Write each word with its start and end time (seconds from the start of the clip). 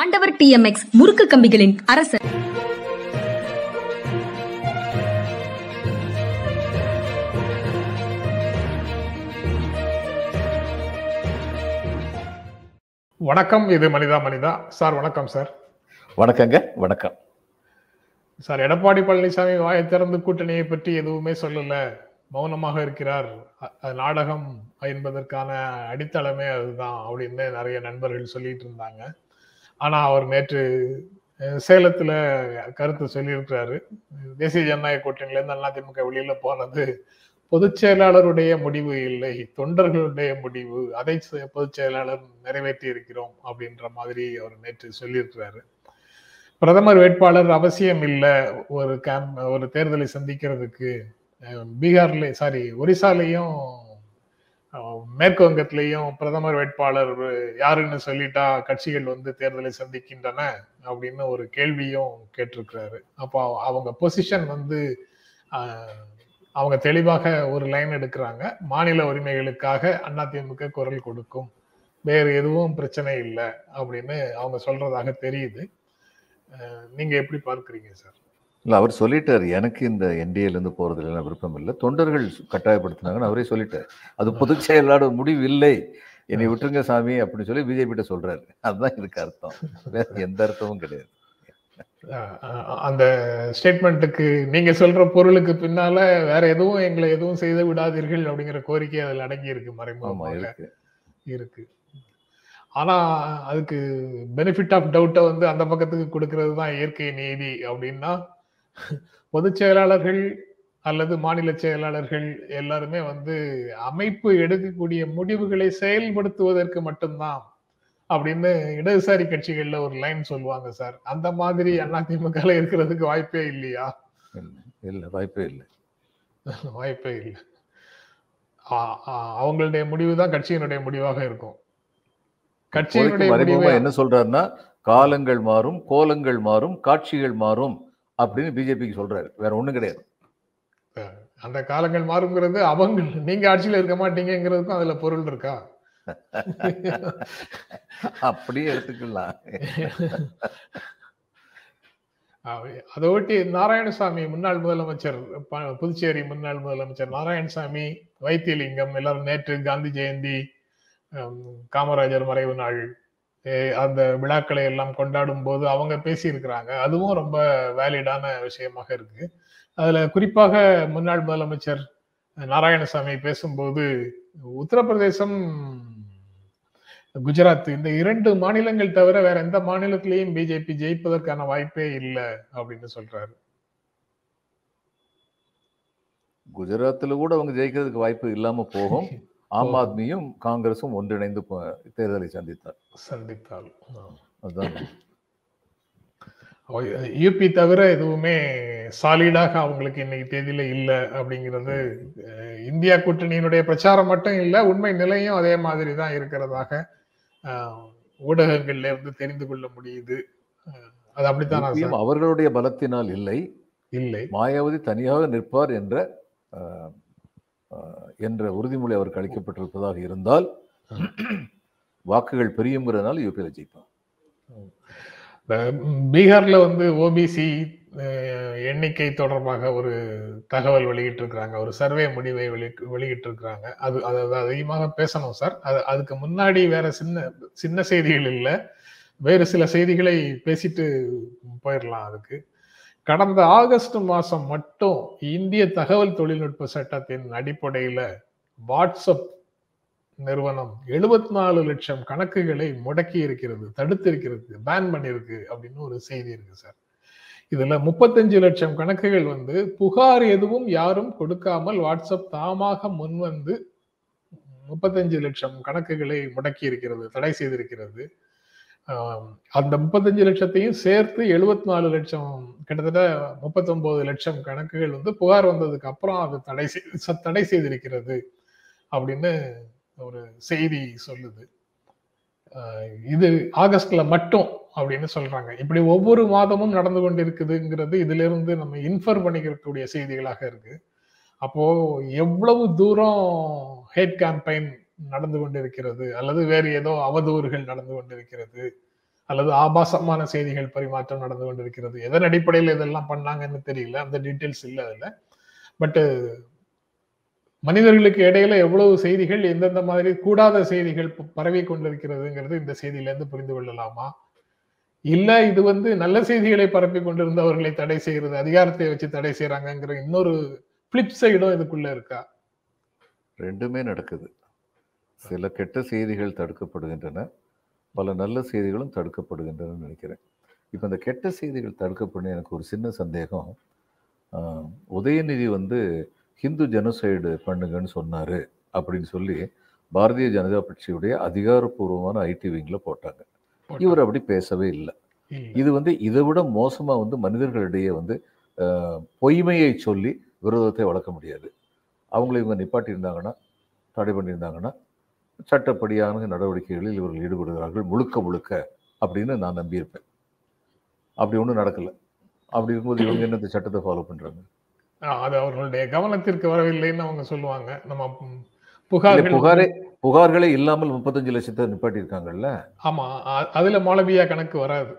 ஆண்டவர் 0.00 0.30
டிஎம்எக்ஸ் 0.32 0.84
முறுக்கு 0.92 1.24
கம்பிகளின் 1.32 1.78
அரசர். 1.86 2.22
வணக்கம் 13.16 13.68
இது 13.68 13.90
மனிதா 13.90 14.18
மனிதா. 14.26 14.68
சார் 14.68 14.94
வணக்கம் 14.94 15.26
சார். 15.26 15.54
வணக்கங்க 16.16 16.68
வணக்கம். 16.74 17.16
சார் 18.38 18.60
எடப்பாடி 18.60 19.02
பழனிசாமி 19.08 19.56
வாயை 19.58 19.86
திறந்து 19.86 20.18
கூட்டணியை 20.18 20.68
பற்றி 20.68 20.94
எதுவுமே 20.94 21.32
சொல்லல. 21.32 21.96
மௌனமாக 22.28 22.82
இருக்கிறார். 22.82 23.30
நாடகம் 23.94 24.46
என்பதற்கான 24.80 25.50
அடித்தளமே 25.90 26.48
அதுதான் 26.58 26.98
அப்படின்னு 27.10 27.50
நிறைய 27.50 27.80
நண்பர்கள் 27.80 28.32
சொல்லிட்டு 28.36 28.64
இருந்தாங்க. 28.64 29.14
ஆனா 29.82 30.04
அவர் 30.04 30.26
நேற்று 30.26 30.60
சேலத்துல 31.68 32.12
கருத்து 32.72 33.04
சொல்லியிருக்கிறாரு. 33.06 33.76
தேசிய 34.38 34.64
ஜனநாயக 34.64 35.02
கூட்டணியிலேருந்து 35.04 35.68
அதிமுக 35.68 36.00
வெளியில 36.08 36.34
போனது 36.40 36.84
பொதுச் 37.52 37.84
செயலாளருடைய 37.84 38.60
முடிவு 38.60 39.04
இல்லை. 39.04 39.32
தொண்டர்களுடைய 39.56 40.40
முடிவு. 40.40 40.96
அதை 40.96 41.14
பொதுச் 41.52 41.72
செயலாளர் 41.72 42.22
நிறைவேற்றி 42.42 42.88
இருக்கிறோம் 42.88 43.34
அப்படின்ற 43.44 43.90
மாதிரி 43.94 44.36
அவர் 44.36 44.56
நேற்று 44.62 44.88
சொல்லியிருக்கிறாரு. 45.00 45.60
பிரதமர் 46.62 46.96
வேட்பாளர் 46.96 47.50
அவசியம் 47.50 48.02
இல்லை. 48.02 48.34
ஒரு 48.68 49.00
கேம்ப் 49.00 49.38
ஒரு 49.54 49.66
தேர்தலை 49.66 50.06
சந்திக்கிறதுக்கு 50.14 50.90
அஹ், 51.42 51.66
பீகார்ல 51.80 52.30
சாரி 52.30 52.72
ஒரிசாலையும் 52.72 53.54
மேற்கு 55.20 55.42
வங்கத்திலையும் 55.44 56.10
பிரதமர் 56.18 56.54
வேட்பாளர் 56.54 57.14
யாருன்னு 57.56 57.98
சொல்லிட்டா 58.06 58.44
கட்சிகள் 58.62 59.10
வந்து 59.12 59.34
தேர்தலை 59.38 59.70
சந்திக்கின்றன 59.78 60.40
அப்படின்னு 60.84 61.24
ஒரு 61.34 61.44
கேள்வியும் 61.48 62.14
கேட்டிருக்கிறாரு. 62.36 62.98
அப்போ 63.14 63.40
அவங்க 63.68 63.90
பொசிஷன் 64.00 64.46
வந்து 64.46 64.80
அவங்க 66.52 66.76
தெளிவாக 66.76 67.26
ஒரு 67.48 67.66
லைன் 67.66 67.92
எடுக்கிறாங்க. 67.98 68.42
மாநில 68.72 69.04
உரிமைகளுக்காக 69.12 69.92
அதிமுக 70.08 70.70
குரல் 70.70 71.06
கொடுக்கும். 71.08 71.52
வேறு 72.04 72.30
எதுவும் 72.34 72.74
பிரச்சனை 72.74 73.12
இல்லை 73.18 73.48
அப்படின்னு 73.78 74.16
அவங்க 74.32 74.58
சொல்றதாக 74.66 75.14
தெரியுது. 75.26 75.62
நீங்க 76.96 77.14
எப்படி 77.16 77.40
பார்க்குறீங்க 77.44 77.90
சார்? 77.92 78.18
இல்ல 78.66 78.76
அவர் 78.76 78.98
சொல்லிட்டாரு 79.00 79.46
எனக்கு 79.58 79.82
இந்த 79.86 80.06
என்டிஏல 80.24 80.56
இருந்து 80.56 80.72
போறதுல 80.78 81.10
எல்லாம் 81.10 81.26
விருப்பம் 81.28 81.56
இல்லை. 81.60 81.72
தொண்டர்கள் 81.84 82.26
கட்டாயப்படுத்தினாங்கன்னு 82.52 83.28
அவரே 83.28 83.44
சொல்லிட்டார். 83.50 83.88
அது 84.20 84.30
பொதுச் 84.34 84.66
செயலாளர் 84.66 85.18
முடிவு 85.20 85.42
இல்லை 85.52 85.74
என்னை 86.32 86.46
விட்டுருங்க 86.48 86.82
சாமி 86.90 87.14
அப்படின்னு 87.22 87.48
சொல்லி 87.48 87.64
பிஜேபி 87.68 87.90
கிட்ட 87.92 88.04
சொல்றாரு. 88.12 88.44
அதுதான் 88.60 88.96
இதுக்கு 88.98 89.20
அர்த்தம். 89.24 89.56
வேற 89.94 90.06
எந்த 90.26 90.40
அர்த்தமும் 90.46 90.82
கிடையாது. 90.84 91.08
அந்த 92.88 93.04
ஸ்டேட்மெண்ட்டுக்கு 93.58 94.26
நீங்க 94.54 94.70
சொல்ற 94.70 95.02
பொருளுக்கு 95.12 95.52
பின்னால 95.52 95.96
வேற 96.30 96.42
எதுவும் 96.54 96.84
எங்களை 96.86 97.08
எதுவும் 97.16 97.40
செய்து 97.42 97.62
விடாதீர்கள் 97.68 98.24
அப்படிங்கிற 98.30 98.60
கோரிக்கை 98.68 99.00
அதில் 99.00 99.24
அடங்கி 99.26 99.48
இருக்கு 99.54 99.72
மறைமுகமாக 99.72 100.32
இருக்கு. 100.38 100.66
இருக்கு. 101.34 101.62
ஆனா 102.80 102.96
அதுக்கு 103.50 103.78
பெனிஃபிட் 104.36 104.74
ஆஃப் 104.74 104.90
டவுட்டை 104.94 105.22
வந்து 105.30 105.46
அந்த 105.48 105.64
பக்கத்துக்கு 105.64 106.08
கொடுக்கிறது 106.08 106.54
தான் 106.54 106.74
இயற்கை 106.78 107.10
நீதி 107.20 107.52
அப்படின்னா 107.70 108.12
பொதுச் 109.34 109.56
செயலாளர்கள் 109.56 110.22
அல்லது 110.84 111.18
மாநில 111.18 111.52
செயலாளர்கள் 111.54 112.26
எல்லாருமே 112.48 113.00
வந்து 113.00 113.34
அமைப்பு 113.82 114.32
எடுக்கக்கூடிய 114.44 115.02
முடிவுகளை 115.14 115.68
செயல்படுத்துவதற்கு 115.80 116.80
மட்டும்தான் 116.80 117.42
அப்படின்னு 118.10 118.50
இடதுசாரி 118.78 119.24
கட்சிகள்ல 119.26 119.78
ஒரு 119.78 119.94
லைன் 119.94 120.22
சொல்லுவாங்க 120.22 120.70
சார். 120.70 120.96
அந்த 121.04 121.32
மாதிரி 121.32 121.72
அதிமுக 121.80 122.38
இருக்கிறதுக்கு 122.50 123.04
வாய்ப்பே 123.04 123.46
இல்லையா? 123.46 123.86
இல்ல 124.82 125.08
வாய்ப்பே 125.08 125.44
இல்லை. 125.44 125.66
வாய்ப்பே 126.76 127.12
இல்லை. 127.16 127.34
அவங்களுடைய 129.42 129.84
முடிவு 129.88 130.16
தான் 130.16 130.30
கட்சியினுடைய 130.30 130.78
முடிவாக 130.82 131.18
இருக்கும். 131.24 131.56
கட்சியினுடைய 132.72 133.30
என்ன 133.78 133.90
சொல்றாருன்னா 133.96 134.42
காலங்கள் 134.80 135.40
மாறும் 135.40 135.84
கோலங்கள் 135.86 136.38
மாறும் 136.40 136.80
காட்சிகள் 136.80 137.34
மாறும். 137.34 137.76
அப்படின்னு 138.26 138.44
பிஜேபிக்கு 138.50 139.00
சொல்றாரு. 139.00 139.28
வேற 139.36 139.56
ஒண்ணும் 139.56 139.74
கிடையாது. 139.74 140.06
அந்த 141.40 141.64
காலங்கள் 141.64 142.02
மாறுங்கிறது 142.02 142.60
அவங்க. 142.60 143.02
நீங்க 143.02 143.56
ஆட்சியில 143.56 143.68
இருக்க 143.68 143.96
மாட்டீங்கிறதுக்கும் 143.96 144.70
அதுல 144.70 144.94
பொருள் 144.94 145.26
இருக்கா? 145.26 145.70
அப்படியே 148.20 148.72
எடுத்துக்கலாம். 148.72 149.36
அதை 152.94 153.08
ஒட்டி 153.08 153.38
நாராயணசாமி 153.38 154.28
முன்னாள் 154.28 154.60
முதலமைச்சர் 154.60 155.74
புதுச்சேரி 155.74 156.24
முன்னாள் 156.24 156.56
முதலமைச்சர் 156.56 157.12
நாராயணசாமி 157.12 157.98
வைத்தியலிங்கம் 158.20 158.94
எல்லாரும் 158.94 159.22
நேற்று 159.22 159.62
காந்தி 159.62 159.88
ஜெயந்தி 159.88 160.44
காமராஜர் 161.76 162.26
மறைவு 162.26 162.54
நாள் 162.54 163.01
அந்த 163.76 164.16
விழாக்களை 164.16 164.64
எல்லாம் 164.64 164.94
கொண்டாடும் 164.94 165.42
போது 165.42 165.68
அவங்க 165.68 165.94
பேசியிருக்கிறாங்க. 165.96 166.80
அதுவும் 166.80 167.14
ரொம்ப 167.14 167.68
வேலிடான 167.72 168.42
விஷயமாக 168.42 168.94
இருக்கு. 168.94 169.30
அதுல 169.74 170.08
குறிப்பாக 170.08 170.86
முன்னாள் 170.90 171.24
முதலமைச்சர் 171.24 171.84
நாராயணசாமி 172.36 173.20
பேசும்போது 173.20 174.12
உத்தரப்பிரதேசம் 174.60 175.60
குஜராத் 177.24 177.68
இந்த 177.68 177.90
இரண்டு 177.90 178.34
மாநிலங்கள் 178.34 178.92
தவிர 178.92 179.20
வேற 179.22 179.40
எந்த 179.40 179.58
மாநிலத்திலையும் 179.58 180.34
பிஜேபி 180.34 180.74
ஜெயிப்பதற்கான 180.74 181.46
வாய்ப்பே 181.46 181.92
இல்லை 181.92 182.22
அப்படின்னு 182.54 182.86
சொல்றாரு. 182.94 183.34
குஜராத்தில் 186.58 187.14
கூட 187.14 187.34
அவங்க 187.34 187.62
ஜெயிக்கிறதுக்கு 187.62 187.90
வாய்ப்பு 187.90 188.30
இல்லாம 188.30 188.66
போகும். 188.72 189.06
ஆம் 189.58 189.74
ஆத்மியும் 189.74 190.26
காங்கிரஸும் 190.44 190.96
ஒன்றிணைந்து 190.98 191.40
தேர்தலை 191.96 192.28
சந்தித்தார். 192.34 192.78
சந்தித்தால் 193.06 193.70
அதுதான். 194.40 194.76
யூபி 197.22 197.46
தவிர 197.52 197.80
எதுவுமே 197.90 198.34
சாலிடாக 199.00 199.54
அவங்களுக்கு 199.62 200.00
இன்னைக்கு 200.00 200.26
தேதியில 200.32 200.62
இல்லை 200.76 200.96
அப்படிங்கிறது 201.18 201.74
இந்தியா 202.66 202.94
கூட்டணியினுடைய 202.96 203.62
பிரச்சாரம் 203.62 204.06
மட்டும் 204.06 204.38
இல்லை 204.40 204.60
உண்மை 204.70 204.92
நிலையும் 204.92 205.38
அதே 205.40 205.54
மாதிரி 205.66 205.92
தான் 205.94 206.14
இருக்கிறதாக 206.18 206.70
ஊடகங்கள்ல 208.20 208.90
இருந்து 208.92 209.12
தெரிந்து 209.20 209.46
கொள்ள 209.46 209.64
முடியுது. 209.76 210.18
அது 211.16 211.26
அப்படித்தானா? 211.30 211.70
அவர்களுடைய 212.02 212.48
பலத்தினால் 212.58 213.10
இல்லை. 213.18 213.38
இல்லை. 213.92 214.22
மாயாவதி 214.32 214.78
தனியாக 214.80 215.26
நிற்பார் 215.26 215.72
என்ற 215.80 215.96
என்ற 218.16 218.44
உறுதிமொழி 218.58 218.94
அவருக்கு 218.94 219.20
அளிக்கப்பட்டிருப்பதாக 219.20 219.96
இருந்தால் 219.96 220.46
வாக்குகள் 222.06 222.56
பெரியுங்கிறதுனால 222.56 223.22
யூபியில் 223.26 223.54
ஜெயிப்பான். 223.56 223.88
பீகாரில் 226.14 226.64
வந்து 226.66 226.86
ஓபிசி 227.04 227.46
எண்ணிக்கை 228.70 229.14
தொடர்பாக 229.14 229.72
ஒரு 229.72 229.92
தகவல் 230.48 230.86
வெளியிட்டிருக்கிறாங்க. 230.86 231.54
ஒரு 231.58 231.72
சர்வே 231.72 232.04
முடிவை 232.08 232.50
வெளி 232.50 232.68
வெளியிட்டிருக்கிறாங்க. 232.94 233.66
அது 233.86 234.04
அது 234.04 234.20
அது 234.20 234.34
அதிகமாக 234.34 234.84
பேசணும் 235.00 235.38
சார். 235.40 235.56
அது 235.60 235.80
அதுக்கு 235.84 236.14
முன்னாடி 236.14 236.62
வேற 236.68 236.86
சின்ன 236.90 237.24
சின்ன 237.52 237.82
செய்திகள் 237.82 238.28
இல்லை. 238.32 238.54
வேறு 239.16 239.46
சில 239.46 239.66
செய்திகளை 239.66 240.16
பேசிட்டு 240.46 240.86
போயிடலாம் 241.64 242.08
அதுக்கு. 242.10 242.36
கடந்த 243.06 243.40
ஆகஸ்ட் 243.58 243.96
மாதம் 244.10 244.44
மட்டும் 244.46 244.98
இந்திய 245.36 245.62
தகவல் 245.78 246.18
தொழில்நுட்ப 246.18 246.66
சட்டத்தின் 246.66 247.24
அடிப்படையில் 247.38 248.04
வாட்ஸ்அப் 248.60 249.24
நிறுவனம் 250.18 250.72
74 250.90 251.34
நாலு 251.36 251.60
லட்சம் 251.64 252.02
கணக்குகளை 252.10 252.68
முடக்கி 252.86 253.18
இருக்கிறது 253.26 253.66
தடுத்து 253.78 254.08
இருக்கிறது 254.10 254.60
பேன் 254.68 254.88
பண்ணியிருக்கு 254.92 255.38
அப்படின்னு 255.50 255.80
ஒரு 255.88 255.96
செய்தி 256.08 256.30
இருக்கு 256.30 256.54
சார். 256.54 256.76
இதுல 257.52 257.76
முப்பத்தஞ்சு 257.88 258.38
லட்சம் 258.40 258.76
கணக்குகள் 258.76 259.26
வந்து 259.34 259.56
புகார் 259.78 260.24
எதுவும் 260.36 260.68
யாரும் 260.78 261.12
கொடுக்காமல் 261.16 261.78
வாட்ஸ்அப் 261.86 262.30
தாமாக 262.36 262.90
முன்வந்து 263.00 263.54
முப்பத்தஞ்சு 264.66 265.18
லட்சம் 265.20 265.56
கணக்குகளை 265.68 266.20
முடக்கி 266.36 266.64
இருக்கிறது 266.70 267.04
தடை 267.08 267.32
செய்திருக்கிறது. 267.40 268.02
அந்த 269.58 269.74
முப்பத்தஞ்சு 269.82 270.22
லட்சத்தையும் 270.28 270.78
சேர்த்து 270.84 271.22
74 271.34 271.70
நாலு 271.70 271.88
லட்சம் 271.88 272.30
கிட்டத்தட்ட 272.66 273.02
முப்பத்தொன்பது 273.42 274.00
லட்சம் 274.08 274.38
கணக்குகள் 274.42 274.96
வந்து 274.96 275.12
புகார் 275.20 275.48
வந்ததுக்கு 275.50 275.90
அப்புறம் 275.92 276.20
அது 276.24 276.36
தடை 276.42 276.66
செய்து 276.66 277.20
தடை 277.26 277.42
செய்திருக்கிறது 277.50 278.16
அப்படின்னு 278.92 279.32
ஒரு 279.98 280.20
செய்தி 280.36 280.82
சொல்லுது. 281.06 281.42
இது 283.14 283.28
ஆகஸ்ட்ல 283.56 284.02
மட்டும் 284.06 284.48
அப்படின்னு 284.76 285.08
சொல்றாங்க. 285.14 285.50
இப்படி 285.62 285.80
ஒவ்வொரு 285.94 286.22
மாதமும் 286.26 286.76
நடந்து 286.78 287.00
கொண்டிருக்குதுங்கிறது 287.00 287.96
இதுல 288.04 288.26
இருந்து 288.28 288.52
நம்ம 288.56 288.76
இன்ஃபர் 288.88 289.24
பண்ணிக்கக்கூடிய 289.24 289.84
செய்திகளாக 289.94 290.40
இருக்கு. 290.46 290.74
அப்போ 291.42 291.64
எவ்வளவு 292.24 292.64
தூரம் 292.74 293.22
ஹேட் 293.96 294.16
கேம்பெயின் 294.22 294.68
நடந்து 295.08 295.38
கொண்டிருக்கிறது 295.38 296.16
அல்லது 296.16 296.46
வேறு 296.46 296.72
ஏதோ 296.72 296.90
அவதூறுகள் 296.90 297.64
நடந்து 297.64 297.94
கொண்டிருக்கிறது 297.94 298.76
அல்லது 299.26 299.52
ஆபாசமான 299.52 300.24
செய்திகள் 300.24 300.68
பரிமாற்றம் 300.68 301.18
நடந்து 301.18 301.44
கொண்டிருக்கிறது. 301.44 302.02
எதன் 302.02 302.22
அடிப்படையில் 302.22 302.74
இதெல்லாம் 302.74 303.08
பண்ணாங்கன்னு 303.08 303.60
தெரியல 303.66 303.96
அந்த 303.96 304.18
டீட்டெயில்ஸ் 304.18 304.64
இல்லை 304.64 304.84
அதில். 304.84 305.14
பட்டு 305.76 306.02
மனிதர்களுக்கு 307.60 308.22
இடையில 308.22 308.56
எவ்வளவு 308.56 308.98
செய்திகள் 308.98 309.42
எந்தெந்த 309.42 309.82
மாதிரி 309.82 310.14
கூடாத 310.14 310.64
செய்திகள் 310.64 311.14
பரவி 311.34 311.60
கொண்டிருக்கிறதுங்கிறது 311.60 312.58
இந்த 312.58 312.74
செய்தியிலேருந்து 312.82 313.24
புரிந்து 313.24 313.52
கொள்ளலாமா? 313.52 314.16
இல்ல 315.00 315.42
இது 315.44 315.62
வந்து 315.62 315.96
நல்ல 315.96 316.24
செய்திகளை 316.24 316.68
பரப்பி 316.68 316.98
கொண்டிருந்தவர்களை 316.98 317.74
தடை 317.74 317.98
செய்யறது 317.98 318.36
அதிகாரத்தை 318.36 318.88
வச்சு 318.88 319.10
தடை 319.10 319.30
செய்யறாங்கிற 319.30 320.04
இன்னொரு 320.04 320.64
பிளிப் 320.94 321.18
சைடும் 321.20 321.54
இதுக்குள்ள 321.56 321.90
இருக்கா? 321.90 322.28
ரெண்டுமே 323.38 323.82
நடக்குது. 323.82 324.34
சில 325.28 325.48
கெட்ட 325.58 325.82
செய்திகள் 325.90 326.38
தடுக்கப்படுகின்றன 326.40 327.18
பல 327.94 328.12
நல்ல 328.22 328.36
செய்திகளும் 328.50 328.94
தடுக்கப்படுகின்றன 328.96 329.76
நினைக்கிறேன். 329.84 330.20
இப்போ 330.72 330.84
இந்த 330.88 330.98
கெட்ட 331.06 331.30
செய்திகள் 331.38 331.80
தடுக்கப்படும் 331.82 332.32
எனக்கு 332.34 332.54
ஒரு 332.56 332.64
சின்ன 332.72 332.90
சந்தேகம். 333.00 333.50
உதயநிதி 334.98 335.46
வந்து 335.56 335.78
ஹிந்து 336.42 336.64
ஜெனோசைடு 336.74 337.32
பண்ணுங்கன்னு 337.46 337.90
சொன்னாரு 337.98 338.40
அப்படின்னு 338.76 339.08
சொல்லி 339.14 339.36
பாரதிய 339.92 340.28
ஜனதா 340.36 340.60
கட்சியுடைய 340.68 341.12
அதிகாரப்பூர்வமான 341.26 342.16
ஐடி 342.30 342.48
விங்ல 342.54 342.76
போட்டாங்க. 342.86 343.20
இவர் 343.84 344.02
அப்படி 344.04 344.20
பேசவே 344.32 344.68
இல்லை. 344.76 344.94
இது 345.60 345.70
வந்து 345.76 345.92
இதை 346.08 346.22
விட 346.28 346.40
மோசமா 346.60 346.94
வந்து 347.02 347.16
மனிதர்களிடையே 347.24 347.90
வந்து 347.98 348.14
பொய்மையை 349.22 349.70
சொல்லி 349.86 350.12
விரோதத்தை 350.46 350.86
வளர்க்க 350.90 351.10
முடியாது. 351.16 351.48
அவங்கள 352.12 352.40
இவங்க 352.42 352.56
நிப்பாட்டி 352.62 352.94
இருந்தாங்கன்னா 352.94 353.32
தடை 353.96 354.12
பண்ணியிருந்தாங்கன்னா 354.16 354.72
சட்டப்படியான 355.50 356.26
நடவடிக்கைகளில் 356.34 356.98
இவர்கள் 356.98 357.24
ஈடுபடுகிறார்கள் 357.26 357.90
முழுக்க 357.92 358.20
முழுக்க 358.26 358.50
அப்படின்னு 359.02 359.34
நான் 359.44 359.60
நம்பியிருப்பேன். 359.60 360.06
அப்படி 361.18 361.40
ஒன்றும் 361.42 361.60
நடக்கல. 361.62 361.90
அப்படி 362.52 362.72
இருக்கும்போது 362.72 363.04
இவங்க 363.06 363.24
என்ன 363.28 363.50
சட்டத்தை 363.54 363.80
ஃபாலோ 363.84 364.04
பண்றாங்க? 364.08 364.40
ஆஹ் 365.02 365.20
அது 365.24 365.34
அவர்களுடைய 365.42 365.84
கவனத்திற்கு 365.94 366.46
வரவில்லைன்னு 366.54 367.06
அவங்க 367.06 367.22
சொல்லுவாங்க. 367.30 367.70
நம்ம 367.90 368.08
புகார்கள் 368.92 369.34
புகாரே 369.36 369.66
புகார்களே 370.04 370.48
இல்லாமல் 370.56 370.92
முப்பத்தஞ்சு 370.94 371.32
லட்சத்தை 371.34 371.66
நிப்பாட்டி 371.72 372.00
இருக்காங்கல்ல 372.00 372.48
ஆமா 372.88 373.04
அதுல 373.58 373.78
மௌலவியா 373.86 374.24
கணக்கு 374.30 374.56
வராது. 374.58 374.92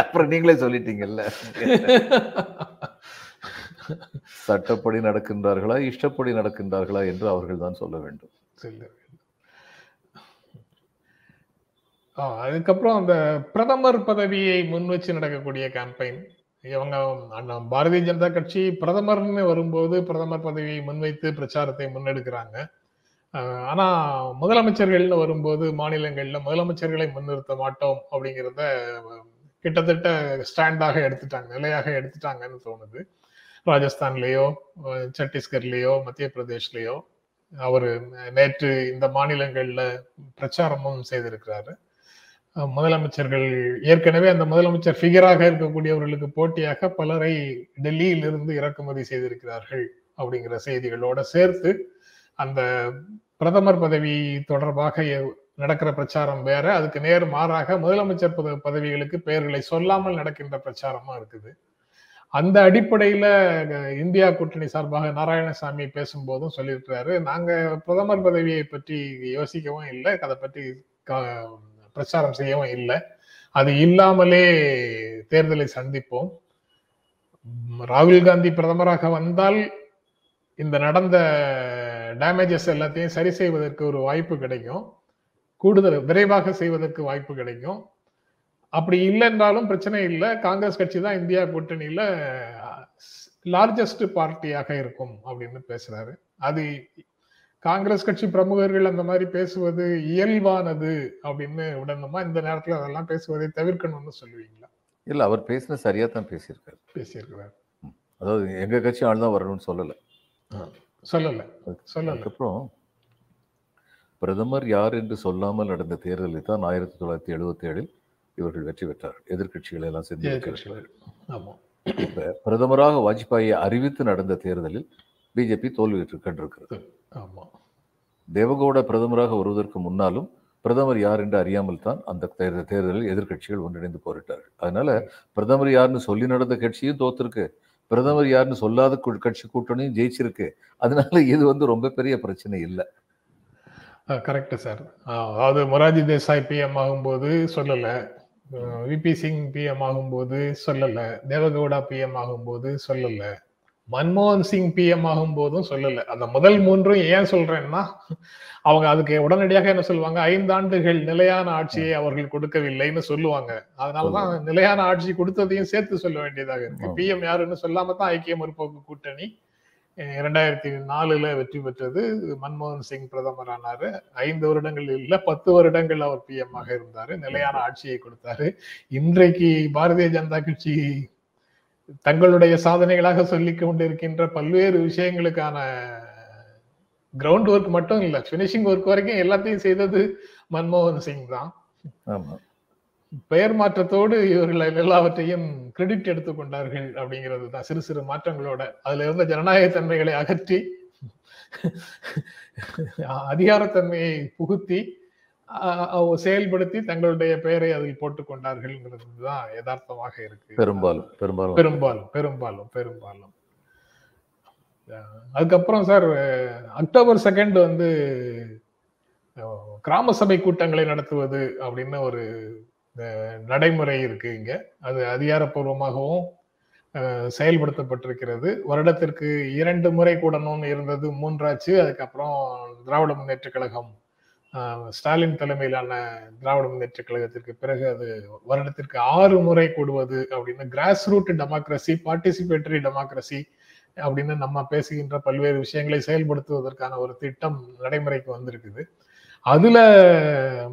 அப்புறம் 0.00 0.30
நீங்களே 0.32 0.54
சொல்லிட்டீங்கல்ல. 0.62 1.22
சட்டப்படி 4.46 4.98
நடக்கின்றார்களா 5.08 5.76
இஷ்டப்படி 5.90 6.32
நடக்கின்றார்களா 6.40 7.02
என்று 7.12 7.28
அவர்கள் 7.34 7.62
தான் 7.64 7.80
சொல்ல 7.82 7.96
வேண்டும். 8.04 8.32
செல்ல 8.64 8.82
வேண்டும். 8.84 9.00
ஆ, 12.18 12.24
அதுக்கப்புறம் 12.44 12.98
அந்த 12.98 13.14
பிரதமர் 13.54 13.98
பதவியை 14.08 14.58
முன் 14.68 14.86
வச்சு 14.86 15.16
நடக்கக்கூடிய 15.16 15.66
கேம்பெயின் 15.76 16.20
இவங்க 16.64 16.96
பாரதிய 17.72 18.02
ஜனதா 18.06 18.28
கட்சி 18.32 18.62
பிரதமர்னு 18.82 19.42
வரும்போது 19.48 19.96
பிரதமர் 20.06 20.46
பதவியை 20.46 20.78
முன்வைத்து 20.82 21.28
பிரச்சாரத்தை 21.38 21.86
முன்னெடுக்கிறாங்க. 21.88 22.56
ஆனா 23.70 23.86
முதலமைச்சர்கள்னு 24.40 25.16
வரும்போது 25.20 25.64
மாநிலங்கள்ல 25.78 26.38
முதலமைச்சர்களை 26.46 27.06
முன்னிறுத்த 27.12 27.54
மாட்டோம் 27.56 27.98
அப்படிங்கிறத 28.12 28.62
கிட்டத்தட்ட 29.64 30.08
ஸ்டாண்டாக 30.48 30.96
எடுத்துட்டாங்க 31.06 31.50
நிலையாக 31.56 31.86
எடுத்துட்டாங்கன்னு 32.00 32.58
தோணுது. 32.66 33.00
ராஜஸ்தான்லயோ 33.66 34.46
அஹ், 34.84 35.08
சத்தீஸ்கர்லயோ 35.18 35.94
மத்திய 36.06 36.28
பிரதேஷ்லயோ 36.34 36.96
அவர் 37.58 38.02
நேற்று 38.32 38.90
இந்த 38.92 39.08
மாநிலங்கள்ல 39.08 40.00
பிரச்சாரமும் 40.40 41.00
செய்திருக்கிறாரு. 41.10 41.76
முதலமைச்சர்கள் 42.56 43.78
ஏற்கனவே 43.82 44.28
அந்த 44.28 44.44
முதலமைச்சர் 44.44 44.96
ஃபிகராக 45.00 45.50
இருக்கக்கூடியவர்களுக்கு 45.50 46.26
போட்டியாக 46.26 46.88
பலரை 46.88 47.66
டெல்லியில் 47.76 48.16
இருந்து 48.16 48.54
இறக்குமதி 48.54 49.02
செய்திருக்கிறார்கள் 49.02 49.90
அப்படிங்கிற 50.18 50.58
செய்திகளோட 50.64 51.20
சேர்த்து 51.20 51.98
அந்த 52.34 52.92
பிரதமர் 53.36 53.78
பதவி 53.78 54.42
தொடர்பாக 54.46 55.24
நடக்கிற 55.54 55.92
பிரச்சாரம் 55.92 56.42
வேற. 56.42 56.74
அதுக்கு 56.74 57.00
நேர் 57.00 57.26
மாறாக 57.26 57.74
முதலமைச்சர் 57.74 58.32
பத- 58.36 58.56
பதவிகளுக்கு 58.56 59.20
பெயர்களை 59.20 59.60
சொல்லாமல் 59.60 60.14
நடக்கின்ற 60.14 60.62
பிரச்சாரமா 60.64 61.18
இருக்குது. 61.18 61.56
அந்த 62.38 62.56
அடிப்படையில 62.68 63.26
இந்தியா 64.02 64.28
கூட்டணி 64.30 64.66
சார்பாக 64.74 65.10
நாராயணசாமி 65.18 65.84
பேசும்போதும் 65.96 66.54
சொல்லியிருக்கிறாரு. 66.56 67.12
நாங்க 67.28 67.50
பிரதமர் 67.84 68.24
பதவியை 68.26 68.62
பற்றி 68.72 68.98
யோசிக்கவும் 69.36 69.90
இல்லை. 69.94 70.12
அதை 70.24 70.36
பற்றி 70.44 70.62
பிரச்சாரம் 71.96 72.38
செய்யவும் 72.40 72.72
இல்லை. 72.78 72.96
அது 73.54 73.70
இல்லாமலே 73.86 74.42
தேர்தலை 75.32 75.66
சந்திப்போம். 75.76 76.30
ராகுல் 77.92 78.26
காந்தி 78.28 78.50
பிரதமராக 78.58 79.10
வந்தால் 79.18 79.60
இந்த 80.62 80.76
நடந்த 80.86 81.16
டேமேஜஸ் 82.22 82.68
எல்லாத்தையும் 82.74 83.14
சரி 83.16 83.30
செய்வதற்கு 83.40 83.82
ஒரு 83.90 84.00
வாய்ப்பு 84.08 84.34
கிடைக்கும். 84.42 84.84
கூடுதல் 85.62 85.98
விரைவாக 86.08 86.52
செய்வதற்கு 86.60 87.00
வாய்ப்பு 87.02 87.32
கிடைக்கும். 87.34 87.80
அப்படி 88.74 88.98
இல்லை 89.10 89.24
என்றாலும் 89.30 89.68
பிரச்சனை 89.70 89.98
இல்லை. 90.10 90.28
காங்கிரஸ் 90.46 90.80
கட்சி 90.80 90.98
தான் 91.00 91.18
இந்தியா 91.20 91.42
கூட்டணியில 91.54 92.02
லார்ஜஸ்ட் 93.46 94.04
பார்ட்டியாக 94.18 94.70
இருக்கும் 94.82 95.14
அப்படின்னு 95.26 95.60
பேசுறாரு. 95.72 96.12
அது 96.48 96.62
காங்கிரஸ் 97.64 98.06
கட்சி 98.06 98.26
பிரமுகர்கள் 98.26 98.90
அந்த 98.90 99.02
மாதிரி 99.02 99.26
பேசுவது 99.36 99.84
இயல்பானது 100.14 100.92
அப்படின்னு 101.28 101.66
விடணுமா 101.80 102.20
இந்த 102.28 102.38
நேரத்துல 102.40 102.78
அதெல்லாம் 102.78 103.10
பேசுவதை 103.12 103.46
தவிர்க்கணும்னு 103.58 104.14
சொல்லுவீங்களா? 104.20 104.68
இல்ல 105.06 105.22
அவர் 105.24 105.42
பேசின 105.50 105.78
சரியா 105.86 106.06
தான் 106.06 106.30
பேசியிருக்காரு. 106.32 106.78
பேசியிருக்கிறார். 106.96 107.52
அதாவது 108.20 108.44
எங்க 108.64 108.76
கட்சி 108.80 109.02
ஆள் 109.04 109.24
தான் 109.24 109.34
வரணும்னு 109.36 109.66
சொல்லல. 109.68 109.94
சொல்லல. 111.04 111.42
சொல்லல. 111.94 112.12
அதுக்கப்புறம் 112.12 112.60
பிரதமர் 114.22 114.66
யார் 114.68 114.94
என்று 114.94 115.16
சொல்லாமல் 115.24 115.70
நடந்த 115.72 115.96
தேர்தலில் 116.04 116.48
தான் 116.50 116.62
ஆயிரத்தி 116.62 116.96
தொள்ளாயிரத்தி 117.00 117.34
எழுபத்தி 117.36 117.66
ஏழில் 117.70 117.90
இவர்கள் 118.38 118.66
வெற்றி 118.68 118.84
பெற்றார் 118.88 119.18
எதிர்க்கட்சிகளை 119.34 119.88
எல்லாம் 119.90 120.06
சேர்ந்து 120.08 120.30
பிரதமராக 122.46 123.00
வாஜ்பாயை 123.06 123.52
அறிவித்து 123.66 124.02
நடந்த 124.10 124.38
தேர்தலில் 124.44 124.86
பிஜேபி 125.36 125.68
தோல்வியுற்று 125.78 126.18
கண்டிருக்கிறது. 126.26 126.78
தேவகவுடா 128.28 128.82
பிரதமராக 128.90 129.36
வருவதற்கு 129.40 129.78
முன்னாலும் 129.86 130.28
பிரதமர் 130.64 131.00
யார் 131.04 131.22
என்று 131.24 131.36
அறியாமல் 131.40 131.82
தான் 131.86 132.00
அந்த 132.10 132.30
தேர்தல் 132.38 132.68
தேர்தலில் 132.70 133.10
எதிர்க்கட்சிகள் 133.12 133.64
ஒன்றிணைந்து 133.66 134.00
போரிட்டார்கள். 134.06 134.52
அதனால 134.62 134.88
பிரதமர் 135.36 135.70
யாருன்னு 135.74 136.00
சொல்லி 136.08 136.26
நடந்த 136.32 136.54
கட்சியும் 136.62 137.00
தோத்திருக்கு. 137.02 137.44
பிரதமர் 137.90 138.28
யாருன்னு 138.32 138.62
சொல்லாத 138.64 138.96
கட்சி 139.26 139.44
கூட்டணியும் 139.46 139.96
ஜெயிச்சிருக்கு. 139.98 140.46
அதனால 140.84 141.20
இது 141.34 141.42
வந்து 141.52 141.64
ரொம்ப 141.72 141.92
பெரிய 141.98 142.14
பிரச்சனை 142.24 142.60
இல்லை. 142.68 142.86
Correct 144.28 144.56
sir. 144.64 144.82
அதாவது 145.06 145.60
மொராஜி 145.72 146.02
தேசாய் 146.12 146.48
பிஎம் 146.48 146.78
ஆகும்போது 146.84 147.28
சொல்லல. 147.56 147.88
விபி 148.88 149.12
சிங் 149.12 149.52
பிஎம் 149.52 149.80
ஆகும்போது 149.80 150.54
சொல்லல. 150.66 151.20
தேவகவுடா 151.28 151.78
பிஎம் 151.90 152.16
ஆகும்போது 152.16 152.78
சொல்லல. 152.88 153.34
மன்மோகன் 153.92 154.40
சிங் 154.40 154.74
பிஎம் 154.74 155.06
ஆகும் 155.06 155.34
போதும் 155.34 155.64
சொல்லல. 155.70 156.04
அந்த 156.04 156.26
முதல் 156.26 156.58
மூன்றும் 156.58 156.94
ஏன் 156.94 157.30
சொல்றேன்னா 157.30 157.86
அவங்க 158.62 158.88
அதுக்கு 158.88 159.22
உடனடியாக 159.22 159.68
என்ன 159.68 159.82
சொல்லுவாங்க? 159.82 160.28
ஐந்தாண்டுகள் 160.28 161.02
நிலையான 161.02 161.50
ஆட்சியை 161.50 161.92
அவர்கள் 161.92 162.32
கொடுக்கவில்லைன்னு 162.32 162.98
சொல்லுவாங்க. 162.98 163.66
அதனாலதான் 163.78 164.42
நிலையான 164.42 164.82
ஆட்சி 164.82 165.12
கொடுத்ததையும் 165.12 165.70
சேர்த்து 165.72 165.98
சொல்ல 165.98 166.20
வேண்டியதாக 166.20 166.60
இருக்கு. 166.60 166.86
பிஎம் 166.96 167.24
யாருன்னு 167.24 167.56
சொல்லாம 167.62 167.96
தான் 167.96 168.08
ஐக்கிய 168.08 168.36
முற்போக்கு 168.36 168.84
கூட்டணி 168.84 169.38
இரண்டாயிரத்தி 169.98 170.70
நாலுல 170.88 171.36
வெற்றி 171.36 171.60
பெற்றது 171.60 172.02
மன்மோகன் 172.42 172.78
சிங் 172.78 173.08
பிரதமர் 173.08 173.48
ஆனாரு. 173.48 174.00
ஐந்து 174.12 174.46
வருடங்கள் 174.46 174.88
இல்ல 174.88 175.18
பத்து 175.18 175.52
வருடங்கள் 175.52 176.00
அவர் 176.00 176.24
பிஎம் 176.28 176.52
ஆக 176.52 176.74
இருந்தாரு. 176.74 177.18
நிலையான 177.18 177.58
ஆட்சியை 177.58 177.98
கொடுத்தாரு. 177.98 178.56
இன்றைக்கு 178.88 179.70
பாரதிய 179.74 180.08
ஜனதா 180.16 180.44
கட்சி 180.44 180.74
தங்களுடைய 182.02 182.54
சாதனைகளாக 182.64 183.22
சொல்லிக் 183.22 183.62
கொண்டிருக்கின்ற 183.62 184.32
பல்வேறு 184.32 184.78
விஷயங்களுக்கான 184.78 185.56
கிரவுண்ட் 187.18 187.48
ஒர்க் 187.48 187.68
மட்டும் 187.68 188.00
இல்ல 188.00 188.18
பினிஷிங் 188.30 188.68
ஒர்க் 188.70 188.90
வரைக்கும் 188.92 189.16
எல்லாத்தையும் 189.16 189.64
செய்தது 189.66 190.18
மன்மோகன் 190.52 190.96
சிங் 190.96 191.28
தான். 191.28 191.64
ஆமா. 192.06 192.36
பெயர் 193.32 193.54
மாற்றத்தோடு 193.56 194.16
இவர்கள் 194.30 194.76
எல்லாவற்றையும் 194.82 195.46
கிரெடிட் 195.76 196.10
எடுத்துக்கொண்டார்கள் 196.12 196.86
அப்படிங்கிறது 197.00 197.46
தான். 197.50 197.66
சிறு 197.68 197.82
சிறு 197.88 198.02
மாற்றங்களோட. 198.10 198.62
அதுல 198.82 199.04
இருந்த 199.04 199.24
ஜனநாயக 199.32 199.68
தன்மைகளை 199.76 200.14
அகற்றி 200.22 200.58
அதிகாரத்தன்மையை 203.30 204.12
புகுத்தி 204.38 204.80
செயல்படுத்தி 206.24 206.78
தங்களுடைய 206.90 207.32
பெயரை 207.46 207.70
அதில் 207.78 208.00
போட்டுக் 208.02 208.30
கொண்டார்கள்ங்கிறது 208.30 209.08
தான் 209.22 209.44
யதார்த்தமாக 209.54 210.14
இருக்கு. 210.28 210.52
பெரும்பாலும் 210.62 211.08
பெரும்பாலும். 211.20 211.56
பெரும்பாலும் 211.60 212.08
பெரும்பாலும் 212.16 212.68
பெரும்பாலும். 212.76 213.32
அதுக்கப்புறம் 215.36 215.86
சார் 215.90 216.06
அக்டோபர் 216.82 217.24
செகண்ட் 217.26 217.56
வந்து 217.66 217.88
கிராம 219.86 220.12
சபை 220.18 220.36
கூட்டங்களை 220.40 220.84
நடத்துவது 220.84 221.40
அப்படின்னு 221.66 221.98
ஒரு 222.08 222.22
நடைமுறை 223.50 223.96
இருக்கு 224.06 224.28
இங்க. 224.38 224.52
அது 224.80 225.00
அதிகாரப்பூர்வமாகவும் 225.14 226.24
செயல்படுத்தப்பட்டிருக்கிறது. 227.38 228.48
வருடத்திற்கு 228.70 229.28
இரண்டு 229.60 229.88
முறை 229.92 230.14
கூடணும்னு 230.14 230.68
இருந்தது 230.74 231.06
மூன்றாச்சு. 231.22 231.72
அதுக்கப்புறம் 231.82 232.36
திராவிட 232.84 233.14
முன்னேற்ற 233.14 233.50
கழகம் 233.50 233.90
ஸ்டாலின் 234.88 235.36
தலைமையிலான 235.36 235.92
திராவிட 236.40 236.66
முன்னேற்ற 236.68 237.02
கழகத்திற்கு 237.02 237.52
பிறகு 237.62 237.84
அது 237.88 238.06
வருடத்திற்கு 238.44 238.98
ஆறு 238.98 239.38
முறை 239.40 239.66
கூடுவது 239.72 240.18
அப்படின்னு 240.30 240.66
grass 240.74 241.04
root 241.10 241.32
democracy 241.40 241.94
participatory 242.06 242.80
democracy 242.86 243.40
அப்படின்னு 243.96 244.36
நம்ம 244.36 244.66
பேசுகின்ற 244.66 245.18
பல்வேறு 245.18 245.58
விஷயங்களை 245.58 245.98
செயல்படுத்துவதற்கான 246.06 246.98
ஒரு 246.98 247.16
திட்டம் 247.16 247.58
நடைமுறைக்கு 247.82 248.30
வந்திருக்குது. 248.36 248.84
அதுல 249.46 249.78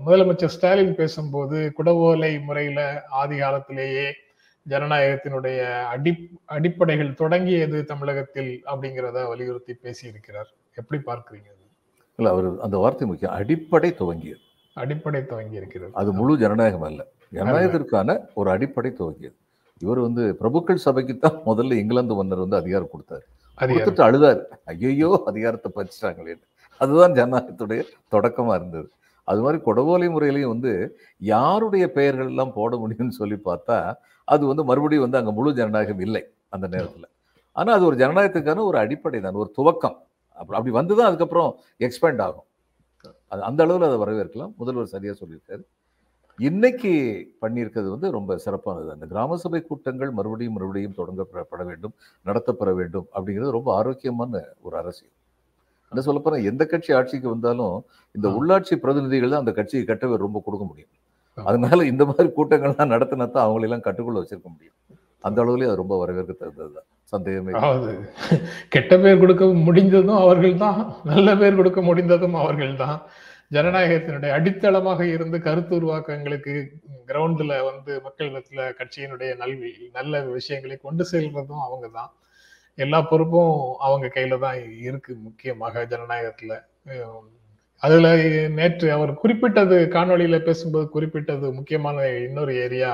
முதலமைச்சர் 0.06 0.54
ஸ்டாலின் 0.56 0.96
பேசும்போது 0.96 1.74
குடவோலை 1.78 2.44
முறையில 2.44 3.06
ஆதி 3.10 3.38
காலத்திலேயே 3.40 4.06
ஜனநாயகத்தினுடைய 4.70 5.60
அடி 5.84 6.12
அடிப்படைகள் 6.46 7.14
தொடங்கியது 7.14 7.86
தமிழகத்தில் 7.86 8.64
அப்படிங்கிறத 8.66 9.28
வலியுறுத்தி 9.28 9.74
பேசியிருக்கிறார். 9.84 10.50
எப்படி 10.76 11.02
பார்க்கிறீங்க 11.06 11.48
அது? 11.54 11.66
இல்ல 12.20 12.30
அவர் 12.30 12.48
அந்த 12.60 12.78
வார்த்தை 12.78 13.08
முக்கியம். 13.08 13.34
அடிப்படை 13.34 13.96
துவங்கியது. 14.00 14.42
அடிப்படை 14.74 15.22
துவங்கி 15.26 15.56
இருக்கிறது 15.56 15.92
அது 15.94 16.12
முழு 16.12 16.38
ஜனநாயகம் 16.38 16.82
அல்ல. 16.82 17.02
ஜனநாயகத்திற்கான 17.34 18.20
ஒரு 18.34 18.50
அடிப்படை 18.50 18.92
துவங்கியது. 19.00 19.38
இவர் 19.82 20.00
வந்து 20.00 20.24
பிரபுக்கள் 20.42 20.86
சபைக்கு 20.86 21.18
தான் 21.18 21.38
முதல்ல 21.46 21.74
இங்கிலாந்து 21.74 22.16
மன்னர் 22.16 22.40
வந்து 22.40 22.56
அதிகாரம் 22.56 22.94
கொடுத்தாரு. 22.94 23.26
கொடுத்துட்டு 23.58 24.04
அழுதாரு. 24.08 24.42
ஐயோ 24.64 25.24
அதிகாரத்தை 25.26 25.72
பறிச்சிட்டாங்களே 25.76 26.36
அதுதான் 26.84 27.16
ஜனநாயகத்துடைய 27.20 27.82
தொடக்கமாக 28.14 28.58
இருந்தது. 28.60 28.88
அது 29.28 29.42
மாதிரி 29.46 29.58
கொடவோலை 29.68 30.08
முறையிலையும் 30.14 30.54
வந்து 30.54 30.72
யாருடைய 31.34 31.86
பெயர்கள் 31.98 32.32
எல்லாம் 32.34 32.54
போட 32.60 32.78
முடியும்னு 32.84 33.18
சொல்லி 33.22 33.38
பார்த்தா 33.50 33.78
அது 34.28 34.44
வந்து 34.52 34.64
மறுபடியும் 34.70 35.06
வந்து 35.06 35.20
அங்கே 35.22 35.34
முழு 35.40 35.52
ஜனநாயகம் 35.60 36.02
இல்லை 36.06 36.24
அந்த 36.56 36.66
நேரத்தில். 36.76 37.08
ஆனால் 37.56 37.76
அது 37.78 37.86
ஒரு 37.90 37.98
ஜனநாயகத்துக்கான 38.02 38.64
ஒரு 38.70 38.78
அடிப்படை 38.84 39.20
தான் 39.26 39.42
ஒரு 39.44 39.52
துவக்கம். 39.60 39.98
அப்படி 40.38 40.58
அப்படி 40.60 40.74
வந்து 40.80 40.94
தான் 41.00 41.10
அதுக்கப்புறம் 41.10 41.50
எக்ஸ்பேண்ட் 41.86 42.22
ஆகும். 42.28 42.48
அது 43.32 43.42
அந்த 43.50 43.62
அளவில் 43.66 43.88
அதை 43.90 43.98
வரவேற்கலாம். 44.04 44.54
முதல்வர் 44.62 44.94
சரியாக 44.96 45.16
சொல்லியிருக்காரு. 45.22 45.64
இன்னைக்கு 46.40 46.92
பண்ணியிருக்கிறது 47.44 47.90
வந்து 47.96 48.08
ரொம்ப 48.18 48.38
சிறப்பானது 48.46 48.90
அந்த 48.96 49.06
கிராம 49.12 49.38
சபை 49.44 49.60
கூட்டங்கள் 49.70 50.12
மறுபடியும் 50.20 50.56
மறுபடியும் 50.58 50.98
தொடங்கப்பட 51.00 51.64
வேண்டும் 51.72 51.96
நடத்தப்பெற 52.26 52.70
வேண்டும் 52.82 53.08
அப்படிங்கிறது 53.16 53.58
ரொம்ப 53.58 53.70
ஆரோக்கியமான 53.80 54.42
ஒரு 54.68 54.76
அரசியல். 54.82 55.16
என்ன 55.92 56.02
சொல்ல 56.08 56.20
போனா 56.26 56.38
எந்த 56.50 56.64
கட்சி 56.66 56.92
ஆட்சிக்கு 56.98 57.28
வந்தாலும் 57.30 57.76
இந்த. 58.16 58.28
உள்ளாட்சி 58.38 58.76
பிரதிநிதிகள் 58.84 59.34
தான் 59.34 59.44
அந்த 59.44 59.54
கட்சிக்கு 59.60 59.90
கட்டவே 59.92 60.18
ரொம்ப 60.26 60.42
கொடுக்க 60.46 60.66
முடியும். 60.66 60.92
அதனால 61.38 61.86
இந்த 61.92 62.04
மாதிரி 62.06 62.30
கூட்டங்கள்லாம் 62.38 62.94
நடத்தினா 62.96 63.26
தான் 63.32 63.46
அவங்களெல்லாம் 63.48 63.86
கட்டுக்குள்ள 63.88 64.22
வச்சிருக்க 64.22 64.50
முடியும். 64.56 64.78
அந்த 65.28 65.38
அளவுலயே 65.44 65.70
அது 65.70 65.82
ரொம்ப 65.82 65.96
வரவேற்க 66.00 66.34
தகுந்ததுதான் 66.34 66.88
சந்தேகமே 67.14 67.52
கெட்ட 68.76 68.94
பேர் 68.98 69.20
கொடுக்க 69.20 69.46
முடிந்ததும் 69.68 70.22
அவர்கள்தான் 70.26 70.80
நல்ல 71.04 71.36
பேர் 71.36 71.56
கொடுக்க 71.56 71.82
முடிந்ததும் 71.82 72.38
அவர்கள்தான் 72.44 72.96
ஜனநாயகத்தினுடைய 73.52 74.32
அடித்தளமாக 74.38 75.02
இருந்து 75.16 75.38
கருத்து 75.42 75.74
உருவாக்கங்களுக்கு 75.80 76.54
கிரவுண்ட்ல 77.10 77.54
வந்து 77.70 77.92
மக்களிடத்துல 78.06 78.68
கட்சியினுடைய 78.80 79.32
நல்வி 79.38 79.72
நல்ல 79.94 80.22
விஷயங்களை 80.38 80.78
கொண்டு 80.78 81.06
செல்வதும் 81.12 81.64
அவங்க 81.68 81.88
தான். 82.00 82.12
எல்லா 82.76 83.00
பொறுப்பும் 83.02 83.56
அவங்க 83.88 84.08
கையில 84.16 84.40
தான் 84.40 84.60
இருக்கு 84.88 85.14
முக்கியமாக 85.28 85.86
ஜனநாயகத்துல. 85.94 86.56
அதுல 87.84 88.10
நேற்று 88.58 88.88
அவர் 88.96 89.14
குறிப்பிட்டது 89.22 89.78
காணொளியில 89.96 90.40
பேசும்போது 90.48 90.86
குறிப்பிட்டது 90.90 91.48
முக்கியமான 91.54 92.08
இன்னொரு 92.28 92.54
ஏரியா. 92.66 92.92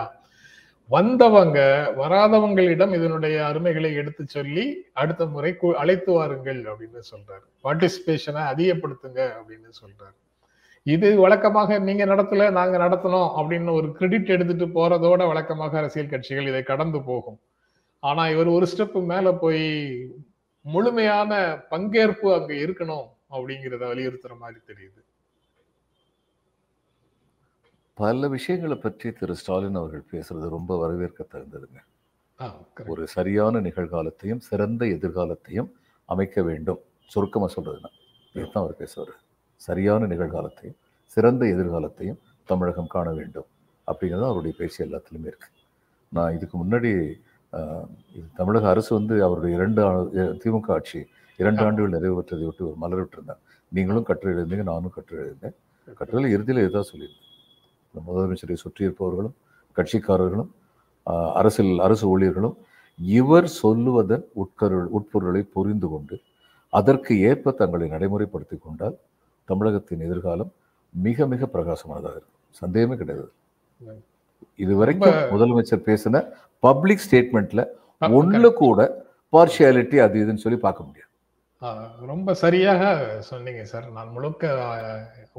வந்தவங்க 0.89 1.60
வராதவங்களிடம் 1.98 2.93
இதனுடைய 2.98 3.46
அருமைகளை 3.46 3.89
எடுத்து 4.01 4.24
சொல்லி 4.27 4.65
அடுத்த 5.01 5.25
முறை 5.34 5.51
அழைத்து 5.81 6.12
வாருங்கள் 6.17 6.62
அப்படின்னு 6.72 7.01
சொல்றாரு. 7.12 7.46
பார்ட்டிசிபேஷனை 7.63 8.43
அதிகப்படுத்துங்க 8.53 9.19
அப்படின்னு 9.39 9.69
சொல்றாரு. 9.81 10.15
இது 10.84 11.07
வழக்கமாக 11.24 11.79
நீங்க 11.79 12.05
நடத்தல 12.05 12.50
நாங்க 12.60 12.77
நடத்தணும் 12.77 13.29
அப்படின்னு 13.39 13.72
ஒரு 13.79 13.91
கிரெடிட் 13.98 14.34
எடுத்துட்டு 14.36 14.67
போறதோட 14.77 15.22
வழக்கமாக 15.27 15.77
அரசியல் 15.77 16.13
கட்சிகள் 16.13 16.50
இதை 16.51 16.63
கடந்து 16.63 17.01
போகும். 17.01 17.39
ஆனா 18.10 18.24
இவர் 18.34 18.50
ஒரு 18.56 18.66
ஸ்டெப் 18.72 19.00
மேல 19.12 19.28
போய் 19.44 19.66
முழுமையான 20.66 21.32
பங்கேற்பு 21.72 22.28
அங்க 22.38 22.52
இருக்கணும் 22.66 23.08
அப்படிங்கிறத 23.36 23.84
வலியுறுத்துற 23.92 24.34
மாதிரி 24.42 24.60
தெரியுது. 24.70 25.02
பல 28.02 28.28
விஷயங்களை 28.36 28.78
பற்றி 28.78 29.08
திரு 29.20 29.36
ஸ்டாலின் 29.40 29.80
அவர்கள் 29.82 30.10
பேசுறது 30.12 30.48
ரொம்ப 30.56 30.72
வரவேற்க 30.82 31.26
தகுந்ததுங்க. 31.34 31.80
ஒரு 32.92 33.04
சரியான 33.16 33.62
நிகழ்காலத்தையும் 33.68 34.44
சிறந்த 34.50 34.82
எதிர்காலத்தையும் 34.96 35.70
அமைக்க 36.10 36.44
வேண்டும். 36.50 36.82
சுருக்கமாக 37.14 37.52
சொல்றதுன்னா 37.56 37.92
இதுதான் 38.34 38.64
அவர் 38.64 38.82
பேசுவார். 38.82 39.14
சரியான 39.68 40.08
நிகழ்காலத்தையும் 40.14 40.78
சிறந்த 41.16 41.44
எதிர்காலத்தையும் 41.54 42.20
தமிழகம் 42.52 42.94
காண 42.96 43.08
வேண்டும். 43.20 43.48
அப்படிங்கிறது 43.88 44.28
அவருடைய 44.32 44.54
பேச்சு 44.60 44.80
எல்லாத்துலேயுமே 44.86 45.30
இருக்கு. 45.32 45.50
நான் 46.16 46.36
இதுக்கு 46.38 46.56
முன்னாடி 46.64 46.92
இது 48.12 48.25
தமிழக 48.36 48.70
அரசு 48.70 48.96
வந்து 48.96 49.24
அவருடைய 49.24 49.56
இரண்டு 49.56 49.82
ஆண்டு- 49.84 50.12
திமுக 50.42 50.72
ஆட்சி 50.72 51.00
இரண்டு. 51.39 51.62
ஆண்டுகள் 51.62 51.89
நிறைவு 51.89 52.22
பெற்றதை 52.22 52.46
விட்டு 52.46 52.68
ஒரு 52.68 52.75
மலர் 52.75 53.04
விட்டுருந்தேன் 53.04 53.42
நீங்களும் 53.72 54.04
கட்டுரை 54.04 54.36
எழுந்தீங்க 54.36 54.63
நானும் 54.63 54.89
கட்டுரை 54.89 55.25
எழுந்தேன் 55.25 55.56
கட்டுரையில் 55.94 56.32
இறுதியில் 56.32 56.62
இதுதான் 56.62 56.84
சொல்லியிருந்தேன். 56.84 57.24
முதலமைச்சரை 58.08 58.54
சுற்றி 58.56 58.84
இருப்பவர்களும் 58.84 59.36
கட்சிக்காரர்களும் 59.77 60.51
ஆஹ், 61.06 61.32
அரசியல் 61.32 61.80
அரசு 61.80 62.06
ஊழியர்களும் 62.08 62.56
இவர் 63.00 63.51
சொல்லுவதன் 63.63 64.24
உட்கருள் 64.36 64.88
உட்பொருளை 64.89 65.42
புரிந்து 65.54 65.88
கொண்டு 65.88 66.16
அதற்கு 66.74 67.20
ஏற்ப 67.22 67.51
தங்களை 67.51 67.88
நடைமுறைப்படுத்திக் 67.88 68.63
கொண்டால் 68.63 68.98
தமிழகத்தின் 69.48 70.00
எதிர்காலம் 70.00 70.51
மிக 70.94 71.27
மிக 71.27 71.46
பிரகாசமானதாக 71.54 72.16
இருக்கும். 72.16 72.38
சந்தேகமே 72.51 72.96
கிடையாது. 72.96 73.32
ம். 74.58 74.62
இதுவரைக்கும் 74.62 75.12
ரொம்ப- 75.12 75.46
முதலமைச்சர் 75.46 75.82
பேசின 75.86 76.30
பப்ளிக் 76.60 77.00
ஸ்டேட்மெண்ட்ல 77.12 77.66
ஒண்ணுல 78.02 78.54
கூட 78.54 79.06
பார்ஷியாலிட்டி 79.32 80.00
அது 80.00 80.26
இதுன்னு 80.26 80.36
சொல்லி 80.36 80.60
பார்க்க 80.60 80.84
முடியாது. 80.84 81.06
ரொம்ப 82.08 82.34
சரியாக 82.34 83.16
சொன்னீங்க 83.20 83.64
சார். 83.64 83.92
நான் 83.92 84.10
முழுக்க 84.10 84.48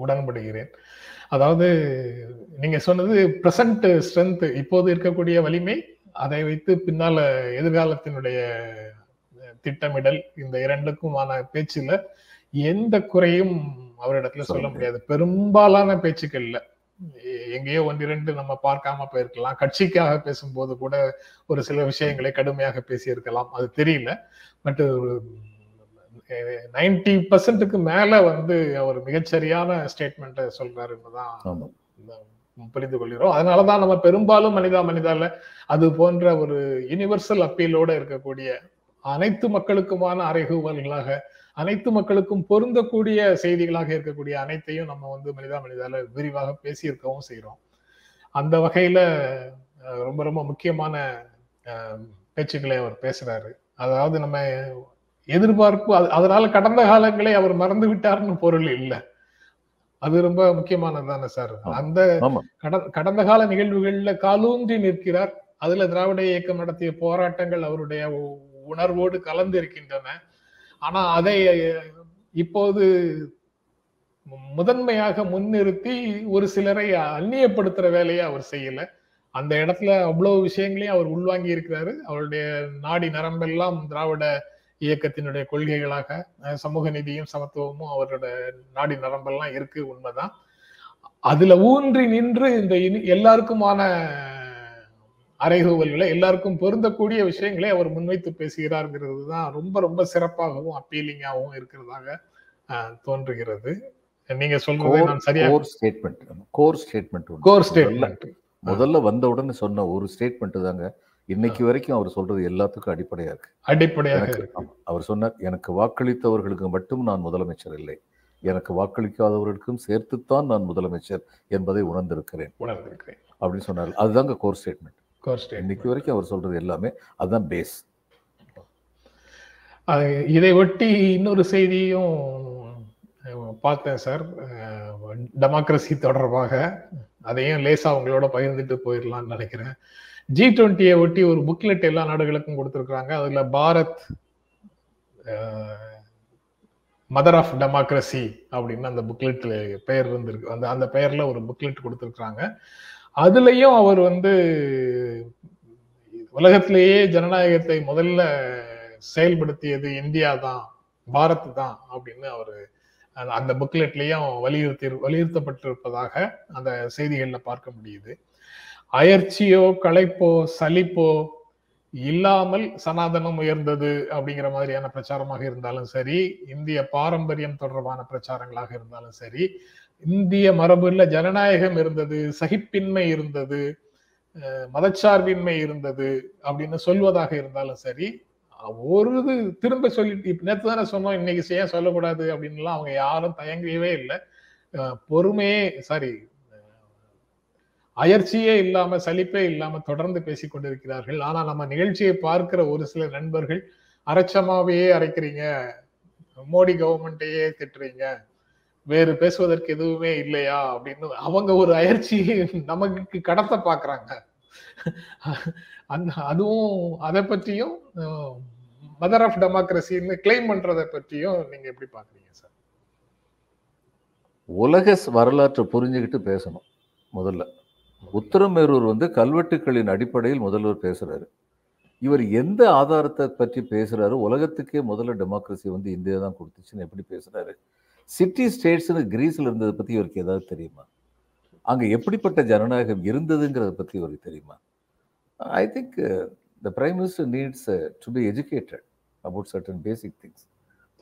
உடன்படுகிறேன். 0.06 0.66
அதாவது 1.28 1.68
நீங்க 2.60 2.78
சொன்னது 2.78 3.28
பிரசன்ட் 3.42 4.02
ஸ்ட்ரென்த் 4.02 4.54
இப்போது 4.54 4.94
இருக்கக்கூடிய 4.94 5.42
வலிமை 5.42 5.84
அதை 6.12 6.44
வைத்து 6.44 6.82
பின்னால 6.86 7.20
எதிர்காலத்தினுடைய 7.60 8.54
திட்டமிடல் 9.60 10.24
இந்த 10.36 10.58
இரண்டுக்குமான 10.58 11.42
பேச்சுல 11.52 12.02
எந்த 12.50 13.02
குறையும் 13.02 13.74
அவரிடத்துல 14.06 14.40
சொல்ல 14.40 14.68
முடியாது. 14.68 15.00
பெரும்பாலான 15.00 15.94
பேச்சுக்கள்ல. 15.94 16.54
எ- 16.54 16.76
எங்கேயோ 17.52 17.84
ஒன்றிரண்டு 17.84 18.32
நம்ம 18.32 18.58
பார்க்காம 18.62 19.06
போயிருக்கலாம். 19.12 19.56
கட்சிக்காக 19.60 20.18
பேசும்போது 20.18 20.78
கூட 20.78 21.18
ஒரு 21.46 21.62
சில 21.62 21.84
விஷயங்களை 21.84 22.32
கடுமையாக 22.32 22.82
பேசியிருக்கலாம். 22.88 23.46
அது 23.52 23.70
தெரியல. 23.76 24.18
பட் 24.62 24.80
ஒரு 24.80 25.22
நைன்டி 26.72 27.24
பர்சன்ட்டுக்கு 27.30 27.78
மேல 27.78 28.22
வந்து 28.22 28.78
அவர் 28.78 29.04
மிகச்சரியான 29.04 29.88
ஸ்டேட்மெண்ட்டை 29.88 30.50
சொல்றாருன்னுதான் 30.58 31.56
புரிந்து 32.72 32.98
கொள்கிறோம். 32.98 33.36
அதனாலதான் 33.36 33.78
நம்ம 33.78 34.00
பெரும்பாலும் 34.00 34.56
மனிதா 34.56 34.78
மனிதால 34.90 35.32
அது 35.66 35.92
போன்ற 35.92 36.36
ஒரு 36.36 36.86
யுனிவர்சல் 36.88 37.44
அப்பீலோட 37.46 37.90
இருக்கக்கூடிய 37.98 38.52
அனைத்து 39.00 39.48
மக்களுக்குமான 39.48 40.20
அறைகூவல்களாக 40.30 41.18
அனைத்து 41.58 41.90
மக்களுக்கும் 41.90 42.46
பொருந்தக்கூடிய 42.50 43.36
செய்திகளாக 43.42 43.94
இருக்கக்கூடிய 43.94 44.32
அனைத்தையும் 44.32 44.86
நம்ம 44.86 45.10
வந்து 45.10 45.32
மனிதா 45.32 45.60
மனிதால 45.60 46.04
விரிவாக 46.12 46.56
பேசியிருக்கவும் 46.62 47.32
செய்றோம். 47.32 47.58
அந்த 48.30 48.58
வகையில 48.58 49.26
ரொம்ப 49.82 50.22
ரொம்ப 50.22 50.44
முக்கியமான 50.44 51.22
பேச்சுக்களை 52.36 52.76
அவர் 52.78 52.98
பேசுறாரு. 53.02 53.52
அதாவது 53.74 54.18
நம்ம 54.18 54.62
எதிர்பார்ப்பு 55.24 55.94
அது- 55.94 56.08
அதனால 56.08 56.48
கடந்த 56.48 56.84
காலங்களை 56.84 57.32
அவர் 57.32 57.52
மறந்து 57.52 57.94
விட்டார்னு 57.94 58.36
பொருள் 58.36 58.72
இல்லை. 58.72 58.98
அது 59.98 60.20
ரொம்ப 60.20 60.54
முக்கியமானது 60.54 61.06
தானே 61.06 61.26
சார். 61.26 61.60
அந்த 61.62 62.18
கடந்த 62.90 63.24
கால 63.24 63.46
நிகழ்வுகள்ல 63.46 64.16
காலூன்றி 64.16 64.78
நிற்கிறார். 64.78 65.44
அதுல 65.56 65.86
திராவிட 65.86 66.24
இயக்கம் 66.24 66.56
நடத்திய 66.56 66.92
போராட்டங்கள் 66.96 67.62
அவருடைய 67.62 68.10
உணர்வோடு 68.64 69.20
கலந்து 69.20 69.58
இருக்கின்றன 69.58 70.22
ஆனா 70.78 71.12
அதை 71.12 71.48
இப்போது 72.32 73.32
முதன்மையாக 74.54 75.22
முன்னிறுத்தி 75.22 76.22
ஒரு 76.26 76.48
சிலரை 76.48 76.92
அந்நியப்படுத்துற 76.92 77.90
வேலையை 77.90 78.24
அவர் 78.24 78.46
செய்யல. 78.50 78.86
அந்த 79.30 79.56
இடத்துல 79.56 80.02
அவ்வளவு 80.02 80.40
விஷயங்களையும் 80.40 80.94
அவர் 80.94 81.06
உள்வாங்கி 81.06 81.54
இருக்கிறாரு. 81.54 81.94
அவருடைய 81.94 82.66
நாடி 82.80 83.06
நரம்பெல்லாம் 83.06 83.86
திராவிட 83.86 84.42
இயக்கத்தினுடைய 84.80 85.44
கொள்கைகளாக 85.52 86.24
சமூக 86.54 86.90
நீதியும் 86.90 87.26
சமத்துவமும் 87.38 87.96
அவரோட 87.96 88.50
நாடி 88.74 88.94
நரம்பெல்லாம் 88.94 89.54
இருக்கு 89.54 89.88
உண்மைதான். 89.88 90.32
அதுல 91.20 91.58
ஊன்றி 91.58 92.06
நின்று 92.06 92.60
இந்த 92.60 92.74
இனி- 92.74 93.18
எல்லாருக்குமான 93.18 94.08
அறைகூவல்களை 95.44 96.06
எல்லாருக்கும் 96.14 96.60
பொருந்தக்கூடிய 96.62 97.20
விஷயங்களை 97.30 97.68
அவர் 97.74 97.88
முன்வைத்து 97.96 98.30
பேசுகிறார்ங்கிறது 98.38 99.22
தான் 99.28 99.52
ரொம்ப 99.58 99.80
ரொம்ப 99.86 100.06
சிறப்பாகவும் 100.14 100.76
அப்பீலிங்காகவும் 100.80 101.54
இருக்கிறதாக 101.58 102.16
தோன்றுகிறது. 103.06 103.72
நீங்க 104.40 104.56
சொல்றதை 104.66 105.04
நான் 105.10 105.24
சரியா 105.26 105.48
core 105.48 105.68
statement 105.74 106.24
core 106.58 106.78
statement 106.84 107.30
core 107.48 107.66
statement 107.68 108.26
முதல்ல 108.66 109.02
வந்த 109.02 109.24
உடனே 109.28 109.54
சொன்ன 109.62 109.86
ஒரு 109.94 110.06
ஸ்டேட்மெண்ட் 110.14 110.58
தாங்க. 110.66 110.86
இன்னைக்கு 111.34 111.62
வரைக்கும் 111.68 111.96
அவர் 111.96 112.14
சொல்றது 112.16 112.42
எல்லாத்துக்கும் 112.50 112.92
அடிப்படையா 112.94 113.30
இருக்கு. 113.32 113.50
அடிப்படையாக. 113.72 114.36
அவர் 114.90 115.08
சொன்னார் 115.08 115.34
எனக்கு 115.48 115.70
வாக்களித்தவர்களுக்கு 115.80 116.68
மட்டும் 116.76 117.02
நான் 117.08 117.24
முதலமைச்சர் 117.26 117.76
இல்லை. 117.78 117.96
எனக்கு 118.42 118.72
வாக்களிக்காதவர்களுக்கும் 118.78 119.82
சேர்த்துத்தான் 119.88 120.48
நான் 120.52 120.68
முதலமைச்சர் 120.70 121.22
என்பதை 121.56 121.82
உணர்ந்திருக்கிறேன். 121.92 122.52
உணர்ந்திருக்கிறேன். 122.64 123.20
அப்படின்னு 123.40 123.66
சொன்னார். 123.68 123.98
அதுதாங்க 124.04 124.36
கோர் 124.44 124.60
ஸ்டேட்மெண்ட் 124.60 124.97
இன்னைக்கு 125.26 125.88
வரைக்கும் 125.88 126.14
அவர் 126.14 126.30
சொல்றது 126.32 126.56
எல்லாமே 126.56 126.90
அதுதான் 127.16 127.48
பேஸ் 127.48 127.74
இதை 130.26 130.52
ஒட்டி 130.52 130.88
இன்னொரு 131.12 131.44
செய்தியும் 131.44 132.16
பார்த்தேன் 133.60 134.02
சார். 134.04 134.22
டெமோக்ரஸி 135.42 135.98
தொடர்பாக 135.98 136.52
அதையும் 137.22 137.64
லேசா 137.64 137.90
உங்களோட 137.98 138.26
பகிர்ந்துட்டு 138.34 138.76
போயிடலாம்னு 138.84 139.32
நினைக்கிறேன். 139.34 139.72
ஜி 140.26 140.46
டுவெண்ட்டியை 140.48 140.94
ஒட்டி 141.00 141.22
ஒரு 141.22 141.40
புக்லெட் 141.48 141.88
எல்லா 141.90 142.04
நாடுகளுக்கும் 142.04 142.58
கொடுத்துருக்காங்க 142.58 143.12
அதுல 143.20 143.42
பாரத் 143.56 143.98
மதர் 147.10 147.38
ஆஃப் 147.40 147.54
டெமோக்ரஸி 147.62 148.24
அப்படின்னு 148.56 148.92
அந்த 148.92 149.02
புக்லெட்ல 149.10 149.78
பெயர் 149.84 150.10
இருந்திருக்கு 150.12 150.52
அந்த 150.54 150.68
அந்த 150.68 150.88
பெயர்ல 150.92 151.26
ஒரு 151.32 151.42
புக்லெட் 151.48 151.84
கொடுத்துருக்காங்க 151.84 152.42
அதுலயும் 153.18 153.76
அவர் 153.76 154.00
வந்து 154.00 154.32
உலகத்திலேயே 156.34 157.06
ஜனநாயகத்தை 157.06 157.78
முதல்ல 157.80 158.20
செயல்படுத்தியது 159.14 159.88
இந்தியா 159.96 160.30
தான் 160.36 160.64
பாரத் 161.06 161.48
தான் 161.54 161.76
அப்படின்னு 161.90 162.26
அவர் 162.26 162.54
அந்த 163.16 163.52
புக்லெட்லயும் 163.54 164.26
வலியுறுத்தி 164.40 164.86
வலியுறுத்தப்பட்டிருப்பதாக 164.86 166.14
அந்த 166.48 166.88
செய்திகளில் 166.88 167.46
பார்க்க 167.46 167.70
முடியுது. 167.70 168.12
அயற்சியோ 168.92 169.62
களைப்போ 169.84 170.28
சலிப்போ 170.60 171.08
இல்லாமல் 171.94 172.64
சனாதனம் 172.84 173.38
உயர்ந்தது 173.38 173.90
அப்படிங்கிற 174.10 174.48
மாதிரியான 174.52 174.86
பிரச்சாரமாக 174.88 175.42
இருந்தாலும் 175.44 175.84
சரி 175.84 176.18
இந்திய 176.48 176.88
பாரம்பரியம் 176.92 177.56
தொடர்பான 177.56 178.00
பிரச்சாரங்களாக 178.12 178.70
இருந்தாலும் 178.72 179.12
சரி 179.12 179.44
இந்திய 180.04 180.52
மரபுல 180.52 181.04
ஜனநாயகம் 181.08 181.76
இருந்தது 181.76 182.18
சகிப்பின்மை 182.40 183.04
இருந்தது 183.14 183.60
மதச்சார்பின்மை 184.74 185.54
இருந்தது 185.64 186.08
அப்படின்னு 186.44 186.78
சொல்வதாக 186.86 187.32
இருந்தாலும் 187.32 187.80
சரி 187.86 188.08
ஒரு 188.94 189.10
இது 189.20 189.34
திரும்ப 189.62 189.88
சொல்லி 189.88 190.14
இப்ப 190.30 190.46
நேற்று 190.48 190.68
தானே 190.70 190.84
சொன்னோம் 190.92 191.18
இன்னைக்கு 191.18 191.42
ஏன் 191.56 191.72
சொல்லக்கூடாது 191.74 192.24
அப்படின்லாம் 192.34 192.76
அவங்க 192.76 192.92
யாரும் 192.92 193.36
தயங்கவே 193.38 193.90
இல்லை. 194.00 194.16
பொறுமையே 195.10 195.60
சாரி 195.88 196.12
அயற்சியே 197.96 198.54
இல்லாம 198.64 198.98
சலிப்பே 199.06 199.42
இல்லாம 199.52 199.80
தொடர்ந்து 199.86 200.20
பேசிக் 200.22 200.52
கொண்டிருக்கிறார்கள். 200.52 201.20
ஆனா 201.20 201.40
நம்ம 201.44 201.66
நிகழ்ச்சியை 201.66 202.14
பார்க்கிற 202.26 202.60
ஒரு 202.66 202.84
சில 202.86 203.06
நண்பர்கள் 203.16 203.62
அரைச்சமாவையே 204.06 204.88
அரைக்கிறீங்க 204.98 205.44
மோடி 206.48 206.74
கவர்மெண்ட்டையே 206.82 207.46
திட்டுறீங்க 207.60 208.04
வேறு 208.88 209.12
பேசுவதற்கு 209.22 209.68
எதுவுமே 209.76 210.12
இல்லையா 210.24 210.58
அப்படின்னு 210.74 211.08
அவங்க 211.28 211.50
ஒரு 211.62 211.72
அயற்சி 211.80 212.18
நமக்கு 212.70 213.18
கடத்த 213.28 213.56
பாக்குறாங்க 213.68 214.10
அந்த 215.94 216.12
அதுவும் 216.30 216.76
அதை 217.08 217.22
பற்றியும் 217.24 217.74
மதர் 219.02 219.24
ஆஃப் 219.26 219.40
டெமோக்ரஸின்னு 219.44 220.14
கிளைம் 220.24 220.48
பண்றதை 220.50 220.84
பற்றியும் 220.94 221.40
நீங்க 221.50 221.66
எப்படி 221.72 221.88
பாக்குறீங்க 221.96 222.30
சார் 222.40 222.54
உலக 224.48 224.86
வரலாற்று 224.86 225.16
வரலாற்றை 225.18 225.62
புரிஞ்சுக்கிட்டு 225.74 226.20
பேசணும் 226.30 226.66
முதல்ல. 227.12 227.42
உத்தரமேரூர் 228.18 228.84
வந்து 228.92 229.06
கல்வெட்டுக்களின் 229.18 229.92
அடிப்படையில் 229.94 230.44
முதல்வர் 230.46 230.84
பேசுறாரு. 230.86 231.26
இவர் 232.02 232.22
எந்த 232.40 232.60
ஆதாரத்தை 232.80 233.26
பற்றி 233.40 233.60
பேசுறாரு? 233.74 234.14
உலகத்துக்கே 234.26 234.80
முதல்ல 234.90 235.14
டெமோக்ரஸி 235.22 235.68
வந்து 235.76 235.88
இந்தியா 235.96 236.18
தான் 236.24 236.36
கொடுத்துச்சுன்னு 236.38 236.84
எப்படி 236.86 237.04
பேசுறாரு? 237.14 237.52
சிட்டி 238.10 238.44
ஸ்டேட்ஸ்னு 238.46 239.02
கிரீஸில் 239.14 239.48
இருந்ததை 239.48 239.72
பற்றி 239.72 239.92
இவருக்கு 239.94 240.20
ஏதாவது 240.20 240.44
தெரியுமா? 240.44 240.84
அங்கே 241.62 241.90
எப்படிப்பட்ட 241.90 242.42
ஜனநாயகம் 242.42 243.02
இருந்ததுங்கிறத 243.04 243.70
பற்றி 243.70 243.98
இவருக்கு 243.98 244.26
தெரியுமா? 244.28 244.56
I 245.36 245.64
think 245.66 245.96
the 246.62 246.70
prime 246.76 246.96
minister 246.98 247.28
needs 247.28 247.66
to 248.04 248.12
be 248.12 248.22
educated 248.26 248.84
about 249.20 249.50
certain 249.52 249.82
basic 249.82 250.16
things 250.22 250.46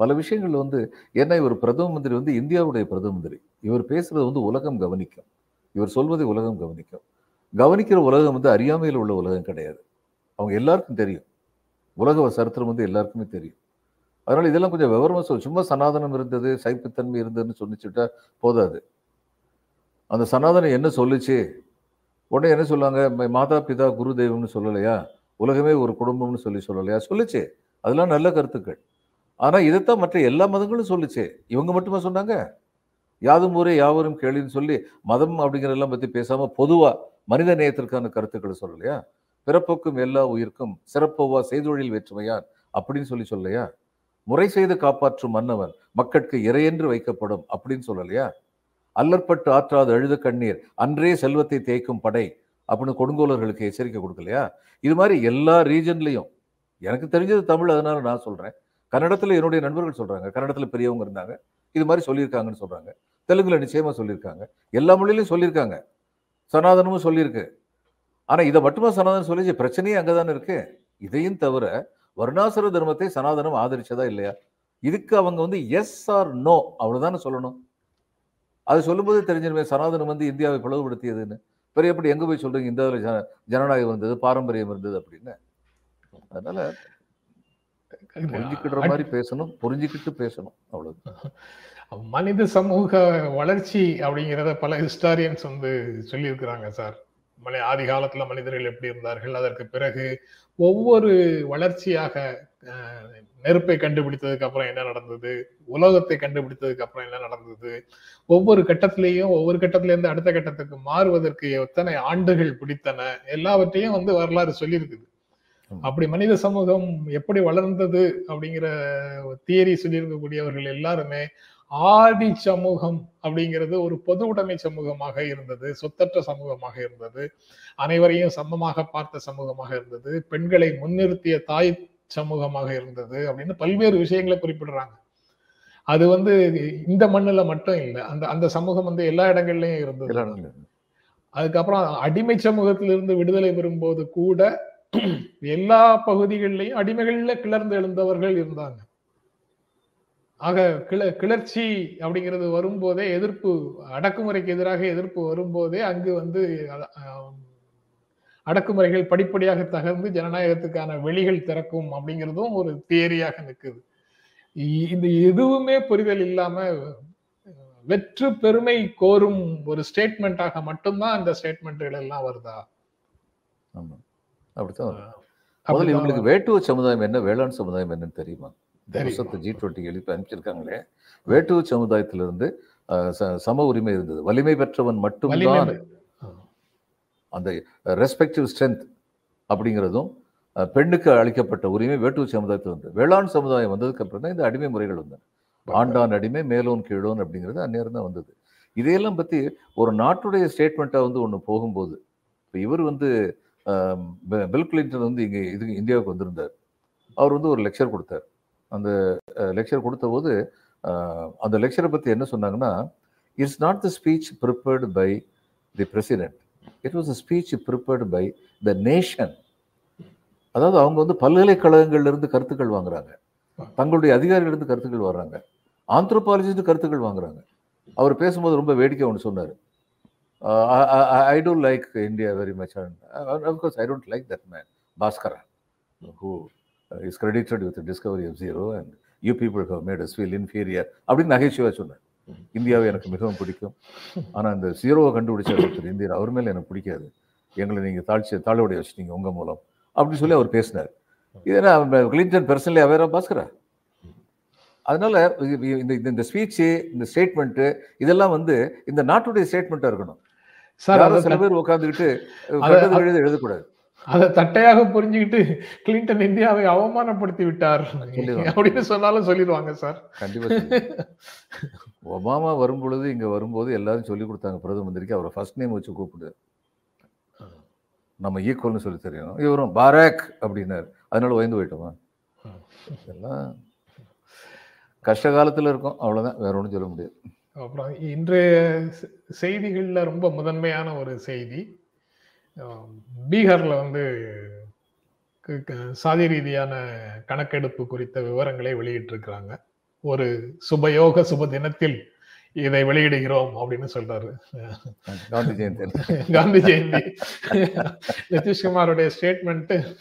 பல 0.00 0.14
விஷயங்கள் 0.14 0.50
வந்து 0.50 0.78
ஏன்னா 1.14 1.36
இவர் 1.36 1.58
பிரதம 1.58 1.92
மந்திரி 1.92 2.14
வந்து 2.14 2.32
இந்தியாவுடைய 2.32 2.84
பிரதம 2.84 3.12
மந்திரி. 3.12 3.38
இவர் 3.60 3.84
பேசுறது 3.84 4.24
வந்து 4.24 4.42
உலகம் 4.42 4.78
கவனிக்கும். 4.78 5.28
இவர் 5.72 5.88
சொல்வதை 5.88 6.26
உலகம் 6.26 6.58
கவனிக்கும். 6.58 7.04
கவனிக்கிற 7.54 7.94
உலகம் 7.94 8.32
வந்து 8.32 8.50
அறியாமையில் 8.50 8.96
உள்ள 8.96 9.14
உலகம் 9.14 9.42
கிடையாது. 9.42 9.80
அவங்க 10.38 10.54
எல்லாருக்கும் 10.54 10.96
தெரியும். 10.96 11.26
உலக 11.96 12.28
சரித்திரம் 12.30 12.66
வந்து 12.66 12.82
எல்லாருக்குமே 12.82 13.26
தெரியும். 13.30 13.58
அதனால 14.26 14.48
இதெல்லாம் 14.48 14.70
கொஞ்சம் 14.70 14.90
விவரமாக 14.90 15.24
சொல்லு 15.24 15.42
சும்மா 15.42 15.62
சனாதனம் 15.62 16.14
இருந்தது 16.14 16.58
சைப்புத்தன்மை 16.64 17.22
இருந்ததுன்னு 17.22 17.54
சொல்லிச்சுட்டா 17.60 18.08
போதாது. 18.38 18.86
அந்த 20.06 20.38
சனாதனம் 20.38 20.70
என்ன 20.70 20.88
சொல்லுச்சு? 20.88 21.52
உடனே 22.28 22.52
என்ன 22.52 22.64
சொல்லுவாங்க? 22.64 23.24
"ம- 23.24 23.28
மாதா 23.28 23.56
பிதா 23.56 23.96
குரு 23.96 24.10
தெய்வம்னு 24.10 24.46
சொல்லலையா? 24.54 25.06
உலகமே 25.36 25.72
ஒரு 25.72 25.96
குடும்பம்னு 26.00 26.34
சொல்லி 26.34 26.64
சொல்லலையா? 26.68 27.00
சொல்லுச்சு. 27.10 27.46
அதெல்லாம் 27.80 28.06
நல்ல 28.06 28.32
கருத்துக்கள். 28.32 28.80
ஆனால் 29.36 29.62
இதைத்தான் 29.62 29.98
மற்ற 29.98 30.20
எல்லா 30.20 30.46
மதங்களும் 30.46 30.86
சொல்லுச்சு. 30.86 31.30
இவங்க 31.46 31.72
மட்டுமா 31.72 31.98
சொன்னாங்க? 31.98 32.50
யாதும் 33.18 33.54
ஊரே 33.54 33.74
யாவரும் 33.74 34.20
கேளின்னு 34.20 34.46
சொல்லி 34.46 34.80
மதம் 35.02 35.38
அப்படிங்கிறதெல்லாம் 35.38 35.90
பற்றி 35.90 36.06
பேசாமல் 36.06 36.50
பொதுவாக 36.50 36.98
மனித 37.24 37.54
நேயத்திற்கான 37.54 38.08
கருத்துக்களை 38.08 38.58
சொல்லலையா? 38.60 39.04
பிறப்புக்கும் 39.46 40.00
எல்லா 40.00 40.26
உயிருக்கும் 40.26 40.80
சிறப்போவா 40.94 41.44
செய்தொழில் 41.50 41.90
வேற்றுமையார் 41.90 42.46
அப்படின்னு 42.72 43.02
சொல்லி 43.02 43.24
சொல்லலையா? 43.30 43.70
முறை 44.28 44.48
செய்து 44.48 44.74
காப்பாற்றும் 44.76 45.34
மன்னவன் 45.36 45.72
மக்கட்கு 45.92 46.36
இறையென்று 46.48 46.86
வைக்கப்படும் 46.92 47.44
அப்படின்னு 47.54 47.84
சொல்லலையா? 47.88 48.26
அல்லற்பட்டு 48.96 49.48
ஆற்றாது 49.52 49.90
அழுத 49.96 50.14
கண்ணீர் 50.18 50.58
அன்றே 50.74 51.10
செல்வத்தை 51.14 51.58
தேய்க்கும் 51.58 52.02
படை 52.06 52.26
அப்படின்னு 52.68 52.94
கொடுங்கோலர்களுக்கு 53.00 53.68
எச்சரிக்கை 53.68 54.00
கொடுக்கலையா? 54.02 54.42
இது 54.80 54.94
மாதிரி 54.94 55.16
எல்லா 55.22 55.56
ரீஜன்லையும் 55.72 56.28
எனக்கு 56.82 57.06
தெரிஞ்சது 57.06 57.42
தமிழ் 57.44 57.70
அதனால 57.70 58.00
நான் 58.00 58.24
சொல்றேன். 58.26 58.54
கன்னடத்துல 58.92 59.36
என்னுடைய 59.38 59.60
நண்பர்கள் 59.66 59.98
சொல்றாங்க 60.00 60.26
கன்னடத்துல 60.36 60.66
பெரியவங்க 60.74 61.04
இருந்தாங்க 61.06 61.34
இது 61.72 61.84
மாதிரி 61.84 62.02
சொல்லியிருக்காங்கன்னு 62.08 62.62
சொல்றாங்க. 62.62 62.90
தெலுங்குல 63.28 63.56
நிச்சயமா 63.62 63.92
சொல்லியிருக்காங்க. 64.00 64.42
எல்லா 64.70 64.92
மொழியிலையும் 64.96 65.32
சொல்லியிருக்காங்க. 65.32 65.76
சனாதனமும் 66.52 67.04
சொல்லியிருக்கு. 67.06 67.44
ஆனா 68.24 68.42
இதை 68.42 68.60
மட்டுமா 68.60 68.88
சனாதனம் 68.88 69.28
சொல்லிச்சு? 69.30 69.54
பிரச்சனையே 69.62 69.96
அங்கதானே 70.00 70.32
இருக்கு. 70.34 70.58
இதையும் 70.98 71.36
தவிர 71.36 71.64
வருணாசுர 72.20 72.70
தர்மத்தை 72.76 73.08
சனாதனம் 73.16 73.58
ஆதரிச்சதா 73.62 74.04
இல்லையா? 74.12 74.32
இதுக்கு 74.82 75.14
அவங்க 75.20 75.40
வந்து 75.46 75.58
எஸ் 75.80 75.98
ஆர் 76.16 76.30
நோ 76.46 76.56
அவ்வளவுதானே 76.82 77.18
சொல்லணும். 77.26 77.56
அது 78.66 78.80
சொல்லும்போது 78.88 79.20
தெரிஞ்சிருமே 79.28 79.64
சனாதனம் 79.72 80.10
வந்து 80.12 80.30
இந்தியாவை 80.32 80.58
பிளவுபடுத்தியதுன்னு. 80.64 81.36
பெரிய 81.76 81.92
எப்படி 81.92 82.12
எங்க 82.14 82.24
போய் 82.26 82.42
சொல்றீங்க? 82.42 82.70
இந்தியாவில் 82.72 83.04
ஜன 83.06 83.16
ஜனநாயகம் 83.52 83.92
இருந்தது 83.92 84.14
பாரம்பரியம் 84.26 84.72
இருந்தது 84.74 84.96
அப்படின்னு. 85.00 85.34
அதனால 86.36 86.60
புரிஞ்சுக்கிற 88.34 88.80
மாதிரி 88.90 89.04
பேசணும் 89.14 89.50
புரிஞ்சுக்கிட்டு 89.62 90.10
பேசணும் 90.22 90.56
அவ்வளவு 90.72 92.04
மனித 92.14 92.46
சமூக 92.54 93.00
வளர்ச்சி 93.40 93.82
அப்படிங்கிறத 94.06 94.52
பல 94.62 94.76
ஹிஸ்டாரியன்ஸ் 94.84 95.44
வந்து 95.48 95.70
சொல்லியிருக்கிறாங்க 96.10 96.68
சார். 96.78 96.96
மனி 97.40 97.58
ஆதி 97.70 97.84
காலத்துல 97.90 98.24
மனிதர்கள் 98.30 98.70
எப்படி 98.70 98.90
இருந்தார்கள் 98.92 99.38
அதற்கு 99.40 99.64
பிறகு 99.74 100.06
ஒவ்வொரு 100.58 101.10
வளர்ச்சியாக 101.48 102.14
நெருப்பை 103.44 103.74
கண்டுபிடித்ததுக்கு 103.76 104.46
அப்புறம் 104.46 104.68
என்ன 104.68 104.82
நடந்தது? 104.82 105.32
உலோகத்தை 105.66 106.16
கண்டுபிடித்ததுக்கு 106.20 106.84
அப்புறம் 106.86 107.06
என்ன 107.08 107.18
நடந்தது? 107.18 107.72
ஒவ்வொரு 108.26 108.62
கட்டத்திலையும் 108.62 109.34
ஒவ்வொரு 109.38 109.58
கட்டத்துல 109.58 109.92
இருந்து 109.94 110.12
அடுத்த 110.12 110.32
கட்டத்துக்கு 110.32 110.76
மாறுவதற்கு 110.90 111.50
எத்தனை 111.50 111.94
ஆண்டுகள் 112.10 112.58
பிடித்தன? 112.60 113.00
எல்லாவற்றையும் 113.26 113.96
வந்து 113.98 114.12
வரலாறு 114.12 114.54
சொல்லியிருக்குது. 114.60 115.06
அப்படி 115.70 116.06
மனித 116.06 116.32
சமூகம் 116.36 116.88
எப்படி 117.10 117.40
வளர்ந்தது 117.40 118.02
அப்படிங்கிற 118.28 118.66
தியரி 119.46 119.74
சொல்லியிருக்கக்கூடியவர்கள் 119.82 120.72
எல்லாருமே 120.74 121.22
ஆதி 121.70 122.28
சமூகம் 122.34 122.98
அப்படிங்கிறது 123.24 123.74
ஒரு 123.82 123.96
பொது 123.98 124.22
உடைமை 124.26 124.56
சமூகமாக 124.64 125.16
இருந்தது 125.26 125.68
சொத்தற்ற 125.80 126.20
சமூகமாக 126.30 126.76
இருந்தது 126.80 127.22
அனைவரையும் 127.76 128.34
சமமாக 128.38 128.84
பார்த்த 128.84 129.20
சமூகமாக 129.28 129.70
இருந்தது 129.74 130.12
பெண்களை 130.28 130.68
முன்னிறுத்திய 130.82 131.36
தாய் 131.44 131.72
சமூகமாக 132.16 132.68
இருந்தது 132.74 133.18
அப்படின்னு 133.28 133.54
பல்வேறு 133.62 133.96
விஷயங்களை 133.98 134.36
குறிப்பிடுறாங்க. 134.38 134.94
அது 135.88 136.04
வந்து 136.08 136.32
இந்த 136.86 137.04
மண்ணுல 137.06 137.44
மட்டும் 137.46 137.78
இல்லை 137.82 138.02
அந்த 138.02 138.24
அந்த 138.26 138.46
சமூகம் 138.48 138.88
வந்து 138.90 139.04
எல்லா 139.10 139.24
இடங்கள்லயும் 139.32 139.82
இருந்தது. 139.84 140.14
அதுக்கப்புறம் 141.34 141.84
அடிமை 142.06 142.36
சமூகத்திலிருந்து 142.46 143.14
விடுதலை 143.16 143.50
பெறும்போது 143.54 144.02
கூட 144.18 144.40
எல்லா 145.56 145.82
பகுதிகளிலையும் 146.08 146.78
அடிமைகள்ல 146.80 147.34
கிளர்ந்து 147.44 147.74
எழுந்தவர்கள் 147.80 148.36
இருந்தாங்க. 148.42 148.78
ஆக 150.40 150.64
கிள 150.90 151.02
கிளர்ச்சி 151.12 151.64
அப்படிங்கிறது 152.02 152.46
வரும்போதே 152.50 153.04
எதிர்ப்பு 153.12 153.50
அடக்குமுறைக்கு 153.98 154.50
எதிராக 154.56 154.82
எதிர்ப்பு 154.86 155.20
வரும்போதே 155.26 155.80
அங்கு 155.80 156.12
வந்து 156.14 156.42
அடக்குமுறைகள் 158.46 159.10
படிப்படியாக 159.10 159.62
தகர்ந்து 159.66 160.08
ஜனநாயகத்துக்கான 160.10 160.98
வெளிகள் 161.00 161.46
திறக்கும் 161.48 161.88
அப்படிங்கிறதும் 161.92 162.56
ஒரு 162.60 162.72
தியரியாக 162.90 163.36
நிற்குது 163.46 163.80
இந்த 164.92 165.06
எதுவுமே 165.30 165.76
புரிதல் 165.88 166.22
இல்லாம 166.28 166.56
வெற்று 167.86 168.28
பெருமை 168.42 168.76
கோரும் 169.02 169.42
ஒரு 169.66 169.82
ஸ்டேட்மெண்ட்டாக 169.88 170.62
மட்டும்தான் 170.62 171.16
அந்த 171.18 171.30
ஸ்டேட்மெண்ட்டுகள் 171.38 172.00
எல்லாம் 172.02 172.26
வருதா 172.28 172.56
அப்படித்தான். 174.56 174.98
முதல்ல 175.66 175.92
இவங்களுக்கு 175.94 176.28
வேட்டுவ 176.30 176.58
சமுதாயம் 176.70 177.04
என்ன 177.08 177.20
வேளாண் 177.28 177.58
சமுதாயம் 177.60 177.92
என்னன்னு 177.92 178.08
இந்த 178.08 178.20
தெரியும். 178.22 178.54
வருஷத்தை 178.94 179.38
ஜி 179.44 179.52
டுவெண்ட்டி 179.60 179.88
எழுப்பி 179.90 180.12
அனுப்பிச்சிருக்காங்களே. 180.14 180.78
வேட்டுவ 181.26 181.62
சமுதாயத்திலிருந்து 181.72 182.46
சம 183.46 183.64
உரிமை 183.70 183.92
இருந்தது. 183.96 184.20
வலிமை 184.28 184.54
பெற்றவன் 184.60 185.00
மட்டும்தான் 185.06 185.72
அந்த 187.36 187.50
ரெஸ்பெக்டிவ் 188.02 188.46
ஸ்ட்ரென்த் 188.52 188.84
அப்படிங்கிறதும் 189.50 190.10
பெண்ணுக்கு 190.74 191.08
அளிக்கப்பட்ட 191.20 191.66
உரிமை 191.76 191.96
வேட்டுவ 192.04 192.26
சமுதாயத்தில் 192.34 192.74
வந்து 192.74 192.90
வேளாண் 192.98 193.34
சமுதாயம் 193.36 193.72
வந்ததுக்கு 193.72 194.04
அப்புறம் 194.04 194.22
தான் 194.24 194.34
இந்த 194.34 194.44
அடிமை 194.48 194.68
முறைகள் 194.74 195.00
வந்தன. 195.00 195.20
ஆண்டான் 195.66 196.14
அடிமை 196.18 196.42
மேலோன் 196.52 196.84
கீழோன் 196.88 197.20
அப்படிங்கிறது 197.24 197.60
அந்நேரம் 197.64 197.96
தான் 197.96 198.06
வந்தது. 198.08 198.30
இதையெல்லாம் 198.76 199.18
பற்றி 199.18 199.38
ஒரு 199.80 199.90
நாட்டுடைய 200.02 200.44
ஸ்டேட்மெண்ட்டாக 200.52 201.06
வந்து 201.08 201.20
ஒன்று 201.24 201.38
போகும்போது 201.50 201.94
இப்போ 202.46 202.58
இவர் 202.66 202.82
வந்து 202.90 203.08
பில் 204.52 204.68
கிளின்டன் 204.70 205.06
வந்து 205.08 205.22
இங்கே 205.26 205.42
இது 205.54 205.64
இந்தியாவுக்கு 205.80 206.12
வந்திருந்தார். 206.12 206.52
அவர் 207.16 207.36
வந்து 207.36 207.52
ஒரு 207.54 207.60
லெக்சர் 207.66 207.92
கொடுத்தார். 207.94 208.24
அந்த 208.72 208.88
லெக்சர் 209.58 209.84
கொடுத்தபோது 209.86 210.32
அந்த 211.44 211.56
லெக்சரை 211.64 211.88
பற்றி 211.94 212.14
என்ன 212.16 212.26
சொன்னாங்கன்னா 212.32 212.72
it's 213.38 213.60
not 213.64 213.80
the 213.86 213.90
speech 213.98 214.28
prepared 214.42 214.88
by 214.98 215.08
the 215.74 215.86
president 215.94 216.36
it 216.86 216.96
was 216.98 217.10
a 217.14 217.16
speech 217.22 217.52
prepared 217.68 218.06
by 218.16 218.24
the 218.68 218.74
nation 218.90 219.34
அதாவது 220.54 220.78
அவங்க 220.82 220.98
வந்து 221.02 221.16
பல்கலைக்கழகங்கள்ல 221.22 222.10
இருந்து 222.10 222.28
கருத்துக்கள் 222.34 222.74
வாங்குறாங்க. 222.74 223.10
தங்களுடைய 223.78 224.10
அதிகாரிகளிருந்து 224.18 224.68
கருத்துக்கள் 224.70 225.08
வர்றாங்க. 225.08 225.36
ஆந்த்ரோபாலஜிஸ்ட் 225.88 226.68
கருத்துக்கள் 226.68 227.06
வாங்குறாங்க. 227.06 227.40
அவர் 228.00 228.14
பேசும்போது 228.22 228.58
ரொம்ப 228.60 228.72
வேடிக்கை 228.80 229.04
ஒன்று 229.08 229.26
சொன்னார். 229.26 229.52
I 231.34 231.38
don't 231.46 231.64
like 231.66 231.86
India 232.08 232.30
very 232.40 232.54
much 232.60 232.74
of course 233.50 233.78
I 233.82 233.86
don't 233.90 234.08
like 234.12 234.26
that 234.32 234.46
man 234.54 234.68
Bhaskara 234.98 235.40
who 236.22 236.32
is 236.88 237.24
credited 237.24 237.70
with 237.70 237.90
discovery 237.90 238.28
of 238.28 238.36
zero 238.38 238.76
and 238.76 238.92
you 239.20 239.32
people 239.32 239.66
have 239.66 239.88
made 239.88 240.00
us 240.00 240.08
feel 240.16 240.40
inferior 240.40 240.84
அப்படின்னு 241.08 241.24
நகைச்சுவை 241.24 241.72
சொன்னார். 241.72 241.98
இந்தியாவை 242.52 242.86
எனக்கு 242.86 243.08
மிகவும் 243.08 243.34
பிடிக்கும். 243.38 243.74
ஆனால் 244.32 244.54
இந்த 244.54 244.66
ஜீரோவை 244.66 245.14
கண்டுபிடிச்ச 245.18 245.56
ஒருத்தர் 245.56 245.84
இந்தியர் 245.84 246.12
அவர் 246.12 246.30
மேலே 246.30 246.48
எனக்கு 246.48 246.68
பிடிக்காது. 246.68 247.12
எங்களை 247.54 247.82
நீங்கள் 247.82 248.04
தாழ்ச்சி 248.08 248.34
தாழ்வுடைய 248.34 248.82
வச்சுட்டீங்க 248.82 249.08
உங்கள் 249.08 249.32
மூலம். 249.32 249.58
அப்படின்னு 249.96 250.12
சொல்லி 250.12 250.34
அவர் 250.34 250.48
பேசினார். 250.48 250.90
இது 251.44 251.56
என்ன 251.56 251.84
கிளின்டன் 251.86 252.44
பர்சனலி 252.44 252.88
அவேரா 252.88 253.08
பாஸ்கரா 253.08 253.48
அதனால 254.82 255.34
இந்த 255.38 255.66
இந்த- 255.66 255.94
இந்த 255.94 256.24
ஸ்பீச்சு 256.32 256.84
இந்த 256.92 257.06
ஸ்டேட்மெண்ட்டு 257.14 257.76
இதெல்லாம் 257.98 258.30
வந்து 258.30 258.82
இந்த 258.86 259.04
நாட்டுடைய 259.04 259.46
ஸ்டேட்மெண்ட்டாக 259.52 259.90
இருக்கணும். 259.90 260.16
சார் 260.74 261.20
சில 261.20 261.36
பேர் 261.36 261.52
உட்காந்துக்கிட்டு 261.52 262.18
எழுதக்கூடாது. 263.14 263.64
அதை 264.12 264.26
தட்டையாக 264.38 264.80
புரிஞ்சுக்கிட்டு 264.94 265.40
கிளின்டன் 265.86 266.24
இந்தியாவை 266.26 266.64
அவமானப்படுத்தி 266.72 267.44
விட்டார். 267.48 267.84
அப்படின்னு 268.50 268.82
சொன்னாலும் 268.90 269.28
சொல்லிடுவாங்க 269.28 269.72
சார் 269.82 269.98
கண்டிப்பாக 270.20 270.90
ஒபாமா 272.14 272.50
வரும் 272.62 272.82
பொழுது 272.82 273.06
இங்கே 273.14 273.28
வரும்போது 273.34 273.70
எல்லாரும் 273.78 274.08
சொல்லி 274.10 274.24
கொடுத்தாங்க 274.24 274.58
பிரதம 274.64 274.84
மந்திரிக்கு. 274.86 275.16
அவரை 275.16 275.30
ஃபர்ஸ்ட் 275.36 275.60
நேம் 275.60 275.74
வச்சு 275.76 275.92
கூப்பிடு. 276.00 276.28
நம்ம 278.24 278.40
ஈக்குவல்னு 278.48 278.84
சொல்லி 278.84 279.00
தெரியணும் 279.06 279.40
இவரும் 279.46 279.72
பாராக் 279.78 280.22
அப்படின்னாரு. 280.44 280.86
அதனால 281.08 281.36
பயந்து 281.38 281.58
போயிட்டோமா? 281.58 281.90
இதெல்லாம் 283.02 283.42
கஷ்ட 285.08 285.32
காலத்தில் 285.36 285.70
இருக்கும். 285.72 285.98
அவ்வளோதான் 286.04 286.38
வேற 286.44 286.52
ஒன்றும் 286.58 286.76
சொல்ல 286.76 286.88
முடியாது. 286.92 287.14
அப்புறம் 287.64 287.90
இன்றைய 288.12 288.54
செய்திகள்ல 289.40 290.00
ரொம்ப 290.10 290.30
முதன்மையான 290.38 290.88
ஒரு 291.00 291.12
செய்தி 291.28 291.60
பீகார்ல 293.30 293.76
வந்து 293.76 294.02
சாதி 295.92 296.26
ரீதியான 296.26 296.74
கணக்கெடுப்பு 297.26 297.86
குறித்த 297.86 298.22
விவரங்களை 298.22 298.74
வெளியிட்டிருக்கிறாங்க. 298.74 299.60
ஒரு 300.00 300.26
சுபயோக 300.70 301.24
சுப 301.30 301.48
தினத்தில் 301.48 302.12
இதை 302.52 302.84
வெளியிடுகிறோம் 302.84 303.52
அப்படின்னு 303.62 303.88
சொல்றாரு. 303.94 304.30
காந்தி 305.30 305.64
ஜெயந்தி. 305.64 306.32
காந்தி 306.32 306.60
ஜெயந்தி. 306.60 307.02
நிதிஷ்குமாரோடைய 308.30 309.10
ஸ்டேட்மெண்ட் 309.16 309.96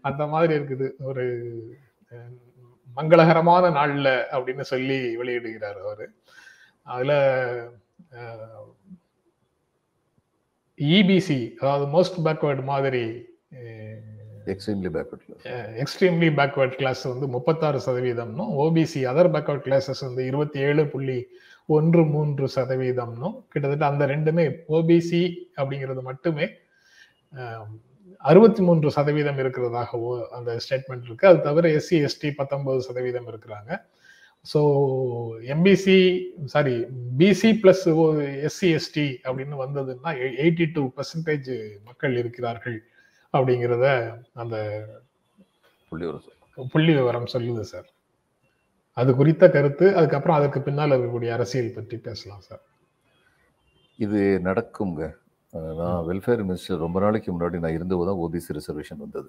அந்த 0.00 0.26
மாதிரி 0.26 0.54
இருக்குது. 0.58 0.90
ஒரு 0.98 1.24
மங்களகரமான 2.96 3.64
நாள்ல 3.78 4.08
அப்படின்னு 4.32 4.60
சொல்லி 4.60 5.16
வெளியிடுகிறார் 5.16 5.80
அவரு. 5.86 6.06
அதுல 6.82 7.12
இபிசி 10.78 11.40
அதாவது 11.60 11.86
மோஸ்ட் 11.94 12.18
பேக்வேர்டு 12.26 12.62
மாதிரி 12.72 13.04
extremely 14.52 14.90
backward 14.96 15.46
extremely 15.82 16.28
backward 16.38 16.76
class 16.80 17.02
வந்து 17.12 17.26
முப்பத்தாறு 17.26 17.78
சதவீதம்னும் 17.86 18.52
ஓபிசி 18.64 19.00
அதர் 19.12 19.30
பேக்வேர்ட் 19.34 19.64
கிளாஸஸ் 19.66 20.02
வந்து 20.08 20.22
இருபத்தி 20.26 20.58
ஏழு 20.60 20.82
புள்ளி 20.92 21.18
ஒன்று 21.68 22.02
மூன்று 22.14 22.46
சதவீதம்னும் 22.56 23.36
கிட்டத்தட்ட 23.52 23.86
அந்த 23.86 24.06
ரெண்டுமே 24.06 24.44
ஓபிசி 24.68 25.22
அப்படிங்கிறது 25.58 26.02
மட்டுமே 26.10 26.46
அறுபத்தி 28.24 28.60
மூன்று 28.62 28.88
சதவீதம் 28.90 29.40
இருக்கிறதாகவோ 29.42 30.12
அந்த 30.36 30.50
ஸ்டேட்மெண்ட் 30.64 31.06
இருக்கு. 31.08 31.28
அது 31.28 31.38
தவிர 31.40 31.68
எஸ்சி 31.78 31.96
எஸ்டி 32.06 32.28
பத்தொன்பது 32.38 32.80
சதவீதம் 32.86 33.28
இருக்கிறாங்க. 33.32 33.70
So 34.46 34.60
MBC 35.46 35.96
sorry 36.44 36.74
BC 37.16 37.50
plus 37.60 37.84
SC 38.42 38.68
ST 38.74 39.06
அப்படின்னு 39.24 39.56
வந்ததுன்னா 39.62 40.12
எயிட்டி 40.42 40.66
டூ 40.72 40.82
பர்சன்டேஜ் 40.96 41.50
மக்கள் 41.84 42.14
இருக்கிறார்கள் 42.16 42.78
அப்படிங்கிறத 43.34 43.86
அந்த 44.34 44.56
புள்ளி 46.72 46.92
விவரம் 46.92 47.32
சொல்லுது 47.34 47.64
சார் 47.64 47.88
அது 48.96 49.10
குறித்த 49.14 49.44
கருத்து 49.48 49.86
அதுக்கப்புறம் 49.96 50.38
அதற்கு 50.38 50.60
பின்னால் 50.60 50.92
இருக்கக்கூடிய 50.92 51.30
அரசியல் 51.32 51.74
பற்றி 51.74 51.96
பேசலாம் 51.98 52.44
சார் 52.48 52.62
இது 53.98 54.20
நடக்குங்க 54.42 55.02
நான் 55.80 56.00
வெல்ஃபேர் 56.04 56.42
மினிஸ்டர் 56.42 56.82
ரொம்ப 56.84 56.98
நாளைக்கு 57.00 57.30
முன்னாடி 57.32 57.58
நான் 57.58 57.76
இருந்தபோது 57.78 58.08
தான் 58.08 58.20
ஓபிசி 58.24 58.50
ரிசர்வேஷன் 58.52 59.02
வந்தது. 59.02 59.28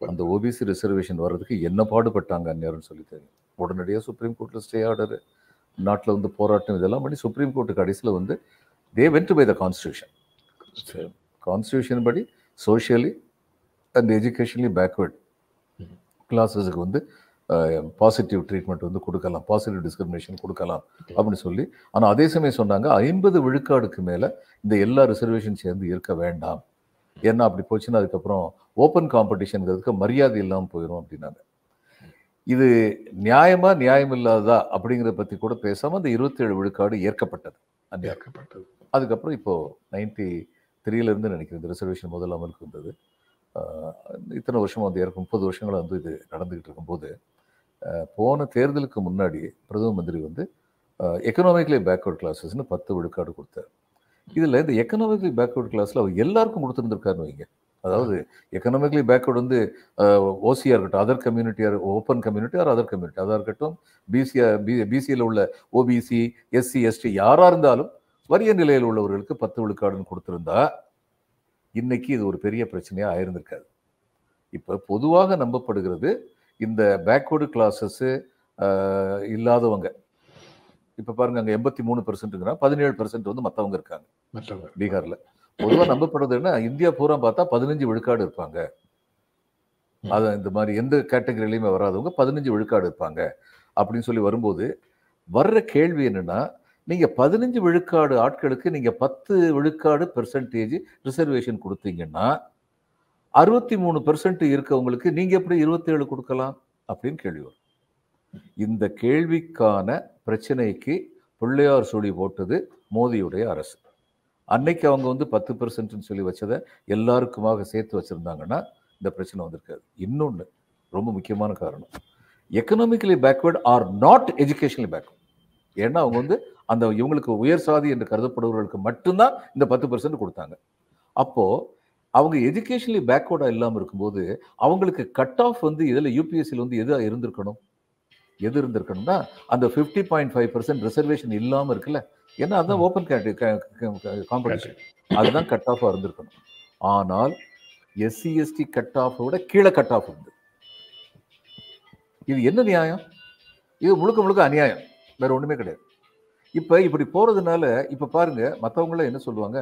அந்த 0.00 0.22
ஓபிசி 0.34 0.62
ரிசர்வேஷன் 0.72 1.20
வர்றதுக்கு 1.24 1.56
என்ன 1.68 1.80
பாடுபட்டாங்க 1.92 2.48
அந்நேரம்னு 2.54 2.88
சொல்லி 2.90 3.04
தெரியும். 3.12 3.32
உடனடியாக 3.64 4.02
சுப்ரீம் 4.08 4.34
கோர்ட்டில் 4.38 4.64
ஸ்டே 4.66 4.80
ஆர்டர் 4.88 5.14
நாட்டில் 5.88 6.14
வந்து 6.16 6.30
போராட்டம் 6.38 6.78
இதெல்லாம் 6.80 7.04
பண்ணி 7.04 7.18
சுப்ரீம் 7.24 7.52
கோர்ட்டு 7.56 7.78
கடைசியில் 7.80 8.16
வந்து 8.18 8.34
they 8.96 9.06
went 9.14 9.32
by 9.38 9.44
the 9.50 9.54
constitution 9.62 10.12
constitution 11.46 12.02
படி 12.08 12.22
சோஷியலி 12.58 13.12
அண்ட் 13.94 14.10
எஜுகேஷனலி 14.18 14.70
பேக்வேர்ட் 14.80 15.16
கிளாஸஸுக்கு 16.30 16.80
வந்து 16.84 17.00
பாசிட்டிவ் 18.00 18.40
ட்ரீட்மெண்ட் 18.48 18.86
வந்து 18.86 19.00
கொடுக்கலாம். 19.06 19.44
பாசிட்டிவ் 19.50 19.82
டிஸ்கிரிமினேஷன் 19.86 20.40
கொடுக்கலாம் 20.44 20.82
அப்படின்னு 21.16 21.40
சொல்லி. 21.46 21.64
ஆனால் 21.94 22.10
அதே 22.14 22.24
சமயம் 22.32 22.56
சொன்னாங்க 22.60 22.86
ஐம்பது 23.02 23.38
விழுக்காடுக்கு 23.44 24.00
மேலே 24.08 24.28
இந்த 24.64 24.74
எல்லா 24.86 25.02
ரிசர்வேஷன் 25.12 25.60
சேர்ந்து 25.62 25.84
இருக்க 25.92 26.14
வேண்டாம். 26.22 26.60
ஏன்னா 27.28 27.44
அப்படி 27.48 27.64
போச்சுன்னா 27.70 28.00
அதுக்கப்புறம் 28.02 28.44
ஓப்பன் 28.84 29.10
காம்படிஷனுங்கிறதுக்கு 29.14 29.92
மரியாதை 30.02 30.38
இல்லாமல் 30.44 30.72
போயிடும் 30.72 31.00
அப்படின்னாங்க. 31.02 31.40
இது 32.46 32.66
நியாயமா 33.28 33.70
நியாயம் 33.82 34.14
இல்லாததா 34.16 34.58
அப்படிங்கிறத 34.76 35.14
பற்றி 35.20 35.36
கூட 35.44 35.54
பேசாமல் 35.64 36.00
அந்த 36.00 36.10
இருபத்தேழு 36.16 36.56
விழுக்காடு 36.58 36.96
ஏற்கப்பட்டது 37.08 37.58
அந்த 37.92 38.04
ஏற்கப்பட்டது. 38.12 38.66
அதுக்கப்புறம் 38.96 39.36
இப்போ 39.38 39.54
நைன்டி 39.94 40.28
த்ரீலேருந்து 40.86 41.32
நினைக்கிறேன் 41.34 41.60
இந்த 41.60 41.70
ரிசர்வேஷன் 41.72 42.14
முதல் 42.16 42.34
அமலுக்கு 42.36 42.66
வந்தது. 42.66 42.90
இத்தனை 44.38 44.58
வருஷம் 44.62 44.84
வந்து 44.86 45.00
ஏற்க 45.04 45.18
முப்பது 45.24 45.44
வருஷங்களா 45.48 45.80
வந்து 45.84 45.98
இது 46.02 46.12
நடந்துகிட்டு 46.34 46.68
இருக்கும்போது 46.68 47.08
போன 48.18 48.46
தேர்தலுக்கு 48.54 49.00
முன்னாடி 49.08 49.40
பிரதம 49.68 49.94
மந்திரி 49.98 50.18
வந்து 50.28 50.44
எக்கனாமிக்கலி 51.30 51.78
பேக்வர்ட் 51.88 52.20
கிளாஸஸ்னு 52.20 52.64
பத்து 52.72 52.90
விழுக்காடு 52.96 53.30
கொடுத்தார். 53.38 53.68
இதில் 54.28 54.60
இந்த 54.62 54.72
எக்கனாமிக்கலி 54.82 55.32
பேக்வர்ட் 55.40 55.72
கிளாஸில் 55.74 56.00
அவர் 56.02 56.20
எல்லாருக்கும் 56.24 56.64
கொடுத்துருந்துருக்காருன்னு 56.64 57.26
வைங்க. 57.26 57.44
அதாவது 57.84 58.16
எக்கனாமிக்கலி 58.56 59.02
பேக்வர்டு 59.10 59.42
வந்து 59.42 59.58
ஓசியாக 60.50 60.74
இருக்கட்டும் 60.76 61.02
other 61.04 61.22
community 61.26 61.68
open 61.92 62.22
community 62.26 62.56
or 62.62 62.72
other 62.74 62.90
community 62.92 63.22
அதாக 63.24 63.38
இருக்கட்டும் 63.38 63.74
பிசியா 64.08 64.46
பி 64.66 64.74
பிசியில் 64.92 65.26
உள்ள 65.28 65.40
ஓபிசி 65.78 66.20
எஸ்சி 66.60 66.80
எஸ்டி 66.90 67.10
யாராக 67.20 67.50
இருந்தாலும் 67.52 67.90
வறிய 68.30 68.52
நிலையில் 68.60 68.88
உள்ளவர்களுக்கு 68.90 69.34
பத்து 69.42 69.58
விழுக்காடுன்னு 69.62 70.10
கொடுத்துருந்தா 70.10 70.60
இன்னைக்கு 71.74 72.10
இது 72.16 72.24
ஒரு 72.30 72.38
பெரிய 72.44 72.62
பிரச்சனையாக 72.72 73.12
ஆயிருந்திருக்காது. 73.14 73.66
இப்போ 74.52 74.74
பொதுவாக 74.90 75.36
நம்பப்படுகிறது 75.42 76.10
இந்த 76.60 76.82
பேக்வர்டு 77.06 77.46
கிளாஸஸ்ஸு 77.54 78.10
இல்லாதவங்க. 79.34 79.88
இப்ப 81.00 81.12
பாருங்க 81.12 81.40
அங்க 81.40 81.52
எண்பத்தி 81.56 81.82
மூணு 81.82 82.02
பெர்சென்ட்ங்கிறா 82.06 82.54
பதினேழு 82.54 82.94
பெர்சென்ட் 82.98 83.30
வந்து 83.30 83.46
மத்தவங்க 83.46 83.76
இருக்காங்க. 83.78 84.06
பீகார்ல. 84.78 85.16
பொதுவா 85.58 85.84
நம்பப்படுறதுன்னா 85.92 86.62
இந்தியா 86.62 86.90
பூரா 86.90 87.14
பார்த்தா 87.22 87.44
பதினஞ்சு 87.50 87.84
விழுக்காடு 87.84 88.22
இருப்பாங்க. 88.26 88.68
அது 90.08 90.36
இந்த 90.36 90.50
மாதிரி 90.50 90.76
எந்த 90.76 90.96
கேட்டகரியிலையுமே 90.96 91.70
வராதவங்க 91.76 92.10
பதினஞ்சு 92.16 92.48
விழுக்காடு 92.48 92.86
இருப்பாங்க. 92.88 93.30
அப்படின்னு 93.76 94.06
சொல்லி 94.08 94.20
வரும்போது 94.20 94.82
வர்ற 95.32 95.60
கேள்வி 95.60 96.08
என்னன்னா 96.08 96.50
நீங்க 96.84 97.12
பதினஞ்சு 97.16 97.58
விழுக்காடு 97.58 98.28
ஆட்களுக்கு 98.28 98.70
நீங்க 98.70 98.90
பத்து 98.90 99.54
விழுக்காடு 99.54 100.12
பெர்சன்டேஜ் 100.16 100.78
ரிசர்வேஷன் 101.04 101.62
கொடுத்தீங்கன்னா 101.64 102.40
அறுபத்தி 103.30 103.76
மூணு 103.76 103.98
பெர்சன்ட் 103.98 104.42
இருக்கவங்களுக்கு 104.54 105.10
நீங்க 105.10 105.36
எப்படி 105.36 105.60
இருபத்தி 105.60 105.92
ஏழு 105.92 106.06
கொடுக்கலாம்? 106.06 106.62
அப்படின்னு 106.92 107.14
கேள்வி 107.14 107.40
வரும். 107.40 107.64
இந்த 108.54 108.94
கேள்விக்கான 109.02 110.14
பிரச்சனைக்கு 110.26 110.94
பிள்ளையார் 111.42 111.90
சொல்லி 111.92 112.10
போட்டது 112.12 112.56
மோதியுடைய 112.94 113.44
அரசு. 113.54 113.76
அன்னைக்கு 114.44 114.84
அவங்க 114.88 115.06
வந்து 115.12 115.26
பத்து 115.34 115.52
பெர்சன்ட்னு 115.60 116.06
சொல்லி 116.08 116.24
வச்சதை 116.28 116.56
எல்லாருக்குமாக 116.96 117.64
சேர்த்து 117.72 117.94
வச்சுருந்தாங்கன்னா 118.00 118.58
இந்த 119.00 119.08
பிரச்சனை 119.16 119.40
வந்திருக்காது. 119.46 119.82
இன்னொன்று 120.06 120.44
ரொம்ப 120.92 121.08
முக்கியமான 121.12 121.52
காரணம். 121.62 121.90
Economically 122.50 123.16
backward 123.26 123.60
or 123.72 123.84
not 124.04 124.28
educationally 124.44 124.90
backward 124.94 125.22
ஏன்னா 125.76 125.98
அவங்க 126.02 126.16
வந்து 126.22 126.36
அந்த 126.72 126.84
இவங்களுக்கு 127.00 127.32
உயர் 127.44 127.64
சாதி 127.64 127.88
என்று 127.94 128.06
கருதப்படுபவர்களுக்கு 128.10 128.78
மட்டும்தான் 128.88 129.34
இந்த 129.54 129.64
பத்து 129.72 129.86
பெர்சன்ட் 129.90 130.20
கொடுத்தாங்க. 130.22 130.54
அப்போது 131.12 131.64
அவங்க 132.14 132.36
எஜுகேஷனலி 132.48 133.00
பேக்வேர்டாக 133.10 133.54
இல்லாமல் 133.54 133.78
இருக்கும்போது 133.80 134.22
அவங்களுக்கு 134.56 135.04
கட் 135.10 135.40
ஆஃப் 135.46 135.60
வந்து 135.60 135.82
இதில் 135.86 136.14
யூபிஎஸ்சியில் 136.18 136.64
வந்து 136.64 136.80
எதாக 136.82 137.08
இருந்திருக்கணும்? 137.08 137.58
எது 138.46 138.56
இருந்திருக்கணும்னா 138.62 139.16
அந்த 139.54 139.66
fifty 139.74 140.02
point 140.12 140.32
five 140.34 140.50
percent 140.54 140.84
reservation 140.86 141.34
இல்லாமல் 141.40 141.74
இருக்குல்ல. 141.74 142.00
ஏன்னா 142.38 142.54
அதுதான் 142.60 142.82
ஓப்பன் 142.86 143.08
காம்படிஷன் 144.32 144.78
அதுதான் 145.20 145.50
கட் 145.52 145.68
ஆஃபாக 145.72 145.90
இருந்திருக்கணும். 145.92 146.36
ஆனால் 146.92 147.34
எஸ்சி 148.06 148.30
எஸ்டி 148.42 148.64
கட் 148.76 148.98
ஆஃப் 149.04 149.20
விட 149.24 149.38
கீழே 149.52 149.70
கட் 149.78 149.94
ஆஃப் 149.96 150.08
இருந்து 150.12 150.32
இது 152.30 152.38
என்ன 152.50 152.60
நியாயம்? 152.70 153.02
இது 153.84 153.92
முழுக்க 154.00 154.20
முழுக்க 154.22 154.40
அநியாயம். 154.48 154.80
வேற 155.20 155.30
ஒண்ணுமே 155.34 155.56
கிடையாது. 155.58 155.82
இப்ப 156.58 156.80
இப்படி 156.86 157.04
போறதுனால 157.14 157.64
இப்ப 157.94 158.08
பாருங்க 158.16 158.42
மத்தவங்கள 158.62 159.04
என்ன 159.10 159.18
சொல்லுவாங்க? 159.26 159.58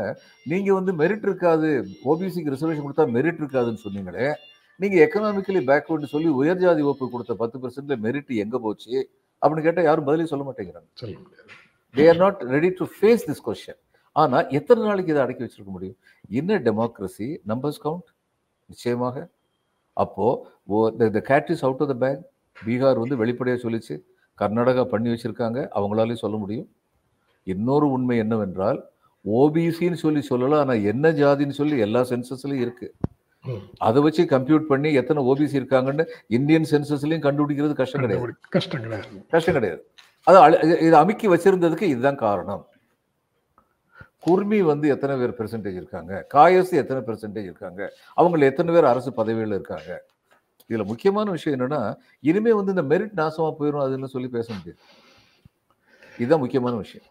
நீங்க 0.50 0.70
வந்து 0.78 0.92
மெரிட் 1.00 1.26
இருக்காது. 1.28 1.70
ஓபிசிக்கு 2.10 2.52
ரிசர்வேஷன் 2.54 2.84
கொடுத்தா 2.86 3.06
மெரிட் 3.16 3.40
இருக்காதுன்னு 3.42 3.84
சொன்னீங்களே 3.86 4.26
நீங்க 4.80 4.96
எக்கனாமிக்கலி 5.04 5.60
பேக்வர்டு 5.70 6.04
சொல்லி 6.04 6.28
உயர் 6.28 6.58
ஜாதி 6.58 6.82
வகுப்பு 6.82 7.10
கொடுத்த 7.10 7.34
பத்து 7.34 7.58
பர்சன்ட்ல 7.58 7.96
மெரிட் 8.06 8.36
எங்க 8.44 8.58
போச்சு? 8.58 9.10
அப்படின்னு 9.42 9.62
கேட்டா 9.62 9.82
யாரும் 9.82 10.04
பதிலே 10.04 10.26
சொல்ல 10.26 10.44
மாட்டேங்கிறாங்க. 10.44 10.88
They 11.94 12.08
are 12.08 12.16
not 12.16 12.40
ready 12.54 12.68
to 12.68 12.84
face 12.94 13.24
this 13.28 13.42
question 13.46 13.80
ஆனா 14.12 14.40
எத்தனை 14.58 14.84
நாளைக்கு 14.84 15.12
இதை 15.12 15.22
அடக்கி 15.24 15.44
வச்சிருக்க 15.44 15.72
முடியும்? 15.76 15.96
என்ன 16.28 16.58
டெமோக்ரஸி 16.58 17.28
நம்பர்ஸ் 17.48 17.80
கவுண்ட் 17.84 18.08
நிச்சயமாக. 18.70 19.16
அப்போ 19.92 20.26
the 20.98 21.20
cat 21.30 21.50
is 21.54 21.64
out 21.64 21.80
of 21.80 21.88
the 21.88 21.96
bag 22.04 22.20
Bihar 22.66 22.98
வந்து 22.98 23.16
வெளிப்படையாக 23.16 23.62
சொல்லிச்சு. 23.64 23.94
கர்நாடகா 24.38 24.84
பண்ணி 24.84 25.08
வச்சிருக்காங்க. 25.10 25.58
அவங்களாலே 25.78 26.14
சொல்ல 26.14 26.36
முடியும். 26.36 26.68
இன்னொரு 27.44 27.90
உண்மை 27.90 28.18
என்னவென்றால் 28.18 28.78
ஓபிசின்னு 29.24 29.98
சொல்லி 30.04 30.20
சொல்லலாம் 30.20 30.58
ஆனா 30.58 30.72
என்ன 30.72 31.12
ஜாதின்னு 31.12 31.58
சொல்லி 31.60 31.78
எல்லா 31.78 32.00
சென்சஸ்லயும் 32.00 32.64
இருக்கு. 32.66 32.94
ம். 32.98 33.13
அதை 33.76 34.02
வச்சு 34.02 34.24
கம்ப்யூட் 34.24 34.60
பண்ணி 34.60 34.92
எத்தனை 34.92 35.24
ஓபிசி 35.24 35.56
இருக்காங்கன்னு 35.56 36.06
இந்தியன் 36.26 36.66
சென்சஸ்லயும் 36.70 37.22
கண்டுபிடிக்கிறது 37.22 37.74
கஷ்டம் 37.74 38.00
கிடையாது. 38.00 38.34
கஷ்டம் 38.48 38.80
கிடையாது. 38.80 39.26
கஷ்டம் 39.30 39.54
கிடையாது. 39.54 39.90
அது 40.22 40.40
இது- 40.40 40.90
அமுக்கி 40.90 41.28
வச்சிருந்ததுக்கு 41.28 41.82
இதுதான் 41.82 42.16
காரணம். 42.16 42.68
குர்மி 44.26 44.60
வந்து 44.60 44.88
எத்தனை 44.88 45.16
பேர் 45.16 45.30
பெர்சன்டேஜ் 45.30 45.72
இருக்காங்க? 45.72 46.26
காயஸ் 46.34 46.70
எத்தனை 46.70 47.02
பெர்சன்டேஜ் 47.06 47.42
இருக்காங்க? 47.42 47.92
அவங்கள 48.16 48.40
எத்தனை 48.40 48.74
பேர் 48.74 48.84
அரசு 48.84 49.12
பதவியில் 49.12 49.48
இருக்காங்க? 49.48 50.04
இதுல 50.68 50.84
முக்கியமான 50.84 51.30
விஷயம் 51.30 51.60
என்னன்னா 51.60 51.96
இனிமே 52.20 52.52
வந்து 52.52 52.82
இந்த 52.82 52.98
மெரிட் 52.98 53.18
நாசமா 53.18 53.54
போயிடும் 53.58 53.80
அதுன்னு 53.80 54.04
சொல்லி 54.04 54.28
பேச 54.28 54.52
முடியாது. 54.52 54.78
இதுதான் 56.18 56.38
முக்கியமான 56.38 56.76
விஷயம். 56.76 57.06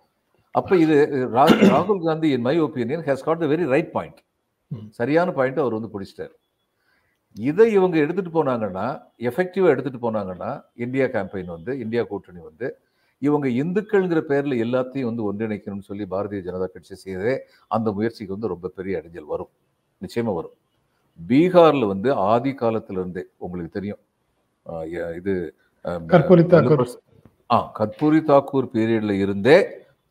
அப்ப 0.52 0.76
இது 0.76 1.10
ராகுல் 1.34 2.06
Gandhi 2.06 2.30
in 2.30 2.42
my 2.42 2.62
opinion 2.62 3.02
has 3.02 3.24
got 3.24 3.40
the 3.40 3.46
very 3.46 3.68
right 3.68 3.92
point. 3.92 4.18
சரியான 5.00 5.32
பாயிண்ட் 5.38 5.62
அவர் 5.64 5.78
வந்து 5.78 5.92
பிடிச்சிட்டாரு. 5.94 6.34
இதை 7.38 7.66
இவங்க 7.78 7.96
எடுத்துட்டு 7.98 8.32
போனாங்கன்னா 8.38 8.88
எஃபெக்டிவா 9.30 9.70
எடுத்துட்டு 9.74 10.02
போனாங்கன்னா 10.06 10.50
இந்தியா 10.86 11.06
கேம்பெயின் 11.16 11.54
வந்து 11.56 11.72
இந்தியா 11.84 12.04
கூட்டணி 12.12 12.42
வந்து 12.50 12.68
இவங்க 13.22 13.48
இந்துக்கள்ங்கிற 13.62 14.22
பேர்ல 14.30 14.56
எல்லாத்தையும் 14.66 15.10
வந்து 15.10 15.24
ஒன்றிணைக்கணும்னு 15.28 15.88
சொல்லி 15.90 16.06
பாரதிய 16.14 16.42
ஜனதா 16.48 16.68
கட்சி 16.74 16.96
செய்தே 17.04 17.34
அந்த 17.68 17.92
முயற்சிக்கு 17.98 18.36
வந்து 18.36 18.52
ரொம்ப 18.54 18.72
பெரிய 18.78 19.00
அடைஞ்சல் 19.00 19.32
வரும். 19.34 19.52
நிச்சயமா 20.02 20.34
வரும். 20.40 20.56
பீகார்ல 21.20 21.88
வந்து 21.94 22.10
ஆதி 22.32 22.52
காலத்துல 22.62 23.02
இருந்தே 23.02 23.24
உங்களுக்கு 23.38 23.78
தெரியும். 23.78 24.02
இது. 25.20 25.34
ஆ 27.50 27.58
கற்பூரி 27.78 28.20
தாக்கூர் 28.30 28.68
பீரியட்ல 28.76 29.16
இருந்தே 29.24 29.58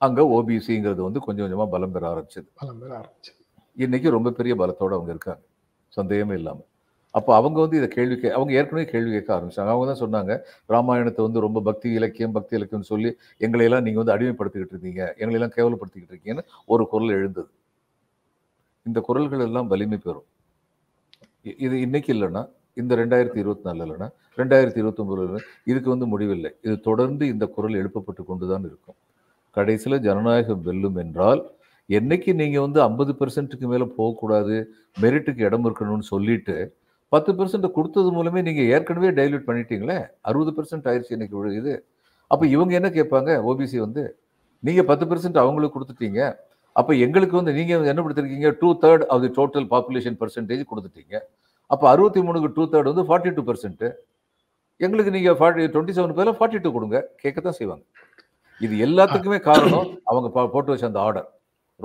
அங்க 0.02 0.20
ஓபிசிங்கிறது 0.36 1.02
வந்து 1.08 1.20
கொஞ்சம் 1.26 1.44
கொஞ்சமா 1.46 1.66
பலம் 1.74 1.94
பெற 1.94 2.04
ஆரம்பிச்சது. 2.12 2.48
பலம் 2.60 2.80
பெற 2.82 2.90
ஆரம்பிச்சு 3.00 3.32
இன்னைக்கு 3.76 4.08
ரொம்ப 4.16 4.30
பெரிய 4.38 4.54
பலத்தோட 4.60 4.92
அவங்க 4.98 5.10
இருக்காங்க. 5.14 5.42
சந்தேகமே 5.92 6.34
இல்லாமல் 6.40 6.68
அப்போ 7.18 7.30
அவங்க 7.38 7.58
வந்து 7.64 7.76
இதை 7.78 7.88
கேள்வி 7.94 8.16
கே 8.20 8.28
அவங்க 8.36 8.52
ஏற்கனவே 8.58 8.84
கேள்வி 8.92 9.10
கேட்க 9.14 9.30
ஆரம்பிச்சாங்க. 9.36 9.70
அவங்க 9.72 9.86
தான் 9.90 10.02
சொன்னாங்க 10.04 10.32
ராமாயணத்தை 10.74 11.22
வந்து 11.26 11.40
ரொம்ப 11.46 11.58
பக்தி 11.68 11.88
இலக்கியம் 11.98 12.34
பக்தி 12.36 12.52
இலக்கியம்னு 12.58 12.88
சொல்லி 12.92 13.10
எங்களையெல்லாம் 13.44 13.84
நீங்க 13.86 13.98
வந்து 14.02 14.14
அடிமைப்படுத்திக்கிட்டு 14.14 14.74
இருக்கீங்க 14.76 15.02
எங்களையெல்லாம் 15.20 15.54
கேவலப்படுத்திக்கிட்டு 15.56 16.14
இருக்கீங்கன்னு 16.14 16.46
ஒரு 16.74 16.84
குரல் 16.92 17.12
எழுந்தது. 17.18 17.50
இந்த 18.86 18.98
குரல்கள் 19.08 19.44
எல்லாம் 19.48 19.68
வலிமை 19.72 19.98
பெறும். 20.06 20.26
இது 21.66 21.76
இன்னைக்கு 21.86 22.10
இல்லைன்னா 22.16 22.42
இந்த 22.80 22.92
ரெண்டாயிரத்தி 23.00 23.38
இருபத்தி 23.42 23.64
நாலு 23.68 23.82
இல்லைன்னா 23.86 24.08
ரெண்டாயிரத்தி 24.40 24.80
இருபத்தொம்பதுல 24.82 25.40
இதுக்கு 25.70 25.88
வந்து 25.94 26.06
முடிவில்லை. 26.12 26.50
இது 26.66 26.74
தொடர்ந்து 26.88 27.24
இந்த 27.32 27.44
குரல் 27.56 27.80
எழுப்பப்பட்டு 27.82 28.22
கொண்டு 28.30 28.46
தான் 28.52 28.64
இருக்கும். 28.70 28.98
கடைசியில 29.56 29.98
ஜனநாயகம் 30.06 30.62
வெல்லும் 30.68 30.98
என்றால் 31.04 31.42
என்னைக்கு 31.88 32.30
நீங்கள் 32.34 32.60
வந்து 32.60 32.80
ஐம்பது 32.82 33.12
பெர்சன்ட்டுக்கு 33.12 33.66
மேலே 33.66 33.86
போகக்கூடாது 33.96 34.56
மெரிட்டுக்கு 34.96 35.42
இடம் 35.42 35.66
இருக்கணும்னு 35.68 36.06
சொல்லிட்டு 36.08 36.56
பத்து 37.12 37.30
பெர்சன்ட் 37.32 37.66
கொடுத்தது 37.72 38.10
மூலமே 38.12 38.40
நீங்கள் 38.42 38.70
ஏற்கனவே 38.74 39.10
டைல்யூட் 39.10 39.48
பண்ணிட்டீங்களே 39.48 39.96
அறுபது 40.20 40.52
பெர்சன்ட் 40.56 40.86
ஆயிடுச்சு 40.90 41.16
இன்னைக்கு 41.16 41.36
விழுகுது 41.38 41.72
அப்போ 42.30 42.44
இவங்க 42.46 42.72
என்ன 42.74 42.88
கேட்பாங்க? 42.88 43.30
ஓபிசி 43.48 43.78
வந்து 43.78 44.02
நீங்கள் 44.62 44.86
பத்து 44.86 45.04
பெர்சன்ட் 45.06 45.38
அவங்களுக்கு 45.38 45.76
கொடுத்துட்டீங்க 45.76 46.20
அப்போ 46.76 46.92
எங்களுக்கு 46.96 47.34
வந்து 47.36 47.52
நீங்கள் 47.52 47.82
என்ன 47.84 48.02
கொடுத்துருக்கீங்க? 48.02 48.50
Two 48.60 48.68
third 48.82 49.04
of 49.06 49.22
the 49.22 49.30
total 49.38 49.66
population 49.70 50.16
percentage 50.20 50.62
கொடுத்துட்டீங்க. 50.70 51.14
அப்போ 51.70 51.84
அறுபத்தி 51.90 52.20
மூணுக்கு 52.20 52.48
டூ 52.54 52.64
தேர்ட் 52.64 52.90
வந்து 52.92 53.04
ஃபார்ட்டி 53.08 53.32
டூ 53.34 53.42
பர்சன்ட்டு 53.42 53.88
எங்களுக்கு 54.80 55.10
நீங்கள் 55.10 55.36
ஃபார்ட்டி 55.40 55.66
டுவெண்ட்டி 55.74 55.96
செவன் 55.98 56.16
பேரில் 56.16 56.36
ஃபார்ட்டி 56.38 56.58
டூ 56.58 56.72
கொடுங்க 56.72 56.98
கேட்க 57.16 57.40
தான் 57.40 57.58
செய்வாங்க. 57.58 57.84
இது 58.60 58.74
எல்லாத்துக்குமே 58.86 59.38
காரணம் 59.48 59.88
அவங்க 60.04 60.28
பா- 60.34 60.50
போட்டு 60.50 60.72
வச்ச 60.72 60.86
அந்த 60.86 61.00
ஆர்டர் 61.00 61.28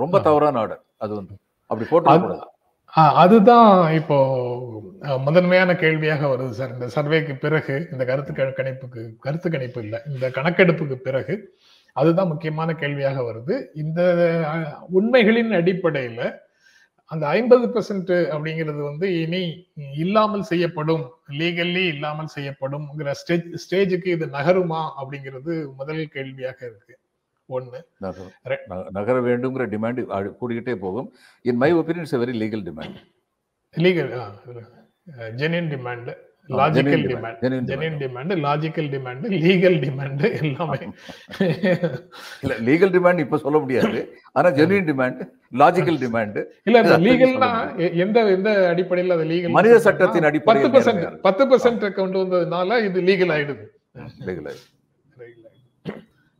ரொம்ப 0.02 0.16
தவறான 0.28 0.58
ஆர்டர். 0.62 0.82
அது 1.04 1.12
வந்து. 1.20 1.34
அப்படி 1.70 1.86
போட்டு 1.90 2.46
அதுதான் 3.22 3.70
இப்போ 4.00 4.16
முதன்மையான 5.26 5.70
கேள்வியாக 5.82 6.28
வருது 6.32 6.54
சார். 6.58 6.72
இந்த 6.76 6.86
சர்வேக்கு 6.94 7.34
பிறகு 7.42 7.74
இந்த 7.92 8.02
கருத்து 8.10 8.32
கணிப்புக்கு 8.60 9.02
கருத்து 9.26 9.48
கணிப்பு 9.54 9.80
இல்லை. 9.84 9.98
இந்த 10.12 10.26
கணக்கெடுப்புக்கு 10.36 10.96
பிறகு 11.08 11.34
அதுதான் 11.96 12.30
முக்கியமான 12.32 12.70
கேள்வியாக 12.82 13.18
வருது. 13.28 13.54
இந்த 13.82 14.00
உண்மைகளின் 14.98 15.52
அடிப்படையில 15.60 16.22
அந்த 17.12 17.24
ஐம்பது 17.36 17.66
பெர்சன்ட் 17.74 18.14
அப்படிங்கிறது 18.34 18.80
வந்து 18.88 19.06
இனி 19.20 19.42
இல்லாமல் 20.04 20.48
செய்யப்படும் 20.50 21.04
லீகல்லி 21.38 21.84
இல்லாமல் 21.94 22.32
செய்யப்படும்ங்கிற 22.36 23.12
ஸ்டேஜ் 23.20 23.46
ஸ்டேஜுக்கு 23.64 24.10
இது 24.16 24.26
நகருமா 24.38 24.80
அப்படிங்கிறது 25.00 25.52
முதல் 25.78 26.02
கேள்வியாக 26.16 26.58
இருக்கு. 26.70 26.94
ஒண்ணு. 27.48 27.80
நகர- 27.98 29.20
வேண்டுங்கிற 29.20 29.68
டிமாண்ட் 29.68 30.34
கூடிக்கிட்டே 30.40 30.74
போகும். 30.74 31.14
In 31.42 31.56
my. 31.56 31.74
Opinion 31.74 31.98
it's 31.98 32.16
very 32.16 32.34
legal 32.34 32.62
demand 32.62 32.94
legal 33.76 34.30
genuine 35.34 35.68
demand 35.68 36.16
logical 36.48 37.08
demand. 37.08 37.64
Genuine 37.64 37.96
demand 37.96 38.40
logical 38.40 38.88
demand 38.88 39.28
legal 39.28 39.80
demand 39.80 40.42
எல்லாமே. 40.42 40.78
இல்ல 42.40 42.56
லீகல் 42.56 42.90
டிமாண்ட் 42.90 43.18
இப்ப 43.18 43.38
சொல்ல 43.38 43.58
முடியாது. 43.58 44.16
ஆனா 44.32 44.48
ஜெனுவின் 44.48 44.84
டிமாண்ட் 44.84 45.28
லாஜிக்கல் 45.52 45.98
டிமாண்ட் 45.98 46.44
இல்ல 46.64 46.82
லீகல்னா 46.98 47.96
எந்த 47.96 48.30
எந்த 48.30 48.68
அடிப்படையில் 48.68 49.14
அது 49.14 49.24
லீகல் 49.24 49.48
மனித 49.48 49.78
சட்டத்தின் 49.78 50.22
பத்து 50.22 50.26
அடிப்படையில் 50.26 50.70
பர்சன்ட் 50.70 50.98
நேர்மையானது. 50.98 51.16
பத்து 51.16 51.56
பர்சன்ட் 51.56 51.92
கொண்டு 51.92 52.24
வந்ததுனால 52.24 52.84
இது 52.84 53.00
லீகல் 53.00 53.28
ஆயிடுது. 53.28 53.66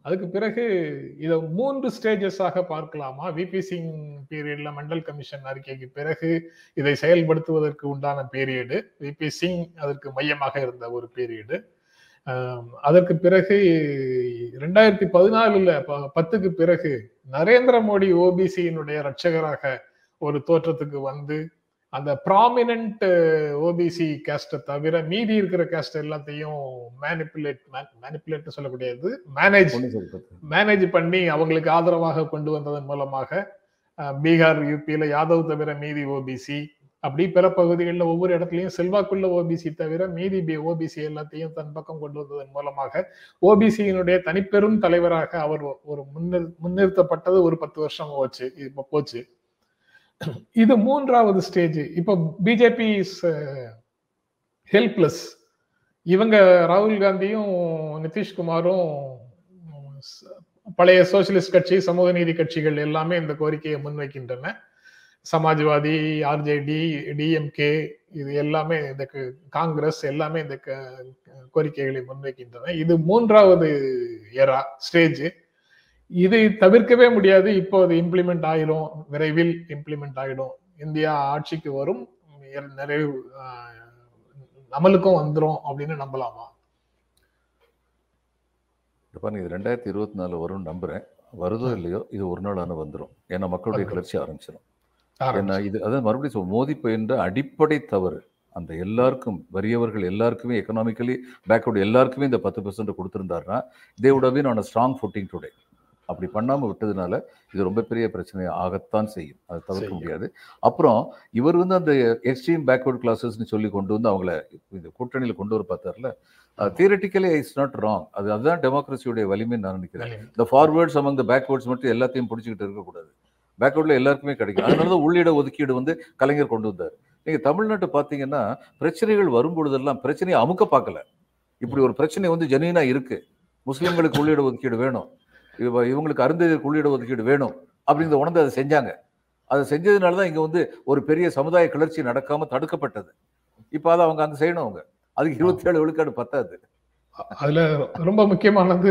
அதுக்கு 0.05 0.27
பிறகு 0.29 0.65
இதை 1.19 1.37
மூன்று 1.57 1.89
ஸ்டேஜஸாக 1.97 2.63
பார்க்கலாமா? 2.67 3.25
விபி 3.37 3.61
சிங் 3.61 3.91
பீரியட்ல 4.31 4.69
மண்டல் 4.77 5.03
கமிஷன் 5.03 5.45
அறிக்கைக்கு 5.45 5.89
பிறகு 5.93 6.31
இதை 6.77 6.95
செயல்படுத்துவதற்கு 7.03 7.85
உண்டான 7.87 8.29
பீரியடு 8.33 8.77
விபி 9.01 9.29
சிங் 9.39 9.65
அதற்கு 9.77 10.09
மையமாக 10.13 10.55
இருந்த 10.61 10.87
ஒரு 10.91 11.09
பீரியடு 11.17 11.59
அதற்கு 12.83 13.15
பிறகு 13.19 13.57
ரெண்டாயிரத்தி 14.61 15.07
பதினாலுல 15.13 15.75
ப- 15.85 16.09
பத்துக்கு 16.17 16.51
பிறகு 16.55 16.93
நரேந்திர 17.33 17.77
மோடி 17.83 18.09
ஓபிசியினுடைய 18.21 18.99
ரட்சகராக 19.03 19.63
ஒரு 20.23 20.39
தோற்றத்துக்கு 20.47 20.99
வந்து 21.05 21.37
அந்த 21.93 22.21
ப்ராமினன்ட் 22.27 23.05
ஓபிசி 23.55 24.09
கேஸ்ட்டை 24.27 24.59
தவிர 24.65 25.03
மீதி 25.03 25.35
இருக்கிற 25.35 25.63
கேஸ்ட் 25.65 25.97
எல்லாத்தையும் 25.97 26.59
மேனிப்புலேட் 27.03 27.63
மேனிப்புலேட் 28.03 28.57
சொல்லக்கூடியது 28.57 29.11
மேனேஜ் 29.39 29.77
மேனேஜ் 30.43 30.91
பண்ணி 30.91 31.29
அவங்களுக்கு 31.29 31.71
ஆதரவாக 31.71 32.27
கொண்டு 32.29 32.51
வந்ததன் 32.51 32.85
மூலமாக 32.85 33.47
பீகார் 34.23 34.61
யூபியில 34.71 35.07
யாதவ் 35.07 35.49
தவிர 35.49 35.75
மீதி 35.75 36.05
ஓபிசி 36.05 36.59
அப்படி 37.05 37.25
பிற 37.29 37.51
பகுதிகளில் 37.51 38.01
ஒவ்வொரு 38.01 38.35
இடத்துலயும் 38.37 38.77
செல்வாக்குள்ள 38.77 39.27
ஓபிசி 39.29 39.75
தவிர 39.75 40.07
மீதி 40.09 40.57
ஓபிசி 40.57 41.01
எல்லாத்தையும் 41.01 41.53
தன் 41.53 41.73
பக்கம் 41.73 42.01
கொண்டு 42.01 42.19
வந்ததன் 42.21 42.53
மூலமாக 42.53 43.03
ஓபிசியினுடைய 43.43 44.19
தனிப்பெரும் 44.19 44.79
தலைவராக 44.79 45.41
அவர் 45.41 45.63
ஒரு 45.85 46.05
முன்னிறு 46.13 46.47
முன்னிறுத்தப்பட்டது 46.63 47.43
ஒரு 47.43 47.59
பத்து 47.59 47.81
வருஷம் 47.81 48.15
போச்சு 48.17 48.53
இப்ப 48.57 48.87
போச்சு. 48.91 49.21
இது 50.53 50.77
மூன்றாவது 50.77 51.43
ஸ்டேஜ் 51.43 51.79
இப்போ 51.79 52.37
பிஜேபி 52.45 53.05
ஹெல்ப்லெஸ் 54.73 55.21
uh, 55.25 55.37
இவங்க 56.03 56.37
ராகுல் 56.69 56.99
காந்தியும் 56.99 57.53
நிதிஷ்குமாரும் 58.05 58.89
பழைய 60.75 61.03
சோசியலிஸ்ட் 61.13 61.53
கட்சி 61.53 61.81
சமூக 61.81 62.13
நீதி 62.13 62.33
கட்சிகள் 62.33 62.77
எல்லாமே 62.77 63.17
இந்த 63.17 63.35
கோரிக்கையை 63.35 63.83
முன்வைக்கின்றன. 63.83 64.57
சமாஜ்வாதி 65.33 65.95
ஆர்ஜேடி 66.23 66.81
டிஎம்கே 67.17 67.71
இது 68.13 68.35
எல்லாமே 68.35 68.79
இந்த 68.81 69.11
காங்கிரஸ் 69.51 70.03
எல்லாமே 70.03 70.41
இந்த 70.41 70.57
க- 70.57 71.05
கோரிக்கைகளை 71.51 72.03
முன்வைக்கின்றன. 72.09 72.75
இது 72.77 72.99
மூன்றாவது 72.99 73.69
எரா 74.35 74.63
ஸ்டேஜ் 74.79 75.35
இதை 76.09 76.47
தவிர்க்கவே 76.47 77.13
முடியாது. 77.15 77.57
இப்போ 77.57 77.83
அது 77.85 77.95
இம்ப்ளிமெண்ட் 77.95 78.47
ஆயிரும். 78.53 78.89
விரைவில் 79.09 79.65
இம்ப்ளிமெண்ட் 79.69 80.19
ஆயிடும். 80.25 80.55
இந்தியா 80.85 81.13
ஆட்சிக்கு 81.35 81.73
வரும். 81.73 82.09
நிறைவு 82.77 83.31
அமலுக்கும் 84.79 85.19
வந்துரும் 85.21 85.59
அப்படின்னு 85.69 85.97
நம்பலாமா? 86.05 86.47
இது 89.13 89.53
ரெண்டாயிரத்தி 89.55 89.91
இருபத்தி 89.93 90.19
நாலு 90.21 90.35
வரும்னு 90.43 90.69
நம்புறேன். 90.71 91.05
வருதோ 91.41 91.73
இல்லையோ 91.77 92.07
இது 92.11 92.29
ஒரு 92.29 92.41
நாளான 92.41 92.75
வந்துரும். 92.83 93.13
ஏன்னா 93.35 93.49
மக்களுடைய. 93.55 93.87
கிளர்ச்சி 93.91 94.19
ஆரம்பிச்சிடும் 94.19 94.65
ஆரம்பிச்சு. 95.21 95.39
ஏன்னா 95.39 95.65
இது 95.69 95.79
அதான் 95.79 96.07
மறுபடியும் 96.09 96.37
சொல் 96.37 96.53
மோதி 96.57 96.75
பயின்ற 96.77 97.21
அடிப்படை 97.27 97.85
தவறு. 97.85 98.21
அந்த 98.59 98.75
எல்லாருக்கும் 98.75 99.47
வறியவர்கள் 99.57 100.05
எல்லாருக்குமே 100.13 100.61
எக்கனாமிக்கலி 100.61 101.17
பேக்வர்டு 101.49 101.81
எல்லாருக்குமே 101.87 102.29
இந்த 102.31 102.39
பத்து 102.39 102.63
percent 102.67 102.97
கொடுத்துருந்தாருன்னா 102.99 103.59
they 104.03 104.13
would 104.15 104.27
have 104.29 104.37
been 104.39 104.49
on 104.53 104.61
a 104.63 104.67
strong 104.71 104.95
footing 105.03 105.27
today. 105.35 105.53
அப்படி 106.09 106.29
பண்ணாம 106.35 106.69
விட்டதுனால 106.71 107.15
இது 107.53 107.67
ரொம்ப 107.69 107.81
பெரிய 107.91 108.05
பிரச்சனை 108.15 108.45
ஆகத்தான் 108.65 109.09
செய்யும். 109.15 109.39
அதை 109.47 109.59
தவிர்க்க. 109.67 109.95
முடியாது. 109.99 110.27
அப்புறம் 110.69 111.01
இவர் 111.41 111.57
வந்து 111.63 111.75
அந்த 111.81 111.93
எக்ஸ்ட்ரீம் 112.31 112.65
பேக்வர்ட் 112.71 113.03
கிளாஸஸ்னு 113.05 113.49
சொல்லி 113.53 113.71
கொண்டு 113.77 113.93
வந்து 113.97 114.11
அவங்கள 114.13 114.33
இந்த 114.77 114.89
கூட்டணியில 114.99 115.35
கொண்டு 115.41 115.55
வர 115.57 115.65
பார்த்தார்ல. 115.73 116.11
தியரட்டிக்கலி 116.79 117.31
இட்ஸ் 117.39 117.59
நாட் 117.59 117.77
ராங் 117.85 118.05
அது 118.19 118.33
அதுதான் 118.37 118.63
டெமோக்ரஸியுடைய 118.63 119.25
வலிமைன்னு 119.33 119.65
நான் 119.67 119.79
நினைக்கிறேன். 119.81 120.15
இந்த 120.33 120.47
ஃபார்வேர்ட்ஸ் 120.53 120.99
among 121.03 121.19
the 121.21 121.27
பேக்வேர்ட்ஸ் 121.33 121.69
மட்டும் 121.73 121.93
எல்லாத்தையும் 121.95 122.31
பிடிச்சிக்கிட்டு 122.31 122.67
இருக்கக்கூடாது. 122.69 123.11
பேக்வேர்டில் 123.61 123.99
எல்லாருக்குமே 124.01 124.35
கிடைக்கும். 124.41 124.67
அதனால 124.67 124.89
தான் 124.95 125.05
உள்ளிட 125.07 125.31
ஒதுக்கீடு 125.35 125.73
வந்து 125.75 125.93
கலைஞர் 126.17 126.53
கொண்டு 126.55 126.69
வந்தார். 126.69 126.95
நீங்கள் 127.27 127.45
தமிழ்நாட்டை 127.49 127.89
பார்த்தீங்கன்னா 127.97 128.43
பிரச்சனைகள் 128.79 129.31
வரும்பொழுதெல்லாம் 129.37 130.01
பிரச்சனையை 130.05 130.39
அமுக்க 130.43 130.67
பார்க்கல. 130.75 130.99
இப்படி 131.63 131.83
ஒரு 131.83 131.95
பிரச்சனை 132.01 132.31
வந்து 132.35 132.47
ஜெனீனா 132.47 132.83
இருக்கு. 132.93 133.17
முஸ்லீம்களுக்கு 133.67 134.21
உள்ளிட 134.21 134.43
ஒதுக்கீடு 134.49 134.77
வேணும். 134.77 135.09
இவங்களுக்கு 135.67 136.25
அருந்ததிற்கு 136.27 136.69
உள்ளிட 136.71 136.89
ஒதுக்கீடு 136.95 137.25
வேணும் 137.31 137.55
அப்படிங்கிறத 137.89 138.21
உணர்ந்து 138.23 138.43
அதை 138.45 138.53
செஞ்சாங்க. 138.61 138.91
அதை 139.51 139.63
செஞ்சதுனால 139.73 140.17
தான் 140.21 140.29
இங்கே 140.31 140.43
வந்து 140.47 140.61
ஒரு 140.91 141.01
பெரிய 141.11 141.27
சமுதாய 141.37 141.67
கிளர்ச்சி 141.75 142.01
நடக்காம 142.09 142.49
தடுக்கப்பட்டது. 142.55 143.11
இப்போ 143.77 143.89
அதை 143.95 144.03
அவங்க 144.07 144.23
அங்கே 144.25 144.39
செய்யணும் 144.43 144.65
அவங்க. 144.65 144.81
அதுக்கு 145.17 145.39
இருபத்தி 145.41 145.69
ஏழு 145.69 145.81
விழுக்காடு 145.83 146.13
பத்தாது. 146.21 146.55
அதுல 147.43 147.61
ரொம்ப 148.09 148.23
முக்கியமானது 148.33 148.91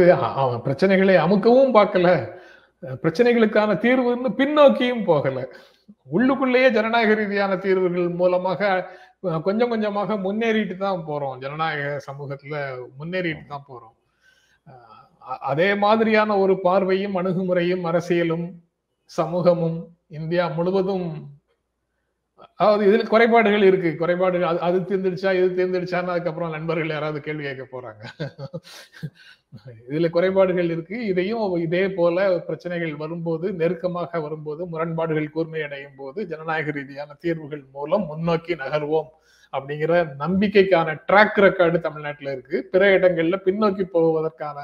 பிரச்சனைகளை 0.65 1.15
அமுக்கவும் 1.25 1.75
பார்க்கல. 1.77 2.07
பிரச்சனைகளுக்கான 3.03 3.77
தீர்வுன்னு 3.83 4.29
பின்னோக்கியும் 4.39 5.05
போகல. 5.11 5.37
உள்ளுக்குள்ளேயே 6.15 6.69
ஜனநாயக 6.77 7.13
ரீதியான 7.19 7.53
தீர்வுகள் 7.65 8.09
மூலமாக 8.21 8.71
கொஞ்சம் 9.45 9.71
கொஞ்சமாக 9.73 10.17
முன்னேறிட்டு 10.25 10.75
தான் 10.83 11.05
போறோம். 11.07 11.37
ஜனநாயக 11.43 11.85
சமூகத்துல 12.07 12.55
முன்னேறிட்டு 12.99 13.45
தான் 13.53 13.67
போறோம். 13.69 13.95
அதே 15.49 15.69
மாதிரியான 15.77 16.31
ஒரு 16.43 16.53
பார்வையும் 16.61 17.17
அணுகுமுறையும் 17.19 17.83
அரசியலும் 17.91 18.45
சமூகமும் 19.11 19.79
இந்தியா 20.17 20.45
முழுவதும் 20.57 21.07
அதாவது 22.59 22.83
இதில் 22.89 23.11
குறைபாடுகள் 23.11 23.65
இருக்கு. 23.69 23.89
குறைபாடுகள் 23.99 24.49
அது 24.49 24.59
அது 24.67 24.77
தேர்ந்தெடுச்சா 24.89 25.31
இது 25.37 25.47
தேர்ந்தெடுச்சான்னு 25.57 26.13
அதுக்கப்புறம் 26.13 26.53
நண்பர்கள் 26.55 26.93
யாராவது 26.93 27.19
கேள்வி 27.21 27.43
கேட்க 27.45 27.65
போறாங்க. 27.67 28.01
இதுல 29.87 30.07
குறைபாடுகள் 30.09 30.69
இருக்கு. 30.75 30.97
இதையும் 31.11 31.43
இதே 31.65 31.83
போல 31.97 32.17
பிரச்சனைகள் 32.47 32.93
வரும்போது 33.03 33.47
நெருக்கமாக 33.61 34.21
வரும்போது 34.25 34.63
முரண்பாடுகள் 34.73 35.29
கூர்மையடையும் 35.35 35.97
போது 35.97 36.19
ஜனநாயக 36.31 36.75
ரீதியான 36.77 37.17
தீர்வுகள் 37.23 37.63
மூலம் 37.75 38.05
முன்னோக்கி 38.11 38.55
நகர்வோம் 38.63 39.09
அப்படிங்கிற 39.53 39.93
நம்பிக்கைக்கான 40.21 40.95
ட்ராக் 41.09 41.39
ரெக்கார்டு 41.45 41.79
தமிழ்நாட்டில் 41.81 42.33
இருக்கு. 42.35 42.57
பிற 42.73 42.83
இடங்கள்ல 42.97 43.37
பின்னோக்கி 43.47 43.85
போவதற்கான 43.93 44.59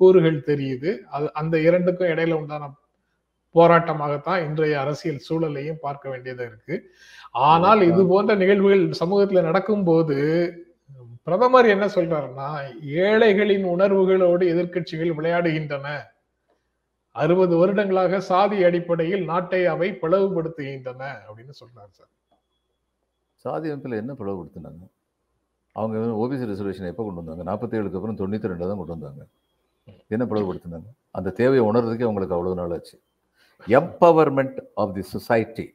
கூறுகள் 0.00 0.38
தெரியுது. 0.50 0.90
அது 1.16 1.26
அந்த 1.40 1.54
இரண்டுக்கும் 1.68 2.12
இடையில 2.12 2.38
உண்டான 2.40 2.70
போராட்டமாகத்தான் 3.54 4.42
இன்றைய 4.46 4.74
அரசியல் 4.84 5.24
சூழலையும் 5.28 5.82
பார்க்க 5.86 6.04
வேண்டியதா 6.12 6.44
இருக்கு. 6.50 6.76
ஆனால் 7.50 7.80
இது 7.90 8.02
போன்ற 8.12 8.34
நிகழ்வுகள் 8.42 8.84
சமூகத்துல 9.02 9.42
நடக்கும்போது 9.48 10.18
பிரதமர் 11.26 11.66
என்ன 11.72 11.86
சொல்றாருன்னா 11.94 12.46
ஏழைகளின் 13.06 13.66
உணர்வுகளோடு 13.72 14.44
எதிர்க்கட்சிகள் 14.52 15.16
விளையாடுகின்றன. 15.18 15.88
அறுபது 17.16 17.54
வருடங்களாக 17.60 18.20
சாதி 18.30 18.58
அடிப்படையில் 18.68 19.24
நாட்டை 19.30 19.60
அவை 19.72 19.88
பிளவுபடுத்துகின்றன 20.02 21.02
அப்படின்னு 21.26 21.54
சொல்றாரு 21.60 21.92
சார். 21.98 22.12
சாதி 23.44 23.68
அமைப்பில் 23.70 24.00
என்ன 24.02 24.12
பிளவுபடுத்தினாங்க? 24.20 24.82
அவங்க 25.76 25.98
ஓபிசி 26.22 26.46
ரிசர்வேஷன் 26.52 26.90
எப்போ 26.92 27.02
கொண்டு 27.04 27.20
வந்தாங்க? 27.22 27.44
நாற்பத்தி 27.50 27.78
ஏழுக்கு 27.78 27.98
அப்புறம் 27.98 28.20
தொண்ணூற்றி 28.20 28.50
ரெண்டாக 28.52 28.68
தான் 28.70 28.80
கொண்டு 28.80 28.96
வந்தாங்க. 28.96 29.22
என்ன 30.14 30.24
பிளவுபடுத்தினாங்க 30.30 30.88
அந்த 31.18 31.30
தேவையை 31.40 31.62
உணர்றதுக்கே 31.68 32.06
அவங்களுக்கு 32.08 32.36
அவ்வளோ 32.36 32.54
நாள் 32.54 32.74
ஆச்சு. 32.76 32.96
Empowerment 33.66 34.58
of 34.74 34.94
the 34.94 35.02
society 35.14 35.66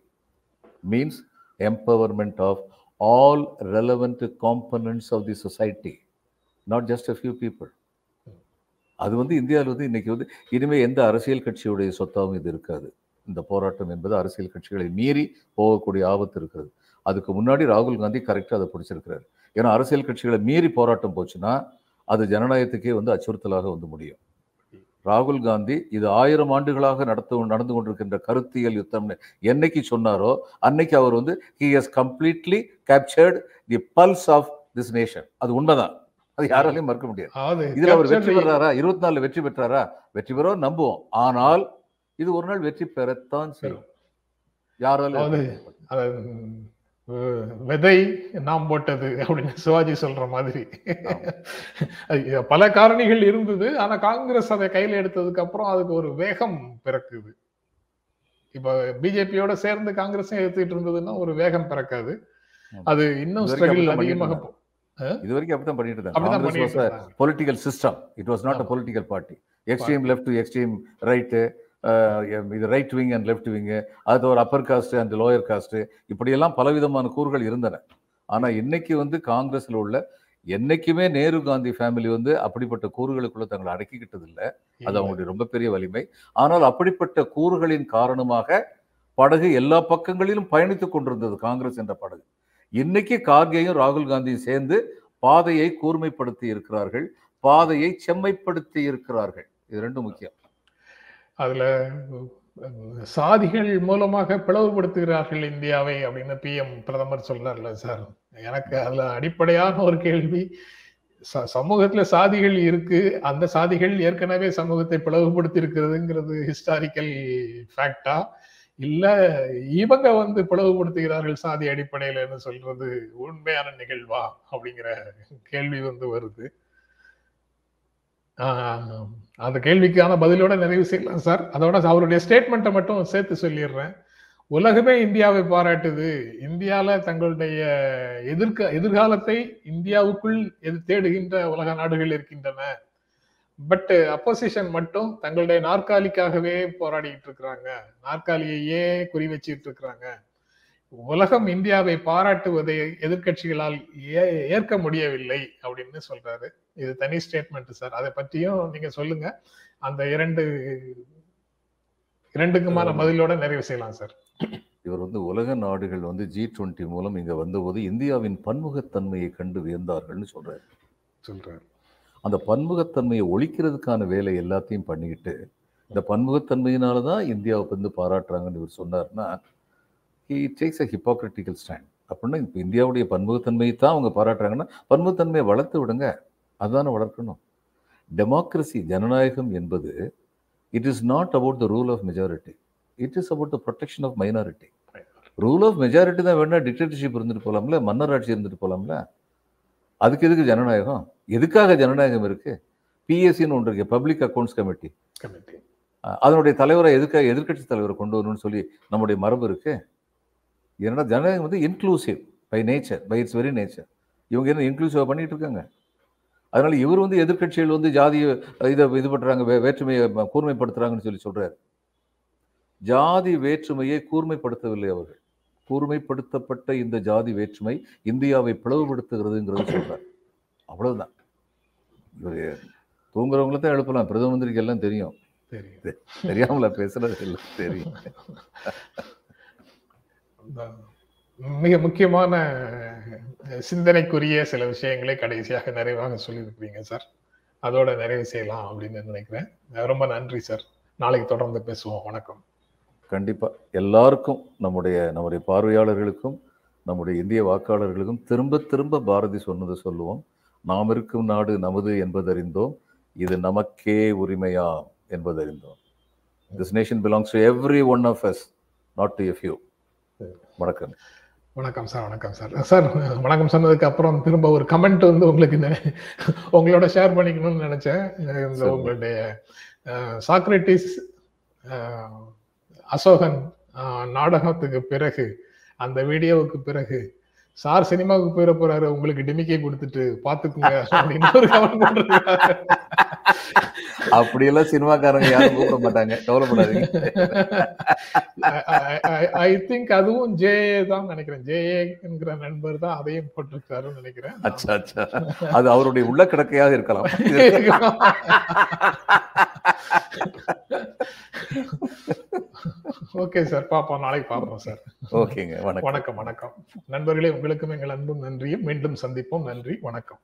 means 0.91 1.19
empowerment 1.59 2.41
of 2.49 2.63
all 3.01 3.45
relevant 3.75 4.23
components 4.45 5.09
of 5.17 5.25
the 5.25 5.33
society 5.45 5.93
not 6.63 6.87
just 6.91 7.09
a 7.13 7.15
few 7.21 7.33
people 7.41 7.71
அது 8.99 9.13
வந்து 9.15 9.35
இந்தியாவில் 9.35 9.71
வந்து 9.71 9.85
இன்னைக்கு 9.85 10.09
வந்து 10.11 10.27
இனிமே 10.49 10.77
எந்த 10.81 10.99
அரசியல் 11.05 11.45
கட்சியுடைய 11.45 11.89
சொத்தாகவும் 11.99 12.37
இது 12.39 12.49
இருக்காது. 12.49 12.87
இந்த 13.27 13.41
போராட்டம் 13.41 13.89
என்பது 13.89 14.13
அரசியல் 14.15 14.51
கட்சிகளை 14.53 14.85
மீறி 14.99 15.23
போகக்கூடிய 15.57 16.03
ஆபத்து 16.05 16.39
இருக்கிறது. 16.39 16.69
அதுக்கு 17.05 17.31
முன்னாடி 17.37 17.63
ராகுல் 17.71 17.97
காந்தி 17.97 18.19
கரெக்டாக 18.19 18.59
அதை 18.59 18.67
பிடிச்சிருக்கிறார். 18.73 19.25
ஏன்னா 19.55 19.69
அரசியல் 19.77 20.05
கட்சிகளை 20.05 20.39
மீறி 20.41 20.69
போராட்டம் 20.69 21.15
போச்சுன்னா 21.17 21.53
அது 22.13 22.23
ஜனநாயகத்துக்கே 22.33 22.93
வந்து 22.99 23.13
அச்சுறுத்தலாக 23.15 23.69
வந்து 23.75 23.87
முடியும். 23.93 24.19
ராகுல் 25.09 25.41
காந்தி 25.47 25.75
இது 25.97 26.05
ஆயிரம் 26.21 26.51
ஆண்டுகளாக 26.55 27.05
நடத்து 27.09 27.41
நடந்து 27.53 27.73
கொண்டிருக்கின்ற 27.73 28.17
கருத்தியல் 28.27 28.77
யுத்தம்னு 28.79 29.15
என்னைக்கு 29.51 29.81
சொன்னாரோ 29.91 30.31
அன்னைக்கு 30.67 30.95
அவர் 31.01 31.17
வந்து 31.19 31.33
he 31.61 31.67
has 31.75 31.91
completely 31.99 32.59
captured 32.91 33.37
the 33.73 33.79
pulse 33.99 34.27
of 34.37 34.49
this 34.79 34.91
nation 34.97 35.27
அது 35.43 35.53
உண்மைதான். 35.59 35.93
அது 36.37 36.47
யாராலையும் 36.53 36.87
மறுக்க 36.89 37.07
முடியாது. 37.09 37.31
இதுல 37.79 37.93
அவர் 37.95 38.09
வெற்றி 38.13 38.33
பெறாரா? 38.37 38.69
இருபத்தி 38.79 39.03
நாலுல 39.05 39.21
வெற்றி 39.25 39.41
பெற்றாரா? 39.45 39.83
வெற்றி 40.17 40.33
பெறோம் 40.37 40.63
நம்புவோம். 40.65 41.01
ஆனால் 41.25 41.63
இது 42.19 42.29
ஒரு 42.37 42.45
நாள் 42.49 42.65
வெற்றி 42.65 42.85
பெறத்தான் 42.97 43.51
செய்யும். 43.59 43.85
யாராலும் 44.79 45.21
விதை 47.69 47.97
நாம் 48.47 48.67
போட்டது 48.67 49.09
அப்படின்னு 49.25 49.53
சிவாஜி 49.55 50.07
சொல்ற 50.07 50.23
மாதிரி. 50.29 50.61
பல 52.47 52.69
காரணிகள் 52.69 53.23
இருந்தது. 53.23 53.67
ஆனா 53.79 53.95
காங்கிரஸ் 53.97 54.53
அதை 54.53 54.67
கையில 54.67 54.99
எடுத்ததுக்கு 55.01 55.43
அப்புறம் 55.45 55.67
அதுக்கு 55.67 55.93
ஒரு 55.93 56.15
வேகம் 56.15 56.57
பிறக்குது. 56.85 57.31
இப்ப 58.55 58.73
பிஜேபியோட 59.01 59.53
சேர்ந்து 59.65 59.91
காங்கிரஸும் 59.91 60.41
எடுத்துட்டு 60.41 60.75
இருந்ததுன்னா 60.75 61.17
ஒரு 61.17 61.33
வேகம் 61.33 61.67
பிறக்காது. 61.67 62.13
அது 62.83 63.03
இன்னும் 63.21 63.47
ஸ்ட்ரகிள் 63.47 63.91
அதிகமாக 63.95 64.39
இது 65.23 65.33
வரைக்கும் 65.35 65.55
அப்படிதான் 65.55 65.77
பண்ணிட்டு 65.77 66.01
இருந்தாங்க. 66.01 66.89
Political 67.19 67.59
system 67.65 67.97
it 68.15 68.29
was 68.31 68.43
not 68.43 68.61
a. 68.63 68.67
Political 68.69 69.07
party 69.13 69.35
extreme 69.67 70.05
left 70.09 70.27
to 70.29 70.33
extreme 70.41 70.73
right 71.01 71.41
இது 72.57 72.67
right 72.73 72.93
wing 72.97 73.13
and 73.15 73.27
left 73.29 73.49
wing 73.55 73.79
அது 74.11 74.27
ஒரு 74.31 74.39
upper 74.43 74.67
caste 74.69 74.95
and 75.01 75.13
lower 75.21 75.47
caste 75.49 75.77
இப்படியெல்லாம் 76.13 76.55
பலவிதமான 76.59 77.11
கூறுகள் 77.15 77.47
இருந்தன. 77.49 77.81
ஆனா 78.29 78.47
இன்னைக்கு 78.61 78.93
வந்து 79.01 79.17
காங்கிரஸ்ல 79.31 79.75
உள்ள 79.83 79.97
என்னைக்குமே 80.47 81.05
நேரு 81.17 81.37
காந்தி 81.49 81.71
ஃபேமிலி 81.77 82.09
வந்து 82.15 82.31
அப்படிப்பட்ட 82.45 82.85
கூறுகளுக்குள்ள 82.97 83.45
தங்களை 83.51 83.69
அடக்கிக்கிட்டது 83.75 84.25
இல்ல. 84.29 84.39
அது 84.87 84.95
அவங்களுடைய 84.99 85.27
ரொம்ப 85.31 85.45
பெரிய 85.53 85.69
வலிமை. 85.75 86.03
ஆனால் 86.43 86.65
அப்படிப்பட்ட 86.69 87.27
கூறுகளின் 87.35 87.85
காரணமாக 87.95 88.59
படகு 89.19 89.49
எல்லா 89.59 89.79
பக்கங்களிலும் 89.91 90.47
பயணித்துக் 90.53 90.93
கொண்டிருந்தது 90.95 91.35
காங்கிரஸ் 91.45 91.79
என்ற 91.83 91.93
படகு. 92.03 92.23
இன்னைக்கு 92.81 93.17
கார்கேயும் 93.29 93.77
ராகுல் 93.81 94.09
காந்தியும் 94.11 94.45
சேர்ந்து 94.47 94.77
பாதையை 95.25 95.67
கூர்மைப்படுத்தி 95.83 96.45
இருக்கிறார்கள். 96.53 97.05
பாதையை 97.39 97.89
செம்மைப்படுத்தி 98.07 98.81
இருக்கிறார்கள். 98.89 99.47
இது 99.69 99.83
ரெண்டும் 99.87 100.07
முக்கியம். 100.09 100.35
அதுல 101.35 101.91
சாதிகள் 103.15 103.79
மூலமாக 103.79 104.35
பிளவுபடுத்துகிறார்கள் 104.35 105.51
இந்தியாவை 105.51 106.07
அப்படின்னு 106.07 106.37
பிஎம் 106.41 106.83
பிரதமர் 106.83 107.25
சொல்றாருல்ல 107.27 107.71
சார். 107.71 108.07
எனக்கு 108.31 108.79
அதுல 108.79 109.09
அடிப்படையான 109.09 109.81
ஒரு 109.81 109.97
கேள்வி. 109.97 110.55
ச- 111.33 111.47
சமூகத்துல 111.53 112.05
சாதிகள் 112.11 112.57
இருக்கு. 112.57 113.19
அந்த 113.21 113.47
சாதிகள் 113.53 113.99
ஏற்கனவே 113.99 114.51
சமூகத்தை 114.51 114.97
பிளவுபடுத்தி 114.97 115.61
இருக்கிறதுங்கிறது 115.61 116.51
ஹிஸ்டாரிக்கல் 116.51 117.61
ஃபேக்டா 117.77 118.25
இல்ல 118.75 119.39
இவங்க 119.69 120.11
வந்து 120.11 120.43
பிளவுபடுத்துகிறார்கள் 120.43 121.33
சாதி 121.33 121.67
அடிப்படையிலன்னு 121.67 122.35
சொல்றது 122.35 123.09
உண்மையான 123.13 123.69
நிகழ்வா? 123.69 124.29
அப்படிங்கிற 124.51 124.95
கேள்வி 125.49 125.81
வந்து 125.81 126.19
வருது. 126.19 126.49
அந்த 128.37 129.59
கேள்விக்கான 129.59 130.13
பதிலோட 130.23 130.57
நிறைவு 130.57 130.85
செய்யலாம் 130.85 131.17
சார். 131.17 131.49
அதோட 131.49 131.81
அவருடைய 131.81 132.19
ஸ்டேட்மெண்ட்டை 132.25 132.71
மட்டும் 132.71 133.03
சேர்த்து 133.03 133.49
சொல்லிடுறேன். 133.49 133.95
உலகமே 134.47 135.01
இந்தியாவை 135.01 135.41
பாராட்டுது. 135.41 136.09
இந்தியாவில் 136.39 137.03
தங்களுடைய 137.03 137.61
எதிர்க்க 138.25 138.71
எதிர்காலத்தை 138.71 139.61
இந்தியாவுக்குள் 139.71 140.51
எது 140.59 140.79
தேடுகின்ற 140.87 141.43
உலக 141.43 141.73
நாடுகள் 141.73 142.11
இருக்கின்றன. 142.11 142.61
பட் 143.67 143.91
அப்போசிஷன் 144.15 144.69
மட்டும் 144.69 145.17
தங்களுடைய 145.21 145.61
நாற்காலிக்காகவே 145.67 146.55
போராடிக்கிட்டு 146.79 147.27
இருக்கிறாங்க. 147.29 147.69
நாற்காலியையே 148.03 149.05
குறி 149.07 149.27
வச்சுட்டு 149.27 149.67
இருக்கிறாங்க. 149.67 150.05
உலகம் 150.97 151.47
இந்தியாவை 151.47 151.95
பாராட்டுவதை 151.95 152.93
எதிர்க்கட்சிகளால் 152.99 153.85
ஏ- 154.13 154.49
ஏற்க 154.49 154.77
முடியவில்லை 154.77 155.49
அப்படின்னு 155.63 155.99
சொல்றாரு. 156.09 156.49
இது 156.73 156.95
தனி 156.95 157.15
ஸ்டேட்மெண்ட் 157.15 157.69
சார் 157.69 157.93
அதை 157.93 158.11
பற்றியும் 158.15 158.69
நீங்க 158.71 158.89
சொல்லுங்க. 158.89 159.41
அந்த 159.77 160.11
இரண்டு 160.11 160.43
இரண்டுக்குமான 162.33 162.93
பதிலோட 162.93 163.37
நிறைவு 163.37 163.63
செய்யலாம் 163.63 163.93
சார் 163.93 164.15
இவர் 164.83 164.99
வந்து 164.99 165.25
உலக 165.25 165.55
நாடுகள் 165.55 165.99
வந்து 165.99 166.27
ஜி 166.27 166.51
டுவெண்ட்டி 166.57 166.87
மூலம் 166.87 167.15
இங்க 167.15 167.35
வந்தபோது 167.35 167.83
இந்தியாவின் 167.83 168.39
பன்முகத்தன்மையை 168.45 169.29
கண்டு 169.29 169.59
வியந்தார்கள்னு 169.59 170.25
சொல்றாரு. 170.33 170.61
சொல்றாரு. 171.27 171.61
அந்த 172.21 172.43
பன்முகத்தன்மையை 172.47 173.23
ஒழிக்கிறதுக்கான 173.23 174.07
வேலை 174.07 174.39
எல்லாத்தையும் 174.39 174.83
பண்ணிக்கிட்டு 174.85 175.49
இந்த 175.87 176.03
பன்முகத்தன்மையினால 176.09 177.05
தான் 177.05 177.25
இந்தியாவை 177.25 177.65
வந்து 177.69 177.91
பாராட்டுறாங்கன்னு 177.97 178.65
இவர் 178.65 178.77
சொன்னார்னா 178.77 179.39
he 180.29 180.37
takes 180.59 180.81
a 180.83 180.87
hypocritical 180.93 181.57
stand 181.61 181.87
அப்படின்னா 182.11 182.37
இப்போ 182.43 182.57
இந்தியாவுடைய 182.65 183.03
பன்முகத்தன்மையை 183.13 183.73
தான் 183.81 183.93
அவங்க 183.95 184.09
பாராட்டுறாங்கன்னா 184.17 184.67
பன்முகத்தன்மையை 184.91 185.45
வளர்த்து 185.51 185.77
விடுங்க. 185.81 186.05
அதுதானே 186.59 186.89
வளர்க்கணும். 186.97 187.39
டெமோக்ரஸி 188.11 188.79
ஜனநாயகம் 188.91 189.49
என்பது 189.59 189.91
it 190.77 190.87
is 190.91 191.03
not 191.13 191.33
about 191.39 191.59
the 191.63 191.67
rule 191.75 191.91
of 191.93 192.03
majority 192.09 192.53
it 192.99 193.17
is 193.21 193.31
about 193.33 193.53
the 193.55 193.59
protection 193.65 194.05
of 194.09 194.17
minority 194.21 194.69
rule 195.37 195.63
of 195.67 195.79
majority 195.83 196.21
தான் 196.27 196.37
வேணா 196.41 196.59
டிக்டேட்டர்ஷிப் 196.67 197.17
இருந்துட்டு 197.19 197.45
போலாம்ல 197.47 197.77
மன்னர் 197.87 198.13
ஆட்சி 198.15 198.31
இருந்துட்டு 198.35 198.59
போலாம்ல. 198.63 198.95
அதுக்கு 200.01 200.25
எதுக்கு 200.27 200.45
ஜனநாயகம்? 200.51 201.03
எதுக்காக 201.37 201.75
ஜனநாயகம் 201.81 202.25
இருக்கு? 202.29 202.53
பிஎஸ்சின்னு 203.09 203.55
ஒன்று 203.57 203.69
இருக்கு 203.71 203.91
பப்ளிக் 203.95 204.23
அக்கௌண்ட்ஸ் 204.27 204.57
கமிட்டி 204.59 204.89
அதனுடைய 206.23 206.53
தலைவரை 206.61 206.89
எதுக்காக 206.97 207.25
எதிர்க்கட்சி 207.33 207.63
தலைவரை 207.69 207.93
கொண்டு 207.99 208.17
வரணும்னு 208.17 208.43
சொல்லி 208.45 208.61
நம்முடைய 208.91 209.17
மரபு 209.23 209.45
இருக்கு. 209.49 209.73
ஏன்னா 210.79 211.03
ஜனநாயகம் 211.03 211.49
வந்து 211.49 211.67
inclusive 211.67 212.29
by 212.47 212.63
nature 212.63 213.01
by 213.07 213.19
its 213.19 213.37
very 213.37 213.39
nature 213.39 213.87
இவங்க 214.27 214.51
என்ன 214.51 214.63
இன்க்ளூசிவாக 214.63 215.05
பண்ணிட்டு 215.05 215.35
இருக்காங்க? 215.35 215.69
அதனால 216.49 216.75
இவர் 216.75 216.99
வந்து 216.99 217.25
எதிர்க்கட்சிகள் 217.25 217.65
வந்து 217.65 217.91
ஜாதியை 217.91 218.43
இதை 218.59 218.91
இது 218.91 219.09
பண்றாங்க 219.09 219.53
வே- 219.53 219.61
வேற்றுமையை 219.61 220.09
கூர்மைப்படுத்துறாங்கன்னு 220.09 221.15
சொல்லி 221.15 221.19
சொல்றாரு. 221.23 221.53
ஜாதி 222.77 223.37
வேற்றுமையை 223.37 224.05
கூர்மைப்படுத்தவில்லை 224.11 224.89
அவர்கள். 224.89 225.19
கூர்மைப்படுத்தப்பட்ட 225.69 226.71
இந்த 226.71 226.97
ஜாதி 226.97 227.33
வேற்றுமை 227.33 227.85
இந்தியாவை 228.03 228.61
பிளவுபடுத்துகிறதுங்கிறது 228.65 229.73
சொல்றார். 229.73 230.01
அவ்வளவுதான். 230.65 231.11
இவர் 232.21 232.59
தூங்குறவங்கள 233.15 233.59
தான் 233.59 233.71
எழுப்பலாம். 233.71 234.07
பிரதம 234.07 234.31
மந்திரிக்கு 234.31 234.59
எல்லாம் 234.59 234.79
தெரியும். 234.79 235.13
தெரியும். 235.49 235.81
தெரியாமல 236.21 236.67
பேசுறது 236.67 237.21
இல்லை. 237.21 237.41
தெரியும். 237.57 237.93
மிக 241.61 241.77
முக்கியமான 241.77 242.63
சிந்தனைக்குரிய 243.49 244.41
சில 244.41 244.65
விஷயங்களை 244.65 245.15
கடைசியாக 245.15 245.71
நிறைவாக 245.71 246.17
சொல்லியிருக்கிறீங்க 246.27 246.79
சார். 246.79 247.07
அதோட 247.63 247.95
நிறைவு 247.95 248.25
செய்யலாம் 248.25 248.79
அப்படின்னு 248.79 249.03
நினைக்கிறேன். 249.03 249.47
ரொம்ப 249.71 250.05
நன்றி 250.05 250.39
சார். 250.39 250.63
நாளைக்கு 250.95 251.37
தொடர்ந்து 251.37 251.73
பேசுவோம். 251.73 252.03
வணக்கம். 252.03 252.43
கண்டிப்பா. 253.09 253.51
எல்லாருக்கும் 253.71 254.49
நம்முடைய 254.59 255.11
நம்முடைய 255.13 255.43
பார்வையாளர்களுக்கும் 255.47 256.39
நம்முடைய 256.83 257.21
இந்திய 257.21 257.45
வாக்காளர்களுக்கும் 257.45 258.23
திரும்ப 258.23 258.57
திரும்ப 258.57 258.99
பாரதி 258.99 259.37
சொன்னதை 259.37 259.75
சொல்லுவோம். 259.75 260.25
நாம் 260.61 260.89
இருக்கும் 260.89 261.25
நாடு 261.25 261.59
நமது 261.59 262.05
என்பதறிந்தோம். 262.05 262.75
இது 263.13 263.37
நமக்கே 263.37 264.11
உரிமையா? 264.11 264.93
என்பதறிந்தோம். 265.09 265.75
This 266.57 266.73
nation 266.73 267.01
belongs 267.03 267.27
to 267.31 267.39
every 267.39 267.85
one 267.85 268.03
of 268.03 268.23
us 268.23 268.53
not 268.95 269.13
to 269.13 269.25
few 269.41 269.57
வணக்கம். 270.57 270.93
வணக்கம் 271.53 271.85
சார் 271.85 272.01
வணக்கம் 272.01 272.33
சார். 272.33 272.51
சார் 272.61 273.17
வணக்கம் 273.21 273.49
சொன்னதுக்கு 273.53 273.83
அப்புறம் 273.83 274.21
திரும்ப 274.23 274.49
ஒரு 274.49 274.63
கமெண்ட் 274.63 275.03
வந்து 275.05 275.27
உங்களுக்கு 275.27 275.57
உங்களோட 276.57 276.87
ஷேர் 276.95 277.15
பண்ணிக்கணும்னு 277.17 277.65
நினைச்சேன். 277.65 278.19
இந்த. 278.19 278.71
உங்களுடைய 278.73 279.43
சாக்ரட்டிஸ் 280.27 280.87
அசோகன் 282.87 283.53
நாடகத்துக்கு 284.11 284.81
பிறகு 284.81 285.25
அந்த 285.75 286.03
வீடியோவுக்கு 286.03 286.57
பிறகு 286.63 286.99
சார் 287.63 287.87
சினிமாவுக்கு 287.89 288.31
போயிட 288.35 288.53
போறாரு 288.61 288.85
உங்களுக்கு 288.93 289.21
டிமிக்கை 289.27 289.57
கொடுத்துட்டு 289.65 290.03
பாத்துக்குங்க 290.25 290.71
போட்டிருக்காரு. 291.81 292.55
அப்படியெல்லாம் 294.19 294.69
சினிமாக்காரங்க 294.71 295.29
யாரும் 295.33 295.55
கூப்பிட 295.57 295.77
மாட்டாங்க. 295.85 296.15
கவலைப்படாதீங்க. 296.27 296.87
ஐ 299.45 299.49
திங்க் 299.69 299.91
அதுவும் 299.99 300.33
ஜே 300.41 300.53
தான் 300.91 301.09
நினைக்கிறேன். 301.13 301.45
ஜே 301.49 301.59
என்கிற 302.07 302.35
நண்பர் 302.43 302.83
தான் 302.85 302.97
அதையும் 302.99 303.31
போட்டிருக்காருன்னு 303.35 303.99
நினைக்கிறேன். 304.01 304.35
அச்சா 304.49 304.69
அச்சா. 304.77 305.05
அது 305.59 305.69
அவருடைய 305.75 306.05
உள்ள 306.11 306.25
கிடக்கையாக 306.33 306.77
இருக்கலாம். 306.79 307.09
ஓகே 313.23 313.41
சார் 313.49 313.67
பாப்போம். 313.71 314.01
நாளைக்கு 314.05 314.27
பார்ப்போம் 314.31 314.61
சார் 314.63 314.79
ஓகேங்க 315.19 315.55
வணக்கம். 315.67 315.87
வணக்கம் 315.89 316.17
வணக்கம். 316.21 316.53
நண்பர்களே 316.93 317.29
உங்களுக்கும் 317.45 317.79
எங்கள் 317.79 317.97
அன்பும் 317.97 318.19
நன்றியும். 318.19 318.63
மீண்டும் 318.63 318.95
சந்திப்போம். 319.01 319.43
நன்றி. 319.43 319.77
வணக்கம். 319.81 320.19